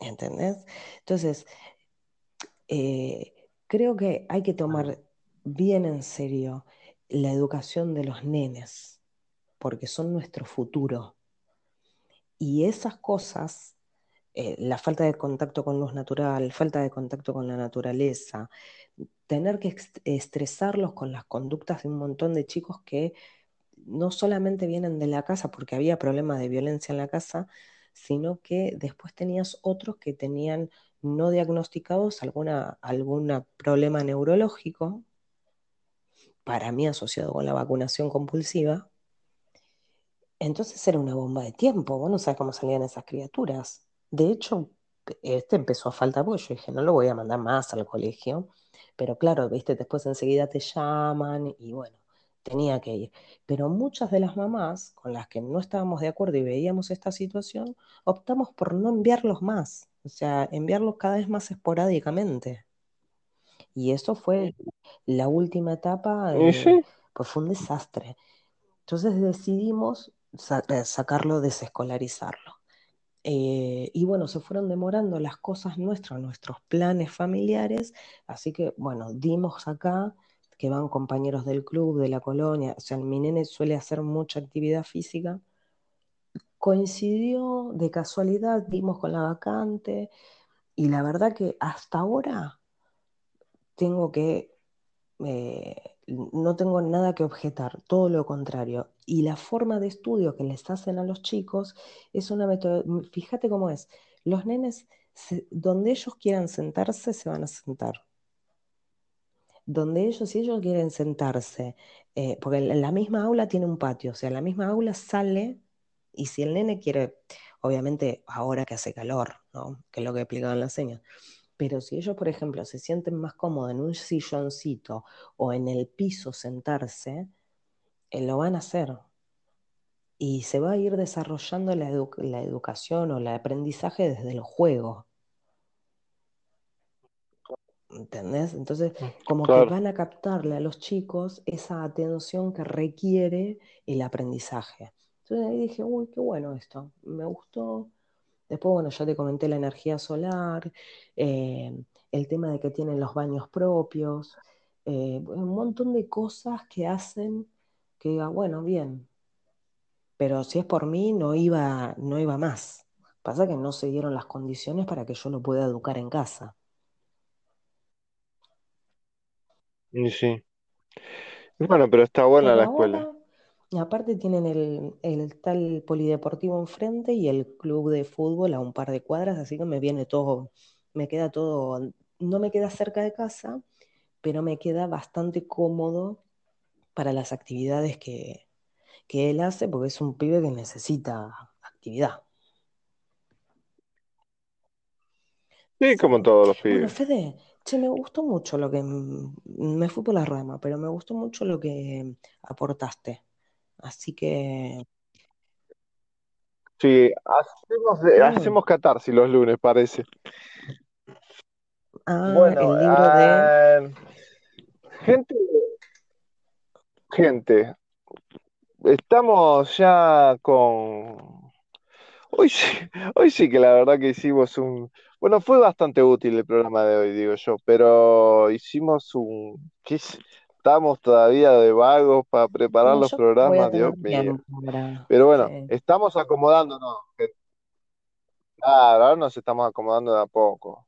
[0.00, 0.66] ¿Entendés?
[0.98, 1.46] Entonces,
[2.66, 3.34] eh,
[3.68, 4.98] creo que hay que tomar
[5.44, 6.64] bien en serio
[7.08, 9.00] la educación de los nenes,
[9.58, 11.14] porque son nuestro futuro.
[12.36, 13.76] Y esas cosas,
[14.34, 18.50] eh, la falta de contacto con luz natural, falta de contacto con la naturaleza,
[19.26, 23.14] tener que estresarlos con las conductas de un montón de chicos que
[23.86, 27.48] no solamente vienen de la casa porque había problemas de violencia en la casa,
[27.92, 30.70] sino que después tenías otros que tenían
[31.02, 35.02] no diagnosticados alguna, algún problema neurológico,
[36.44, 38.90] para mí asociado con la vacunación compulsiva.
[40.38, 43.89] Entonces era una bomba de tiempo, vos no sabes cómo salían esas criaturas.
[44.10, 44.70] De hecho,
[45.22, 48.48] este empezó a faltar porque yo dije, no lo voy a mandar más al colegio
[49.00, 51.96] pero claro, viste, después enseguida te llaman y bueno,
[52.42, 53.12] tenía que ir.
[53.46, 57.10] Pero muchas de las mamás con las que no estábamos de acuerdo y veíamos esta
[57.10, 62.66] situación, optamos por no enviarlos más, o sea, enviarlos cada vez más esporádicamente.
[63.74, 64.54] Y eso fue
[65.06, 66.34] la última etapa,
[67.14, 68.16] pues fue un desastre.
[68.80, 70.12] Entonces decidimos
[70.68, 72.59] eh, sacarlo, desescolarizarlo.
[73.22, 77.92] Eh, y bueno, se fueron demorando las cosas nuestras, nuestros planes familiares,
[78.26, 80.14] así que bueno, dimos acá
[80.56, 84.40] que van compañeros del club, de la colonia, o sea, mi nene suele hacer mucha
[84.40, 85.40] actividad física.
[86.58, 90.10] Coincidió de casualidad, dimos con la vacante
[90.76, 92.60] y la verdad que hasta ahora
[93.74, 94.54] tengo que
[95.24, 98.90] eh, no tengo nada que objetar, todo lo contrario.
[99.06, 101.74] Y la forma de estudio que les hacen a los chicos
[102.12, 103.88] es una método, fíjate cómo es,
[104.24, 104.88] los nenes,
[105.50, 108.04] donde ellos quieran sentarse, se van a sentar.
[109.66, 111.76] Donde ellos, si ellos quieren sentarse,
[112.14, 115.60] eh, porque en la misma aula tiene un patio, o sea, la misma aula sale
[116.12, 117.18] y si el nene quiere,
[117.60, 119.82] obviamente ahora que hace calor, ¿no?
[119.90, 121.02] que es lo que explicaban las señas,
[121.60, 125.04] pero si ellos, por ejemplo, se sienten más cómodos en un silloncito
[125.36, 127.28] o en el piso sentarse,
[128.08, 128.96] eh, lo van a hacer.
[130.16, 135.04] Y se va a ir desarrollando la, educación o el aprendizaje desde el juego.
[137.90, 138.54] ¿Entendés?
[138.54, 144.00] Entonces, mm, como que van a captarle a los chicos esa atención que requiere el
[144.00, 144.94] aprendizaje.
[145.24, 147.90] Entonces ahí dije, uy, qué bueno esto, me gustó,
[148.50, 150.70] Después, bueno, ya te comenté la energía solar,
[151.16, 151.72] eh,
[152.12, 154.36] el tema de que tienen los baños propios,
[154.84, 157.46] eh, un montón de cosas que hacen
[157.98, 159.08] que diga, bueno, bien,
[160.20, 162.86] pero si es por mí, no iba, no iba más.
[163.22, 166.56] Pasa que no se dieron las condiciones para que yo lo pueda educar en casa.
[169.92, 170.44] Y sí.
[171.58, 173.10] Bueno, pero está buena la escuela.
[173.72, 174.46] Y aparte tienen
[175.02, 179.58] el, tal polideportivo enfrente y el club de fútbol a un par de cuadras, así
[179.58, 180.50] que me viene todo,
[180.92, 183.62] me queda todo, no me queda cerca de casa,
[184.20, 186.24] pero me queda bastante cómodo
[186.94, 188.48] para las actividades que,
[189.08, 192.22] él hace, porque es un pibe que necesita actividad.
[195.80, 196.80] Sí, como todos los pibes.
[196.80, 200.88] Bueno, Fede, che, me gustó mucho lo que, me fui por la rama, pero me
[200.88, 203.22] gustó mucho lo que aportaste.
[203.82, 204.82] Así que.
[206.78, 208.22] Sí, hacemos, mm.
[208.22, 210.04] hacemos catarsis los lunes, parece.
[212.06, 213.24] Ah, bueno, el libro de.
[213.24, 213.80] Ah,
[215.02, 215.34] gente.
[217.10, 217.76] Gente.
[218.84, 221.50] Estamos ya con.
[222.30, 222.66] Hoy sí,
[223.14, 224.90] hoy sí que la verdad que hicimos un.
[225.20, 229.70] Bueno, fue bastante útil el programa de hoy, digo yo, pero hicimos un.
[229.84, 229.98] ¿Qué
[230.60, 234.38] estamos todavía de vagos para preparar los programas, Dios mío.
[235.08, 236.98] Pero bueno, estamos acomodándonos.
[238.56, 240.86] Claro, ahora nos estamos acomodando de a poco.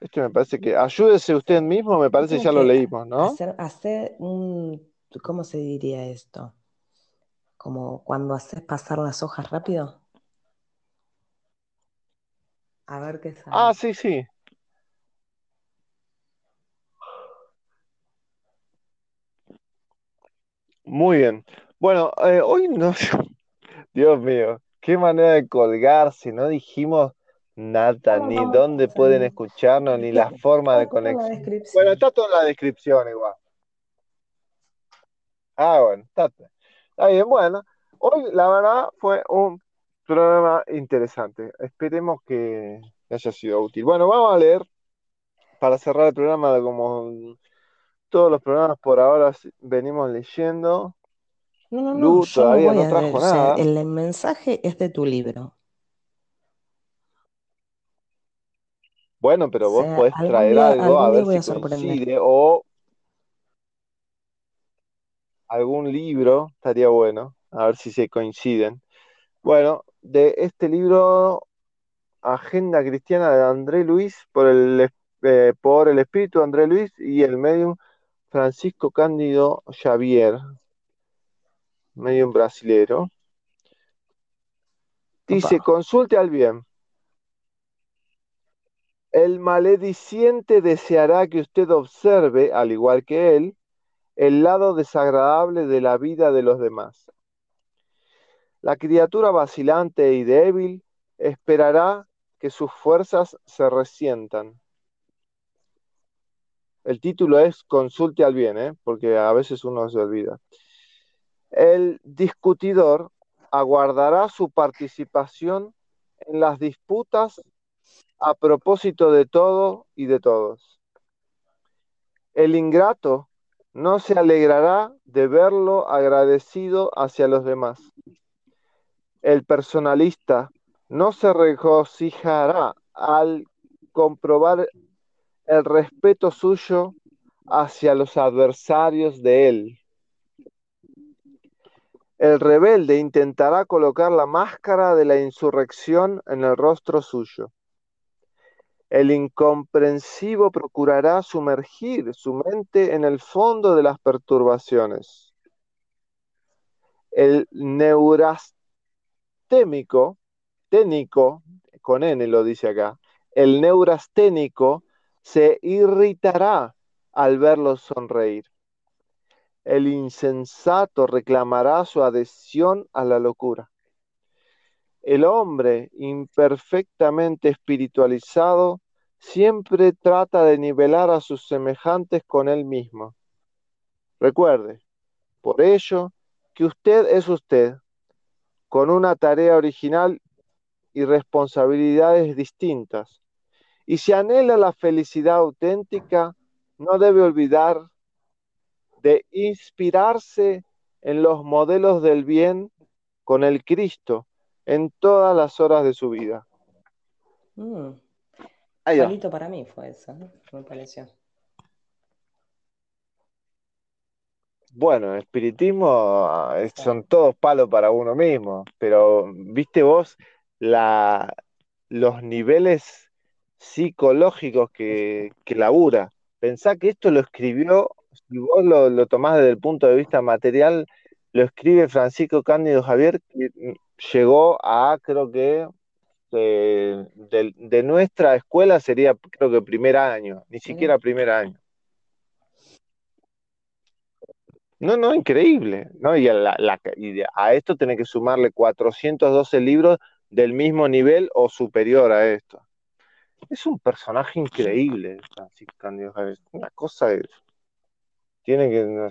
[0.00, 3.24] Esto me parece que ayúdese usted mismo, me parece que ya lo leímos, ¿no?
[3.24, 4.80] Hacer, hacer un,
[5.22, 6.54] ¿cómo se diría esto?
[7.56, 10.00] Como cuando haces pasar las hojas rápido.
[12.86, 13.50] A ver qué sale.
[13.50, 14.24] Ah, sí, sí.
[20.84, 21.44] Muy bien.
[21.78, 22.92] Bueno, eh, hoy no,
[23.94, 27.12] Dios mío, qué manera de colgarse, no dijimos
[27.56, 31.62] nada, ni dónde pueden escucharnos, ni la forma de conexión.
[31.74, 33.34] Bueno, está todo en la descripción igual.
[35.56, 36.30] Ah, bueno, está,
[36.90, 37.28] está bien.
[37.28, 37.62] Bueno,
[37.98, 39.62] hoy la verdad fue un
[40.06, 41.52] programa interesante.
[41.60, 43.84] Esperemos que haya sido útil.
[43.84, 44.62] Bueno, vamos a leer
[45.60, 47.36] para cerrar el programa, como
[48.14, 50.94] todos los programas por ahora venimos leyendo.
[51.68, 53.56] No, no, no, todavía no, trajo nada.
[53.56, 55.56] el mensaje es de tu libro.
[59.18, 62.64] Bueno, pero vos podés traer algo a ver si coincide o
[65.48, 68.80] algún libro, estaría bueno, a ver si se coinciden.
[69.42, 71.48] Bueno, de este libro,
[72.22, 74.88] Agenda Cristiana de André Luis, por el,
[75.22, 77.74] eh, por el espíritu de André Luis y el medium
[78.34, 80.40] Francisco Cándido Xavier,
[81.94, 83.08] medium brasilero.
[85.28, 86.64] Dice, consulte al bien.
[89.12, 93.56] El malediciente deseará que usted observe, al igual que él,
[94.16, 97.12] el lado desagradable de la vida de los demás.
[98.62, 100.82] La criatura vacilante y débil
[101.18, 102.08] esperará
[102.40, 104.60] que sus fuerzas se resientan.
[106.84, 108.74] El título es Consulte al bien, ¿eh?
[108.84, 110.38] porque a veces uno se olvida.
[111.50, 113.10] El discutidor
[113.50, 115.74] aguardará su participación
[116.20, 117.40] en las disputas
[118.18, 120.80] a propósito de todo y de todos.
[122.34, 123.28] El ingrato
[123.72, 127.80] no se alegrará de verlo agradecido hacia los demás
[129.24, 130.50] el personalista
[130.90, 133.46] no se regocijará al
[133.90, 134.68] comprobar
[135.46, 136.94] el respeto suyo
[137.46, 139.78] hacia los adversarios de él.
[142.18, 147.52] El rebelde intentará colocar la máscara de la insurrección en el rostro suyo.
[148.88, 155.34] El incomprensivo procurará sumergir su mente en el fondo de las perturbaciones.
[157.10, 158.54] El neuras
[159.48, 160.16] técnico,
[161.82, 162.98] con N lo dice acá,
[163.32, 164.84] el neurasténico
[165.24, 166.76] se irritará
[167.12, 168.44] al verlo sonreír.
[169.64, 173.70] El insensato reclamará su adhesión a la locura.
[175.00, 178.80] El hombre imperfectamente espiritualizado
[179.18, 183.14] siempre trata de nivelar a sus semejantes con él mismo.
[184.20, 184.82] Recuerde,
[185.40, 186.12] por ello,
[186.52, 187.76] que usted es usted,
[188.68, 190.20] con una tarea original
[190.92, 193.23] y responsabilidades distintas.
[193.86, 196.34] Y si anhela la felicidad auténtica,
[196.78, 197.80] no debe olvidar
[199.02, 200.64] de inspirarse
[201.02, 202.70] en los modelos del bien
[203.22, 204.26] con el Cristo
[204.66, 206.46] en todas las horas de su vida.
[207.56, 207.90] Mm.
[209.30, 210.14] para mí fue eso,
[210.52, 211.06] me pareció.
[214.72, 220.16] Bueno, espiritismo eh, son todos palos para uno mismo, pero viste vos
[220.58, 221.32] la,
[221.88, 223.03] los niveles
[223.64, 226.12] psicológicos que, que labura.
[226.40, 227.90] Pensá que esto lo escribió,
[228.28, 230.86] si vos lo, tomás desde el punto de vista material,
[231.32, 233.76] lo escribe Francisco Cándido Javier, que
[234.12, 235.66] llegó a, creo que,
[236.30, 241.58] de, de nuestra escuela sería, creo que primer año, ni siquiera primer año.
[244.84, 245.88] No, no, increíble.
[246.00, 246.16] ¿no?
[246.16, 252.60] Y, a, esto tiene que sumarle 412 libros del mismo nivel o superior a esto.
[253.50, 255.88] Es un personaje increíble, Francisco
[256.52, 257.22] Una cosa es,
[258.42, 259.08] tiene que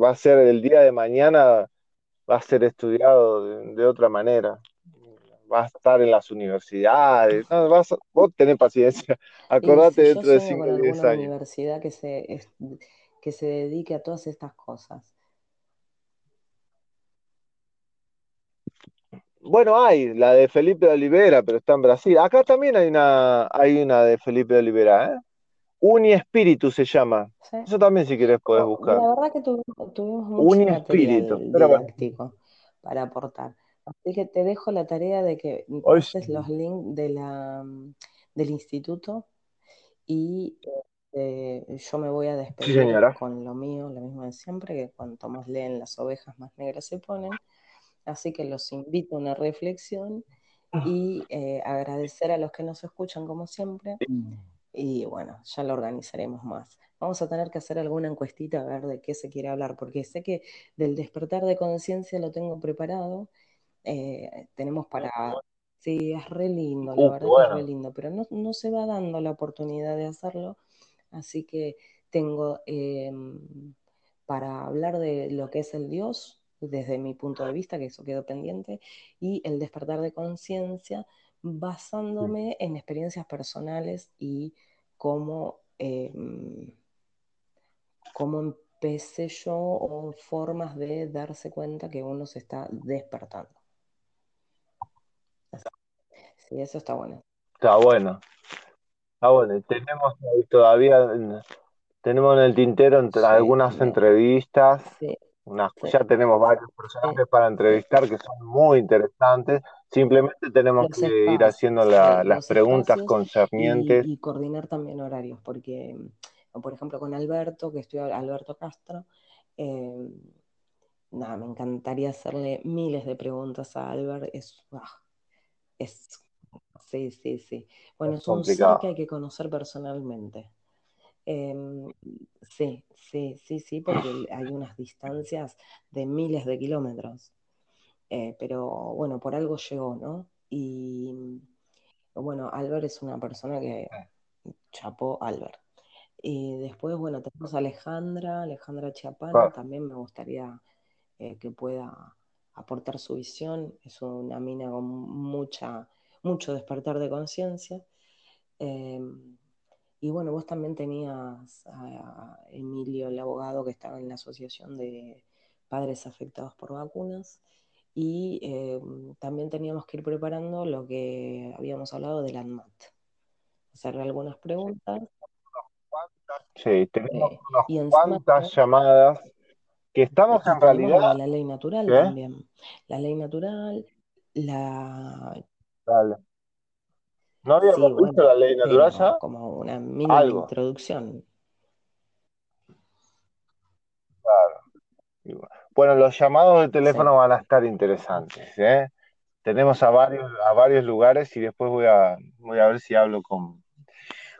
[0.00, 1.68] va a ser el día de mañana
[2.28, 3.44] va a ser estudiado
[3.74, 4.60] de, otra manera.
[5.52, 7.44] Va a estar en las universidades.
[8.12, 9.18] vos tenés paciencia.
[9.48, 11.26] Acordate dentro de 5 o 10 años.
[11.26, 12.40] universidad que se
[13.20, 15.19] que se dedique a todas estas cosas.
[19.40, 22.18] Bueno, hay la de Felipe de Olivera, pero está en Brasil.
[22.18, 25.18] Acá también hay una, hay una de Felipe de Olivera, ¿eh?
[25.80, 27.30] Uni Espíritu se llama.
[27.64, 28.96] Eso también si quieres puedes buscar.
[28.96, 31.50] La verdad que tuvimos, tuvimos mucho material
[32.82, 33.56] para aportar.
[33.86, 37.64] Así que te dejo la tarea de que haces los links de la,
[38.34, 39.26] del instituto
[40.06, 40.58] y
[41.12, 42.86] eh, yo me voy a despedir
[43.18, 46.84] con lo mío, lo mismo de siempre, que cuanto más leen las ovejas, más negras
[46.84, 47.30] se ponen.
[48.10, 50.24] Así que los invito a una reflexión
[50.84, 53.96] y eh, agradecer a los que nos escuchan como siempre
[54.72, 56.78] y bueno, ya lo organizaremos más.
[56.98, 60.04] Vamos a tener que hacer alguna encuestita a ver de qué se quiere hablar, porque
[60.04, 60.42] sé que
[60.76, 63.28] del despertar de conciencia lo tengo preparado.
[63.84, 65.10] Eh, tenemos para...
[65.78, 69.18] Sí, es re lindo, la verdad es re lindo, pero no, no se va dando
[69.22, 70.58] la oportunidad de hacerlo,
[71.10, 71.76] así que
[72.10, 73.72] tengo em,
[74.26, 78.04] para hablar de lo que es el Dios, desde mi punto de vista, que eso
[78.04, 78.80] quedó pendiente,
[79.20, 81.06] y el despertar de conciencia,
[81.42, 84.54] basándome en experiencias personales y
[84.96, 86.12] cómo, eh,
[88.12, 93.50] cómo empecé yo o formas de darse cuenta que uno se está despertando.
[96.48, 97.22] Sí, eso está bueno.
[97.54, 98.20] está bueno.
[99.14, 99.62] Está bueno.
[99.62, 100.14] Tenemos
[100.48, 101.40] todavía, en-
[102.02, 105.16] tenemos en el tintero entre Sí, algunas entrevistas, Sí,
[105.76, 109.62] sí, ya tenemos varios sí, personajes para entrevistar que son muy interesantes.
[109.90, 114.06] Simplemente tenemos Los que ir haciendo la- las preguntas y, concernientes.
[114.12, 115.96] y coordinar también horarios, porque,
[116.52, 119.04] por ejemplo, con Alberto, que estoy, Alberto Castro,
[119.56, 120.08] eh,
[121.10, 125.02] nada, me encantaría hacerle miles de preguntas a Albert, es, ah,
[125.78, 126.24] es,
[126.86, 127.68] sí, sí, sí.
[127.98, 130.50] Bueno, Es es un ser que hay que conocer personalmente.
[131.32, 131.54] Eh,
[132.42, 135.56] sí, sí, sí, sí, porque hay unas distancias
[135.90, 137.32] de miles de kilómetros.
[138.10, 138.66] Eh, pero
[139.00, 140.26] bueno, por algo llegó, ¿no?
[140.50, 141.12] Y
[142.14, 143.88] bueno, Albert es una persona que
[144.72, 145.56] chapó Albert.
[146.22, 150.60] Y después, bueno, tenemos a Alejandra, Alejandra Chiapano, Co- también me gustaría
[151.18, 152.16] eh, que pueda
[152.54, 153.74] aportar su visión.
[153.84, 155.88] Es una mina con mucha,
[156.22, 157.82] mucho despertar de conciencia.
[158.60, 159.00] Eh,
[160.00, 165.22] y bueno, vos también tenías a Emilio, el abogado, que estaba en la Asociación de
[165.68, 167.40] Padres Afectados por Vacunas.
[167.92, 168.80] Y eh,
[169.18, 172.72] también teníamos que ir preparando lo que habíamos hablado del ANMAT.
[173.74, 175.02] Hacerle algunas preguntas.
[176.54, 179.20] Sí, tenemos eh, unas y encima cuantas llamadas
[179.92, 181.16] que estamos en realidad.
[181.16, 181.92] la ley natural ¿Qué?
[181.92, 182.48] también.
[182.86, 183.86] La ley natural,
[184.32, 185.44] la...
[185.84, 186.16] Dale.
[187.42, 189.18] ¿No Sí, habíamos visto bueno, la ley natural pero ya?
[189.18, 190.42] como una mínima Algo.
[190.42, 191.24] introducción.
[195.24, 195.34] Y
[195.74, 198.88] Bueno, los llamados de Sí, teléfono van a estar interesantes, ¿eh?
[199.42, 203.22] Tenemos a varios, a varios lugares y después voy a, voy a ver si hablo
[203.22, 203.62] con,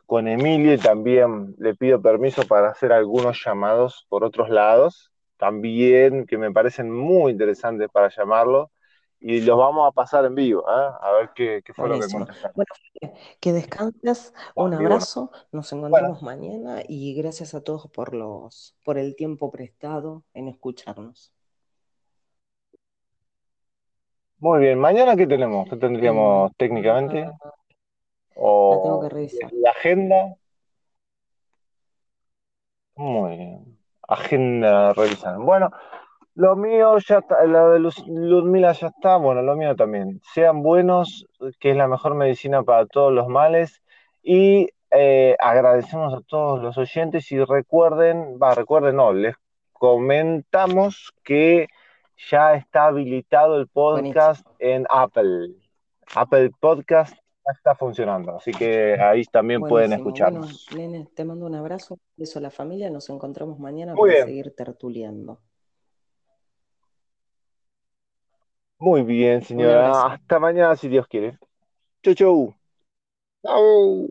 [0.06, 6.26] con Emilio y también le pido permiso para hacer algunos llamados por otros lados, también
[6.26, 8.70] que me parecen muy interesantes para llamarlo
[9.20, 10.90] y los vamos a pasar en vivo, ¿eh?
[11.00, 12.56] A ver qué, qué fue lo que contestaron.
[12.56, 12.74] Bueno,
[13.40, 18.76] que descanses, un bueno, abrazo, nos bueno, encontramos mañana y gracias a todos por los,
[18.84, 21.32] por el tiempo prestado en escucharnos.
[24.38, 24.78] muy bien.
[24.78, 25.68] ¿Mañana qué tenemos?
[25.68, 27.30] ¿Qué tendríamos técnicamente?
[28.36, 29.52] mañana la tengo que ¿O revisar.
[29.52, 30.34] la agenda?
[32.96, 33.78] Muy bien.
[34.08, 35.38] Agenda revisada.
[35.38, 35.70] Bueno,
[36.40, 40.20] lo mío ya está, lo de Luz- Ludmila ya está, bueno, lo mío también.
[40.32, 41.26] Sean buenos,
[41.58, 43.82] que es la mejor medicina para todos los males.
[44.22, 49.34] Y eh, agradecemos a todos los oyentes y recuerden, va, recuerden, no, les
[49.72, 51.68] comentamos que
[52.30, 54.76] ya está habilitado el podcast Buenísimo.
[54.76, 55.50] en Apple.
[56.14, 60.10] Apple Podcast ya está funcionando, así que ahí también pueden Buenísimo.
[60.10, 60.66] Bueno, escucharnos.
[60.76, 64.26] nene, te mando un abrazo, beso a la familia, nos encontramos mañana Muy para bien.
[64.26, 65.38] seguir tertuliando.
[68.80, 70.06] Muy bien, señora.
[70.06, 71.38] Hasta mañana, si Dios quiere.
[72.04, 72.54] Chau, chau.
[73.42, 74.08] Chau.